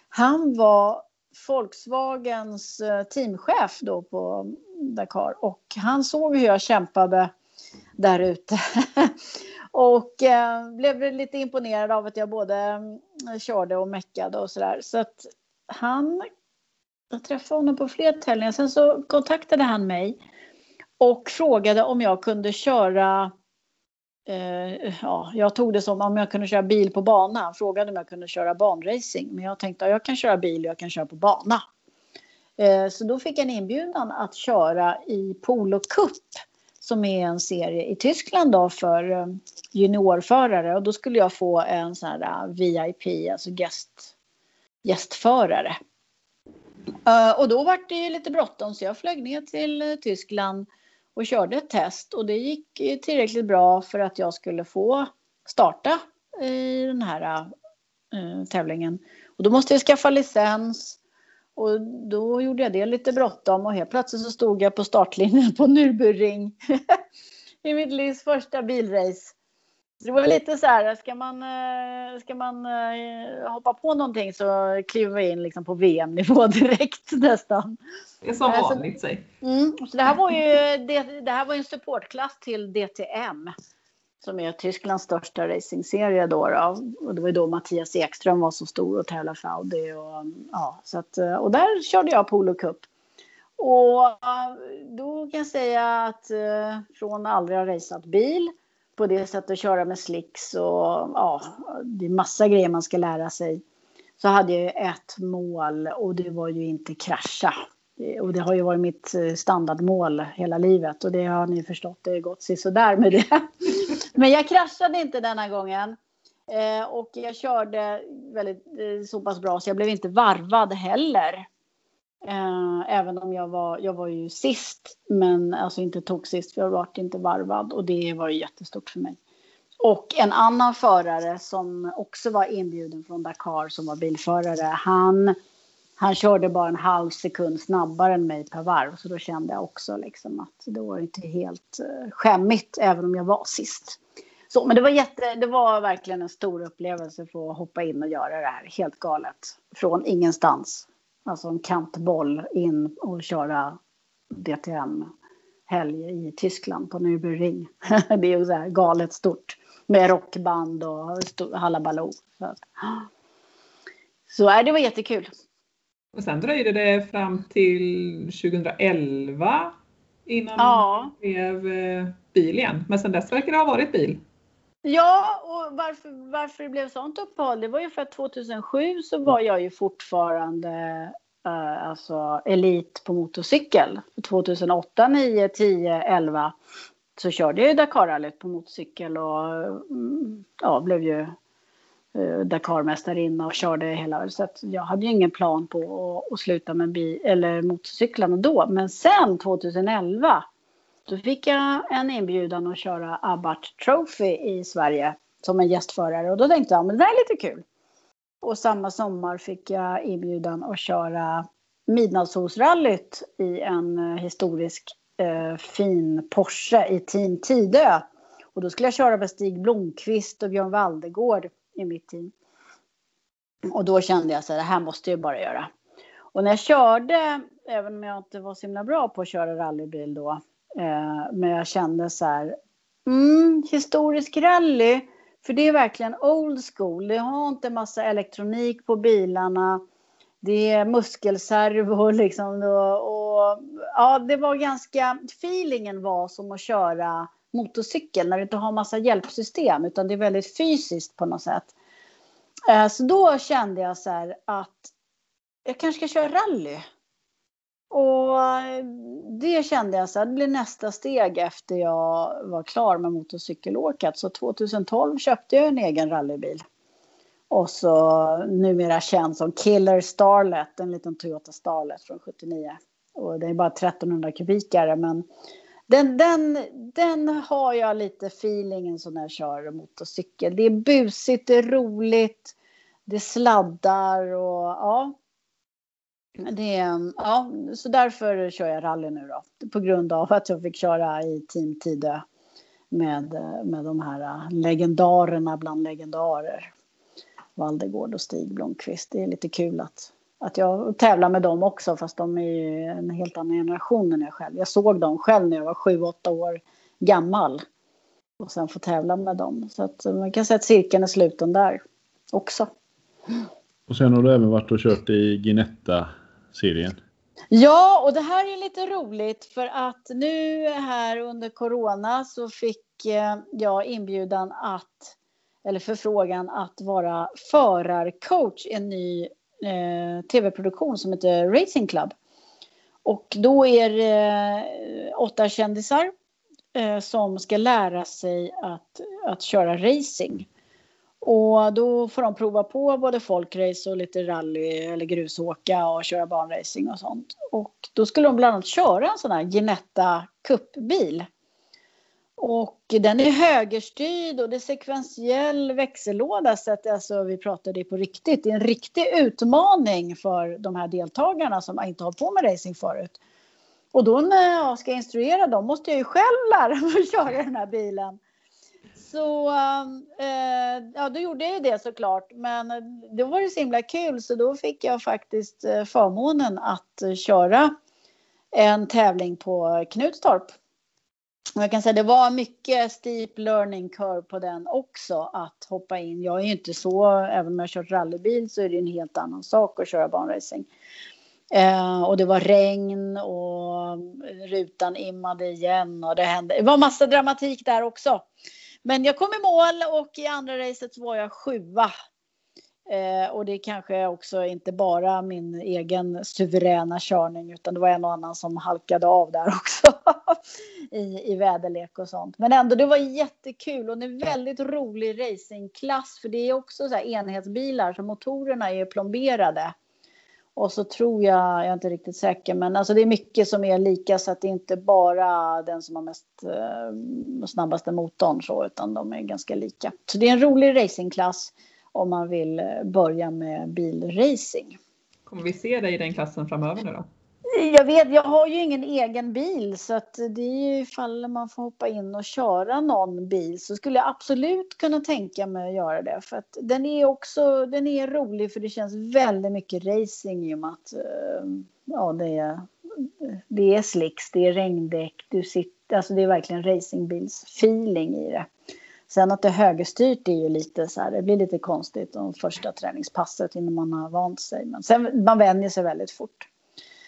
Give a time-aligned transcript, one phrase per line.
[0.09, 1.03] Han var
[1.49, 4.47] Volkswagens eh, teamchef då på
[4.97, 7.31] Dakar och han såg hur jag kämpade
[7.97, 8.59] där ute.
[9.71, 12.57] Och eh, blev lite imponerad av att jag både
[13.33, 14.79] eh, körde och meckade och sådär.
[14.83, 15.27] Så att
[15.67, 16.23] han,
[17.11, 18.53] jag träffade honom på fler tävlingar.
[18.53, 20.19] Sen så kontaktade han mig
[20.99, 23.33] och frågade om jag kunde köra
[24.29, 27.41] eh, ja, jag tog det som om jag kunde köra bil på bana.
[27.41, 29.29] Han frågade om jag kunde köra banracing.
[29.33, 31.63] Men jag tänkte att jag kan köra bil och jag kan köra på bana.
[32.57, 36.23] Eh, så då fick jag en inbjudan att köra i Polo Cup
[36.81, 39.27] som är en serie i Tyskland då för eh,
[39.73, 44.17] juniorförare och då skulle jag få en sån här eh, VIP, alltså gäst,
[44.83, 45.77] gästförare.
[46.89, 50.67] Uh, och då var det ju lite bråttom så jag flög ner till Tyskland
[51.19, 55.07] och körde ett test och det gick eh, tillräckligt bra för att jag skulle få
[55.49, 56.01] starta
[56.43, 57.41] i den här
[58.15, 58.99] eh, tävlingen.
[59.37, 60.99] Och då måste jag skaffa licens
[61.55, 65.55] och då gjorde jag det lite bråttom och helt plötsligt så stod jag på startlinjen
[65.55, 66.53] på Nürburgring
[67.63, 69.35] i mitt livs första bilrace.
[70.01, 74.83] Det var lite så här, ska man, eh, ska man eh, hoppa på någonting så
[74.89, 77.77] kliver vi in liksom på VM-nivå direkt nästan.
[78.21, 79.25] Det är som vanligt säg.
[79.43, 83.51] Mm, så det här var ju det, det här var en supportklass till DTM
[84.25, 86.77] som är Tysklands största racingserie då, då.
[87.01, 89.93] Och det var ju då Mattias Ekström var så stor och tävlade för Audi.
[89.93, 92.79] Och, ja, så att, och där körde jag Polo Cup.
[93.57, 94.19] Och
[94.85, 98.51] då kan jag säga att eh, från aldrig ha raceat bil
[98.99, 101.43] på det sättet att köra med slicks och ja,
[101.85, 103.63] det är massa grejer man ska lära sig.
[104.17, 107.55] Så hade jag ju ett mål och det var ju inte krascha.
[108.21, 111.99] Och det har ju varit mitt eh, standardmål hela livet och det har ni förstått,
[112.03, 113.25] det har gått sådär med det.
[114.15, 115.97] Men jag kraschade inte denna gången.
[116.51, 118.03] Eh, och jag körde
[118.35, 121.47] väldigt, eh, så pass bra så jag blev inte varvad heller.
[122.27, 126.61] Eh, även om jag var, jag var ju sist, men alltså inte tog sist för
[126.61, 129.17] jag var inte varvad och det var ju jättestort för mig.
[129.79, 135.35] Och en annan förare som också var inbjuden från Dakar som var bilförare, han,
[135.95, 138.97] han körde bara en halv sekund snabbare än mig per varv.
[138.97, 143.15] Så då kände jag också liksom att det var inte helt eh, skämmigt även om
[143.15, 144.01] jag var sist.
[144.49, 148.03] Så, men det var, jätte, det var verkligen en stor upplevelse för att hoppa in
[148.03, 148.65] och göra det här.
[148.65, 149.59] Helt galet.
[149.77, 150.89] Från ingenstans.
[151.29, 153.79] Alltså en kantboll in och köra
[154.35, 157.67] DTM-helg i Tyskland på Nürburgring.
[158.09, 159.57] det är ju så här galet stort.
[159.87, 161.19] Med rockband och
[161.55, 162.11] halabaloo.
[162.39, 162.55] Så,
[164.27, 165.29] så äh, det var jättekul.
[166.17, 169.73] Och sen dröjde det fram till 2011
[170.25, 171.11] innan ja.
[171.21, 172.85] det blev eh, bil igen.
[172.89, 174.19] Men sen dess verkar det ha varit bil.
[174.91, 179.19] Ja, och varför, varför det blev sånt uppehåll, det var ju för att 2007 så
[179.19, 180.69] var jag ju fortfarande
[181.47, 184.01] uh, alltså elit på motorcykel.
[184.23, 186.53] 2008, 9, 10, 11
[187.21, 189.55] så körde jag ju Dakarrallyt på motorcykel och
[189.91, 191.27] mm, ja, blev ju
[192.19, 194.29] uh, Dakarmästarinna och körde hela.
[194.29, 195.79] Så att jag hade ju ingen plan på
[196.19, 198.67] att, att sluta med bil, eller motorcyklarna då.
[198.69, 200.45] Men sen 2011
[201.09, 206.37] då fick jag en inbjudan att köra Abarth Trophy i Sverige som en gästförare och
[206.37, 207.63] då tänkte jag, men det här är lite kul.
[208.41, 211.49] Och samma sommar fick jag inbjudan att köra
[211.87, 214.85] Midnattssolsrallyt i en eh, historisk
[215.17, 218.01] eh, fin Porsche i Team Tidö.
[218.55, 222.33] Och då skulle jag köra med Stig Blomqvist och Björn Valdegård i mitt team.
[223.73, 225.69] Och då kände jag så här, det här måste jag bara göra.
[226.19, 229.57] Och när jag körde, även om jag inte var så himla bra på att köra
[229.57, 230.41] rallybil då,
[230.79, 232.57] eh, men jag kände så här,
[233.07, 235.01] mm, historisk rally,
[235.47, 237.09] för det är verkligen old school.
[237.09, 239.81] Det har inte massa elektronik på bilarna.
[240.41, 242.63] Det är muskelservo liksom.
[242.63, 243.63] Och, och,
[243.95, 248.99] ja, det var ganska, feelingen var som att köra motorcykel när du inte har massa
[248.99, 251.65] hjälpsystem utan det är väldigt fysiskt på något sätt.
[252.71, 254.93] Eh, så då kände jag så här att
[255.65, 256.79] jag kanske ska köra rally.
[257.89, 258.85] Och eh,
[259.41, 264.19] det kände jag så här, det blir nästa steg efter jag var klar med motorcykelåket.
[264.19, 266.63] Så 2012 köpte jag en egen rallybil.
[267.49, 272.71] Och så numera känd som Killer Starlet, en liten Toyota Starlet från 79.
[273.15, 275.25] Och det är bara 1300 kubikare men
[275.87, 276.59] den, den,
[276.95, 280.57] den har jag lite feelingen som när jag kör motorcykel.
[280.57, 282.55] Det är busigt, det är roligt,
[283.05, 285.13] det sladdar och ja.
[286.39, 289.69] Det, mm, ja, så därför kör jag rally nu då.
[289.69, 292.21] På grund av att jag fick köra i Team Tidö
[292.89, 293.33] med,
[293.65, 296.73] med de här äh, legendarerna bland legendarer.
[297.55, 299.11] Valdegård och Stig Blomqvist.
[299.13, 302.85] Det är lite kul att, att jag tävlar med dem också fast de är ju
[302.85, 304.57] en helt annan generation än jag själv.
[304.57, 306.61] Jag såg dem själv när jag var sju, åtta år
[306.99, 307.61] gammal.
[308.37, 309.69] Och sen få tävla med dem.
[309.71, 311.83] Så att äh, man kan säga att cirkeln är sluten där
[312.33, 312.67] också.
[313.89, 316.09] Och sen har du även varit och kört i Ginetta
[316.53, 317.01] serien.
[317.49, 323.07] Ja, och det här är lite roligt för att nu här under corona så fick
[323.07, 325.17] eh, jag inbjudan att,
[325.69, 329.23] eller förfrågan att vara förarcoach i en ny
[329.65, 332.15] eh, tv-produktion som heter Racing Club.
[333.03, 336.13] Och då är det eh, åtta kändisar
[336.73, 340.49] eh, som ska lära sig att, att köra racing.
[341.21, 346.27] Och då får de prova på både folkrace och lite rally eller grusåka och köra
[346.27, 347.37] banracing och sånt.
[347.53, 351.25] Och då skulle de bland annat köra en sån här Ginetta Cup-bil.
[352.41, 357.85] Och den är högerstyrd och det är sekventiell växellåda så att alltså, vi pratar det
[357.85, 358.45] på riktigt.
[358.45, 362.75] Det är en riktig utmaning för de här deltagarna som inte har på med racing
[362.75, 363.21] förut.
[363.93, 367.43] Och då när jag ska instruera dem måste jag ju själv lära mig att köra
[367.43, 368.19] den här bilen.
[369.11, 372.33] Så um, eh, ja, då gjorde jag det såklart.
[372.35, 372.69] Men
[373.17, 377.75] då var det så himla kul så då fick jag faktiskt eh, förmånen att köra
[378.57, 380.47] en tävling på Knutstorp.
[381.55, 385.99] Och jag kan säga det var mycket steep learning curve på den också att hoppa
[385.99, 386.23] in.
[386.23, 388.87] Jag är ju inte så, även om jag har kört rallybil så är det en
[388.87, 390.65] helt annan sak att köra banracing.
[391.55, 393.99] Eh, och det var regn och
[394.49, 396.55] rutan immade igen och det hände.
[396.55, 398.23] Det var massa dramatik där också.
[398.89, 401.93] Men jag kom i mål och i andra racet var jag sjua.
[402.91, 407.89] Eh, och det är kanske också inte bara min egen suveräna körning utan det var
[407.89, 409.93] en och annan som halkade av där också
[410.91, 412.39] i, i väderlek och sånt.
[412.39, 416.95] Men ändå, det var jättekul och en väldigt rolig racingklass för det är också så
[416.95, 419.75] här enhetsbilar så motorerna är plomberade.
[420.59, 423.65] Och så tror jag, jag är inte riktigt säker, men alltså det är mycket som
[423.65, 428.43] är lika så att det är inte bara den som har mest eh, snabbaste motorn
[428.43, 429.93] så, utan de är ganska lika.
[430.07, 431.53] Så det är en rolig racingklass
[431.93, 434.79] om man vill eh, börja med bilracing.
[435.25, 437.05] Kommer vi se dig i den klassen framöver nu då?
[437.73, 441.49] Jag vet, jag har ju ingen egen bil så att det är ju ifall man
[441.49, 445.75] får hoppa in och köra någon bil så skulle jag absolut kunna tänka mig att
[445.75, 446.21] göra det.
[446.23, 450.55] För att den är också, den är rolig för det känns väldigt mycket racing i
[450.55, 451.45] och med att eh,
[451.85, 452.61] ja, det, är,
[453.49, 458.47] det är slicks, det är regndäck, du sitter, alltså det är verkligen racingbilsfeeling i det.
[459.09, 462.35] Sen att det är högerstyrt är ju lite så här, det blir lite konstigt de
[462.35, 464.65] första träningspasset innan man har vant sig.
[464.65, 466.49] Men sen, man vänjer sig väldigt fort.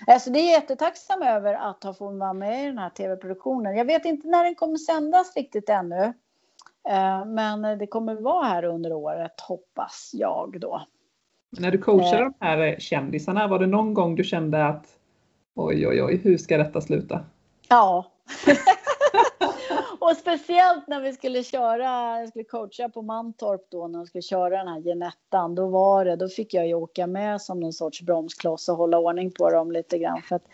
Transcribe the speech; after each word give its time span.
Alltså 0.06 0.30
det 0.30 0.38
är 0.38 0.50
jättetacksam 0.50 1.22
över 1.22 1.54
att 1.54 1.84
ha 1.84 1.94
fått 1.94 2.18
vara 2.18 2.32
med 2.32 2.62
i 2.62 2.66
den 2.66 2.78
här 2.78 2.90
tv-produktionen. 2.90 3.76
Jag 3.76 3.84
vet 3.84 4.04
inte 4.04 4.28
när 4.28 4.44
den 4.44 4.54
kommer 4.54 4.76
sändas 4.76 5.36
riktigt 5.36 5.68
ännu. 5.68 6.12
Eh, 6.88 7.24
men 7.24 7.78
det 7.78 7.86
kommer 7.86 8.14
vara 8.14 8.44
här 8.44 8.64
under 8.64 8.92
året 8.92 9.40
hoppas 9.40 10.10
jag 10.12 10.60
då. 10.60 10.86
När 11.58 11.70
du 11.70 11.78
coachade 11.78 12.22
eh. 12.22 12.30
de 12.38 12.46
här 12.46 12.76
kändisarna, 12.78 13.48
var 13.48 13.58
det 13.58 13.66
någon 13.66 13.94
gång 13.94 14.14
du 14.14 14.24
kände 14.24 14.66
att 14.66 14.86
oj, 15.54 15.88
oj, 15.88 16.02
oj, 16.02 16.20
hur 16.24 16.38
ska 16.38 16.58
detta 16.58 16.80
sluta? 16.80 17.24
Ja. 17.68 18.12
och 20.10 20.16
speciellt 20.16 20.86
när 20.86 21.00
vi 21.00 21.12
skulle 21.12 21.44
köra, 21.44 22.20
jag 22.20 22.28
skulle 22.28 22.44
coacha 22.44 22.88
på 22.88 23.02
Mantorp 23.02 23.66
då 23.68 23.88
när 23.88 23.98
de 23.98 24.06
skulle 24.06 24.22
köra 24.22 24.58
den 24.58 24.68
här 24.68 24.80
Genettan. 24.80 25.54
Då 25.54 25.66
var 25.66 26.04
det, 26.04 26.16
då 26.16 26.28
fick 26.28 26.54
jag 26.54 26.66
ju 26.66 26.74
åka 26.74 27.06
med 27.06 27.42
som 27.42 27.60
någon 27.60 27.72
sorts 27.72 28.02
bromskloss 28.02 28.68
och 28.68 28.76
hålla 28.76 28.98
ordning 28.98 29.30
på 29.30 29.50
dem 29.50 29.72
lite 29.72 29.98
grann. 29.98 30.22
För 30.22 30.36
att 30.36 30.44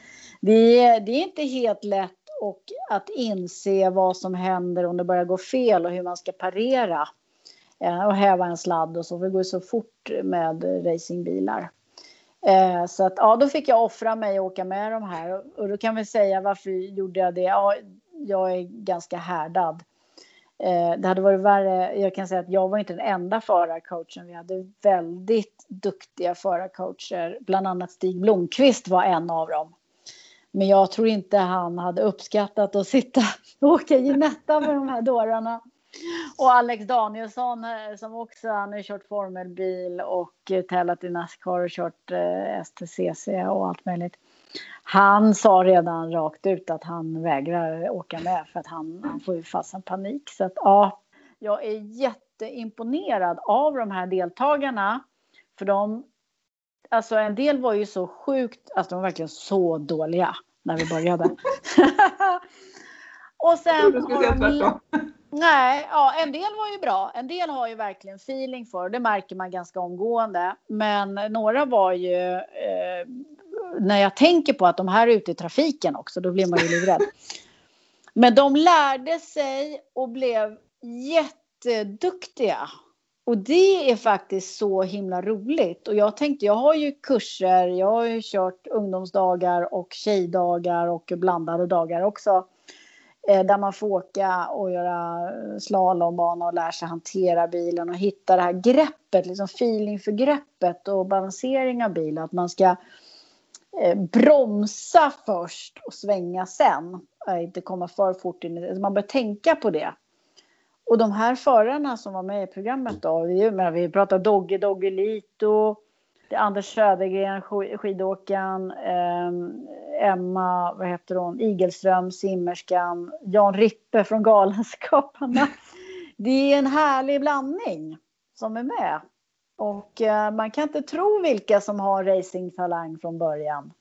det, 0.41 0.99
det 0.99 1.13
är 1.13 1.23
inte 1.23 1.43
helt 1.43 1.85
lätt 1.85 2.11
och 2.43 2.63
att 2.91 3.09
inse 3.17 3.91
vad 3.91 4.17
som 4.17 4.35
händer 4.35 4.87
om 4.87 4.97
det 4.97 5.05
börjar 5.05 5.25
gå 5.25 5.39
fel 5.39 5.87
och 5.87 5.93
hur 5.93 6.03
man 6.03 6.17
ska 6.17 6.33
parera 6.33 7.09
eh, 7.81 8.07
och 8.07 8.15
häva 8.15 8.47
en 8.47 8.57
sladd 8.57 8.97
och 8.97 9.07
så. 9.07 9.19
För 9.19 9.25
det 9.25 9.31
går 9.31 9.41
ju 9.41 9.45
så 9.45 9.61
fort 9.61 10.11
med 10.23 10.87
racingbilar. 10.87 11.71
Eh, 12.47 12.87
så 12.87 13.07
att 13.07 13.15
ja, 13.17 13.37
då 13.37 13.49
fick 13.49 13.69
jag 13.69 13.85
offra 13.85 14.17
mig 14.17 14.41
och 14.41 14.47
åka 14.47 14.65
med 14.65 14.93
de 14.93 15.03
här. 15.03 15.43
Och 15.61 15.69
då 15.69 15.77
kan 15.77 15.95
vi 15.95 16.05
säga 16.05 16.41
varför 16.41 16.71
gjorde 16.71 17.21
jag 17.21 17.35
det? 17.35 17.41
Ja, 17.41 17.75
jag 18.19 18.53
är 18.53 18.63
ganska 18.63 19.17
härdad. 19.17 19.83
Eh, 20.59 21.01
det 21.01 21.09
hade 21.09 21.21
varit 21.21 21.41
värre. 21.41 21.99
Jag 21.99 22.15
kan 22.15 22.29
säga 22.29 22.41
att 22.41 22.51
jag 22.51 22.69
var 22.69 22.79
inte 22.79 22.93
den 22.93 23.07
enda 23.07 23.41
förarcoachen. 23.41 24.27
Vi 24.27 24.33
hade 24.33 24.71
väldigt 24.83 25.67
duktiga 25.69 26.35
förarcoacher. 26.35 27.39
Bland 27.41 27.67
annat 27.67 27.91
Stig 27.91 28.21
Blomqvist 28.21 28.89
var 28.89 29.03
en 29.03 29.31
av 29.31 29.49
dem. 29.49 29.75
Men 30.51 30.69
jag 30.69 30.91
tror 30.91 31.09
inte 31.09 31.39
han 31.39 31.79
hade 31.79 32.03
uppskattat 32.03 32.77
att 32.77 32.87
sitta 32.87 33.21
och 33.61 33.69
åka 33.69 33.97
Ginetta 33.97 34.61
med 34.61 34.75
de 34.75 34.89
här 34.89 35.03
dårarna. 35.03 35.61
Och 36.39 36.53
Alex 36.53 36.87
Danielsson 36.87 37.65
eh, 37.65 37.97
som 37.99 38.15
också 38.15 38.49
han 38.49 38.73
har 38.73 38.83
kört 38.83 39.09
formelbil 39.09 40.01
och 40.01 40.51
eh, 40.51 40.63
tävlat 40.63 41.05
i 41.05 41.09
Nascar 41.09 41.61
och 41.61 41.71
kört 41.71 42.11
eh, 42.11 42.63
STCC 42.65 43.29
och 43.29 43.69
allt 43.69 43.85
möjligt. 43.85 44.17
Han 44.83 45.35
sa 45.35 45.51
redan 45.51 46.13
rakt 46.13 46.47
ut 46.47 46.71
att 46.71 46.85
han 46.85 47.23
vägrar 47.23 47.91
åka 47.91 48.21
med 48.21 48.47
för 48.53 48.61
att 48.61 48.67
han, 48.67 49.03
han 49.05 49.21
får 49.21 49.35
ju 49.35 49.43
fasen 49.43 49.83
panik. 49.83 50.31
Så 50.31 50.45
att 50.45 50.53
ja, 50.57 51.01
jag 51.39 51.65
är 51.65 51.81
jätteimponerad 51.81 53.39
av 53.43 53.75
de 53.75 53.91
här 53.91 54.07
deltagarna. 54.07 55.01
För 55.59 55.65
de, 55.65 56.05
alltså 56.91 57.17
en 57.17 57.35
del 57.35 57.61
var 57.61 57.73
ju 57.73 57.87
så 57.87 58.07
sjukt, 58.07 58.71
alltså 58.77 58.91
de 58.91 58.97
var 58.97 59.03
verkligen 59.03 59.29
så 59.29 59.79
dåliga 59.79 60.37
när 60.63 60.77
vi 60.77 60.87
började. 60.87 61.25
och 63.37 63.59
sen 63.59 63.93
du 63.93 64.03
skulle 64.03 64.19
säga 64.19 64.33
tvärtom. 64.33 64.81
Nej, 65.31 65.89
ja, 65.91 66.15
en 66.23 66.33
del 66.33 66.41
var 66.57 66.73
ju 66.73 66.79
bra. 66.79 67.13
En 67.15 67.29
del 67.29 67.51
har 67.51 67.69
ju 67.69 67.75
verkligen 67.75 68.17
feeling 68.17 68.67
för 68.67 68.89
det 68.89 68.99
märker 68.99 69.37
man 69.37 69.51
ganska 69.51 69.81
omgående. 69.81 70.57
Men 70.69 71.15
några 71.15 71.65
var 71.65 71.93
ju 71.93 72.33
eh, 72.33 73.07
när 73.81 74.01
jag 74.01 74.17
tänker 74.17 74.53
på 74.53 74.67
att 74.67 74.77
de 74.77 74.89
här 74.89 75.09
är 75.09 75.13
ute 75.13 75.31
i 75.31 75.35
trafiken 75.35 75.97
också, 75.97 76.21
då 76.21 76.33
blir 76.33 76.47
man 76.47 76.59
ju 76.59 76.69
livrädd. 76.69 77.03
Men 78.15 78.35
de 78.35 78.57
lärde 78.57 79.19
sig 79.19 79.81
och 79.95 80.09
blev 80.09 80.57
jätteduktiga. 80.83 82.59
Och 83.27 83.39
det 83.39 83.91
är 83.91 83.97
faktiskt 83.97 84.59
så 84.59 84.83
himla 84.83 85.23
roligt. 85.23 85.89
Och 85.89 85.95
jag 85.95 86.17
tänkte, 86.17 86.47
jag 86.47 86.55
har 86.55 86.75
ju 86.75 86.93
kurser, 86.93 87.69
jag 87.69 87.91
har 87.91 88.05
ju 88.05 88.21
kört 88.25 88.67
ungdomsdagar 88.67 89.75
och 89.75 89.89
tjejdagar 89.93 90.87
och 90.87 91.13
blandade 91.17 91.67
dagar 91.67 92.03
också. 92.03 92.47
Eh, 93.29 93.45
där 93.45 93.59
man 93.59 93.73
får 93.73 93.89
åka 93.89 94.47
och 94.47 94.71
göra 94.71 95.31
slalombana 95.61 96.47
och 96.47 96.55
lära 96.55 96.73
sig 96.73 96.89
hantera 96.89 97.49
bilen 97.49 97.89
och 97.89 97.97
hitta 97.97 98.37
det 98.37 98.43
här 98.43 98.53
greppet, 98.53 99.27
liksom 99.27 99.45
feeling 99.45 99.99
för 99.99 100.13
greppet 100.13 100.89
och 100.89 101.07
balansering 101.07 101.85
av 101.85 101.93
bilen. 101.93 102.25
Att 102.25 102.33
man 102.33 102.49
ska 102.49 102.77
Eh, 103.81 103.95
bromsa 103.95 105.13
först 105.27 105.79
och 105.87 105.95
svänga 105.95 106.47
sen. 106.47 107.01
Eh, 107.29 107.43
inte 107.43 107.61
komma 107.61 107.89
för 107.89 108.15
fort 108.15 108.45
in. 108.45 108.65
Alltså, 108.65 108.81
man 108.81 108.95
bör 108.95 109.03
tänka 109.03 109.57
på 109.57 109.71
det. 109.71 109.95
Och 110.91 110.99
de 110.99 111.13
här 111.13 111.35
förarna 111.35 111.97
som 111.97 112.13
var 112.13 112.23
med 112.23 112.43
i 112.43 112.47
programmet 112.47 113.03
då, 113.03 113.25
vi, 113.25 113.51
vi 113.73 113.89
pratar 113.89 114.19
Dogge 114.19 114.59
Doggelito, 114.59 115.77
det 116.29 116.37
är 116.37 116.41
Anders 116.41 116.75
Södergren, 116.75 117.43
skidåkaren, 117.79 118.71
eh, 118.71 120.11
Emma, 120.11 120.75
vad 120.75 120.89
heter 120.89 121.15
hon, 121.15 121.41
Igelström, 121.41 122.13
simmerskan, 122.13 123.13
Jan 123.23 123.55
Rippe 123.55 124.05
från 124.05 124.23
Galenskaparna. 124.23 125.49
Det 126.17 126.53
är 126.53 126.59
en 126.59 126.67
härlig 126.67 127.21
blandning 127.21 127.99
som 128.35 128.57
är 128.57 128.63
med. 128.63 129.01
Och 129.57 130.03
eh, 130.03 130.31
man 130.31 130.51
kan 130.51 130.63
inte 130.63 130.83
tro 130.83 131.21
vilka 131.23 131.61
som 131.61 131.81
har 131.81 132.05
racingtalang 132.05 132.99
från 132.99 133.19
början. 133.19 133.73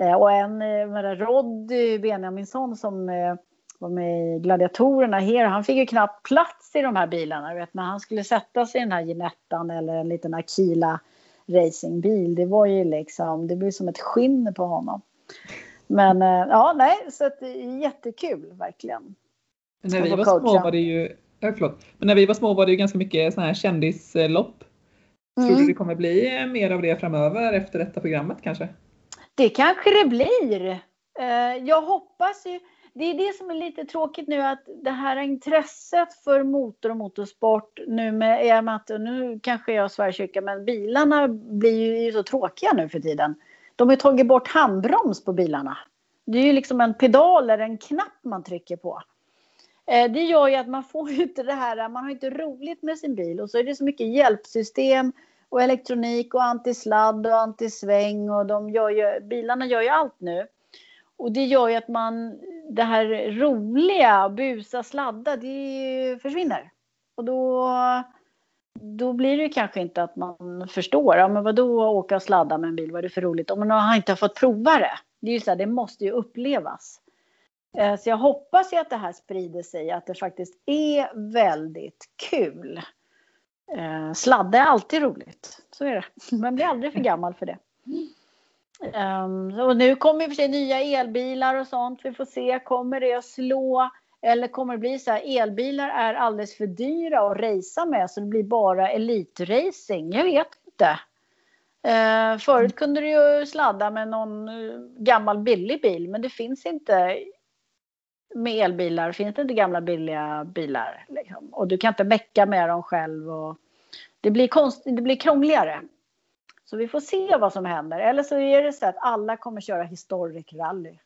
Eh, 0.00 0.14
och 0.14 0.32
en, 0.32 0.62
eh, 0.62 1.16
Roddy 1.16 1.98
Benjaminsson 1.98 2.76
som 2.76 3.08
eh, 3.08 3.34
var 3.78 3.88
med 3.88 4.36
i 4.36 4.38
Gladiatorerna 4.38 5.18
här, 5.18 5.44
han 5.44 5.64
fick 5.64 5.76
ju 5.76 5.86
knappt 5.86 6.28
plats 6.28 6.76
i 6.76 6.82
de 6.82 6.96
här 6.96 7.06
bilarna. 7.06 7.54
Vet, 7.54 7.74
när 7.74 7.82
han 7.82 8.00
skulle 8.00 8.24
sätta 8.24 8.66
sig 8.66 8.80
i 8.80 8.84
den 8.84 8.92
här 8.92 9.02
Ginettan 9.02 9.70
eller 9.70 9.94
en 9.94 10.08
liten 10.08 10.34
Akila 10.34 11.00
racingbil. 11.46 12.34
Det 12.34 12.46
var 12.46 12.66
ju 12.66 12.84
liksom, 12.84 13.48
det 13.48 13.56
blev 13.56 13.70
som 13.70 13.88
ett 13.88 13.98
skinn 13.98 14.54
på 14.56 14.64
honom. 14.64 15.00
Men 15.86 16.20
ja, 16.20 16.74
nej, 16.76 16.96
så 17.10 17.26
att 17.26 17.40
det 17.40 17.46
är 17.46 17.78
jättekul 17.78 18.52
verkligen. 18.52 19.14
När 19.82 20.02
vi 20.02 20.10
var 20.10 20.24
små 20.24 20.62
var 20.62 20.70
det 20.70 20.78
ju, 20.78 21.16
ja, 21.40 21.52
förlåt, 21.52 21.84
men 21.98 22.06
när 22.06 22.14
vi 22.14 22.26
var 22.26 22.34
små 22.34 22.54
var 22.54 22.66
det 22.66 22.72
ju 22.72 22.76
ganska 22.76 22.98
mycket 22.98 23.34
sådana 23.34 23.46
här 23.46 23.54
kändislopp. 23.54 24.64
Mm. 25.36 25.48
Tror 25.48 25.58
du 25.58 25.66
det 25.66 25.74
kommer 25.74 25.94
bli 25.94 26.46
mer 26.46 26.70
av 26.70 26.82
det 26.82 27.00
framöver 27.00 27.52
efter 27.52 27.78
detta 27.78 28.00
programmet 28.00 28.38
kanske? 28.42 28.68
Det 29.34 29.48
kanske 29.48 30.02
det 30.02 30.08
blir. 30.08 30.70
Eh, 31.18 31.64
jag 31.64 31.82
hoppas 31.82 32.46
ju. 32.46 32.60
Det 32.94 33.04
är 33.04 33.14
det 33.14 33.36
som 33.38 33.50
är 33.50 33.54
lite 33.54 33.84
tråkigt 33.84 34.28
nu 34.28 34.42
att 34.42 34.64
det 34.82 34.90
här 34.90 35.16
intresset 35.16 36.14
för 36.24 36.42
motor 36.42 36.90
och 36.90 36.96
motorsport 36.96 37.80
nu 37.86 38.12
med, 38.12 38.46
är 38.46 38.62
med 38.62 38.76
att 38.76 38.88
nu 38.88 39.40
kanske 39.42 39.72
jag 39.72 39.90
Sverigekyrka 39.90 40.40
men 40.40 40.64
bilarna 40.64 41.28
blir 41.28 42.04
ju 42.04 42.12
så 42.12 42.22
tråkiga 42.22 42.72
nu 42.72 42.88
för 42.88 43.00
tiden. 43.00 43.34
De 43.76 43.88
har 43.88 43.96
tagit 43.96 44.26
bort 44.26 44.48
handbroms 44.48 45.24
på 45.24 45.32
bilarna. 45.32 45.78
Det 46.26 46.38
är 46.38 46.42
ju 46.42 46.52
liksom 46.52 46.80
en 46.80 46.94
pedal 46.94 47.50
eller 47.50 47.64
en 47.64 47.78
knapp 47.78 48.24
man 48.24 48.42
trycker 48.42 48.76
på. 48.76 49.02
Eh, 49.86 50.12
det 50.12 50.22
gör 50.22 50.48
ju 50.48 50.54
att 50.54 50.68
man 50.68 50.84
får 50.84 51.10
ju 51.10 51.22
inte 51.22 51.42
det 51.42 51.52
här, 51.52 51.88
man 51.88 52.04
har 52.04 52.10
inte 52.10 52.30
roligt 52.30 52.82
med 52.82 52.98
sin 52.98 53.14
bil 53.14 53.40
och 53.40 53.50
så 53.50 53.58
är 53.58 53.64
det 53.64 53.74
så 53.74 53.84
mycket 53.84 54.06
hjälpsystem 54.06 55.12
och 55.48 55.62
elektronik 55.62 56.34
och 56.34 56.42
antisladd 56.42 57.26
och 57.26 57.40
antisväng 57.40 58.30
och 58.30 58.46
de 58.46 58.70
gör 58.70 58.90
ju, 58.90 59.20
bilarna 59.20 59.66
gör 59.66 59.82
ju 59.82 59.88
allt 59.88 60.14
nu. 60.18 60.46
Och 61.16 61.32
det 61.32 61.44
gör 61.44 61.68
ju 61.68 61.74
att 61.74 61.88
man, 61.88 62.40
det 62.70 62.82
här 62.82 63.30
roliga, 63.30 64.28
busa, 64.28 64.82
sladda, 64.82 65.36
det 65.36 66.18
försvinner. 66.22 66.70
Och 67.14 67.24
då, 67.24 67.68
då 68.80 69.12
blir 69.12 69.38
det 69.38 69.48
kanske 69.48 69.80
inte 69.80 70.02
att 70.02 70.16
man 70.16 70.68
förstår, 70.68 71.16
ja 71.16 71.28
men 71.28 71.44
vadå 71.44 71.84
åka 71.84 72.16
och 72.16 72.22
sladda 72.22 72.58
med 72.58 72.68
en 72.68 72.76
bil, 72.76 72.92
vad 72.92 72.98
är 72.98 73.02
det 73.02 73.08
för 73.08 73.20
roligt? 73.20 73.50
Om 73.50 73.58
man 73.58 73.70
har 73.70 73.96
inte 73.96 74.16
fått 74.16 74.34
prova 74.34 74.78
det. 74.78 74.98
Det 75.20 75.30
är 75.30 75.32
ju 75.32 75.40
så 75.40 75.50
här, 75.50 75.56
det 75.56 75.66
måste 75.66 76.04
ju 76.04 76.10
upplevas. 76.10 77.00
Eh, 77.74 77.96
så 77.96 78.08
jag 78.10 78.16
hoppas 78.16 78.72
ju 78.72 78.76
att 78.76 78.90
det 78.90 78.96
här 78.96 79.12
sprider 79.12 79.62
sig, 79.62 79.90
att 79.90 80.06
det 80.06 80.14
faktiskt 80.14 80.54
är 80.66 81.32
väldigt 81.32 82.04
kul. 82.30 82.80
Eh, 83.76 84.12
sladda 84.12 84.58
är 84.58 84.64
alltid 84.64 85.02
roligt, 85.02 85.62
så 85.70 85.84
är 85.84 85.94
det. 85.94 86.36
Man 86.36 86.54
blir 86.54 86.64
aldrig 86.64 86.92
för 86.92 87.00
gammal 87.10 87.34
för 87.34 87.46
det. 87.46 87.58
Um, 88.78 89.60
och 89.60 89.76
nu 89.76 89.96
kommer 89.96 90.24
i 90.24 90.26
och 90.26 90.30
för 90.30 90.34
sig 90.34 90.48
nya 90.48 90.80
elbilar 90.80 91.54
och 91.54 91.66
sånt. 91.66 92.00
Vi 92.04 92.12
får 92.12 92.24
se, 92.24 92.60
kommer 92.64 93.00
det 93.00 93.14
att 93.14 93.24
slå? 93.24 93.90
Eller 94.22 94.48
kommer 94.48 94.74
det 94.74 94.78
bli 94.78 94.98
så 94.98 95.10
här, 95.10 95.40
elbilar 95.42 95.88
är 95.88 96.14
alldeles 96.14 96.56
för 96.56 96.66
dyra 96.66 97.30
att 97.30 97.36
racea 97.36 97.84
med 97.84 98.10
så 98.10 98.20
det 98.20 98.26
blir 98.26 98.42
bara 98.42 98.90
elitracing? 98.90 100.12
Jag 100.12 100.24
vet 100.24 100.48
inte. 100.66 100.98
Uh, 101.86 102.38
förut 102.38 102.76
kunde 102.76 103.00
du 103.00 103.08
ju 103.08 103.46
sladda 103.46 103.90
med 103.90 104.08
någon 104.08 104.48
uh, 104.48 104.88
gammal 104.98 105.38
billig 105.38 105.82
bil 105.82 106.08
men 106.08 106.22
det 106.22 106.28
finns 106.28 106.66
inte 106.66 107.18
med 108.34 108.64
elbilar, 108.64 109.12
finns 109.12 109.34
det 109.34 109.42
inte 109.42 109.54
gamla 109.54 109.80
billiga 109.80 110.44
bilar. 110.44 111.04
Liksom. 111.08 111.48
Och 111.52 111.68
du 111.68 111.78
kan 111.78 111.88
inte 111.88 112.04
mecka 112.04 112.46
med 112.46 112.68
dem 112.68 112.82
själv. 112.82 113.30
Och 113.30 113.56
det, 114.20 114.30
blir 114.30 114.48
konst, 114.48 114.82
det 114.84 115.02
blir 115.02 115.16
krångligare. 115.16 115.82
Så 116.64 116.76
vi 116.76 116.88
får 116.88 117.00
se 117.00 117.36
vad 117.36 117.52
som 117.52 117.64
händer. 117.64 118.00
Eller 118.00 118.22
så 118.22 118.38
är 118.38 118.62
det 118.62 118.72
så 118.72 118.86
att 118.86 118.96
alla 118.98 119.36
kommer 119.36 119.60
köra 119.60 119.82
historic 119.82 120.52
rally. 120.52 120.98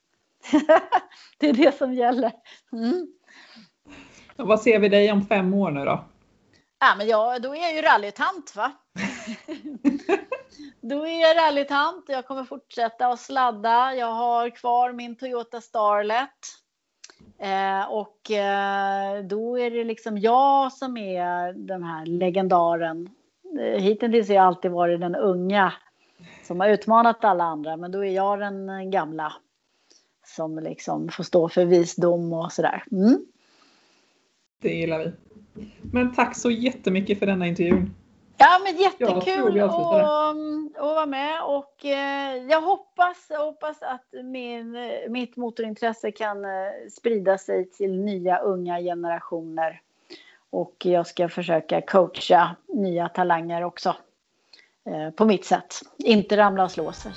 det 1.38 1.48
är 1.48 1.52
det 1.52 1.78
som 1.78 1.94
gäller. 1.94 2.32
Mm. 2.72 3.06
vad 4.36 4.60
ser 4.60 4.78
vi 4.78 4.88
dig 4.88 5.12
om 5.12 5.26
fem 5.26 5.54
år 5.54 5.70
nu 5.70 5.84
då? 5.84 6.04
Ja, 6.80 6.94
men 6.98 7.06
jag, 7.06 7.42
då 7.42 7.54
är 7.54 7.60
jag 7.60 7.74
ju 7.74 7.82
rallytant 7.82 8.56
va? 8.56 8.72
då 10.80 11.06
är 11.06 11.20
jag 11.20 11.36
rallytant. 11.36 12.04
Jag 12.08 12.26
kommer 12.26 12.44
fortsätta 12.44 13.06
att 13.06 13.20
sladda. 13.20 13.94
Jag 13.94 14.12
har 14.12 14.50
kvar 14.50 14.92
min 14.92 15.16
Toyota 15.16 15.60
Starlet. 15.60 16.58
Eh, 17.38 17.90
och 17.90 18.30
eh, 18.30 19.24
då 19.24 19.58
är 19.58 19.70
det 19.70 19.84
liksom 19.84 20.18
jag 20.18 20.72
som 20.72 20.96
är 20.96 21.52
den 21.52 21.82
här 21.82 22.06
legendaren 22.06 23.08
Eh, 23.56 23.82
hittills 23.82 24.28
har 24.28 24.34
jag 24.34 24.44
alltid 24.44 24.70
varit 24.70 25.00
den 25.00 25.14
unga 25.14 25.72
som 26.42 26.60
har 26.60 26.68
utmanat 26.68 27.24
alla 27.24 27.44
andra, 27.44 27.76
men 27.76 27.92
då 27.92 28.04
är 28.04 28.10
jag 28.10 28.38
den 28.38 28.90
gamla 28.90 29.32
som 30.26 30.58
liksom 30.58 31.08
får 31.08 31.24
stå 31.24 31.48
för 31.48 31.64
visdom 31.64 32.32
och 32.32 32.52
sådär. 32.52 32.82
Mm. 32.92 33.26
Det 34.62 34.74
gillar 34.74 34.98
vi. 34.98 35.12
Men 35.82 36.14
tack 36.14 36.36
så 36.36 36.50
jättemycket 36.50 37.18
för 37.18 37.26
denna 37.26 37.46
intervjun. 37.46 37.94
Ja, 38.38 38.60
men 38.64 38.76
jättekul 38.76 39.60
att, 39.60 39.70
att 39.70 40.82
vara 40.98 41.06
med 41.06 41.42
och 41.42 41.84
eh, 41.84 42.36
jag 42.50 42.60
hoppas, 42.60 43.26
jag 43.30 43.44
hoppas 43.44 43.82
att 43.82 44.06
min, 44.24 44.76
mitt 45.08 45.36
motorintresse 45.36 46.10
kan 46.10 46.44
eh, 46.44 46.50
sprida 46.92 47.38
sig 47.38 47.70
till 47.70 47.98
nya 47.98 48.38
unga 48.38 48.78
generationer. 48.80 49.80
Och 50.50 50.74
jag 50.78 51.06
ska 51.06 51.28
försöka 51.28 51.80
coacha 51.80 52.56
nya 52.66 53.08
talanger 53.08 53.64
också 53.64 53.96
eh, 54.86 55.10
på 55.10 55.24
mitt 55.24 55.44
sätt. 55.44 55.74
Inte 55.98 56.36
ramla 56.36 56.64
och 56.64 56.70
slå 56.70 56.92
sig. 56.92 57.12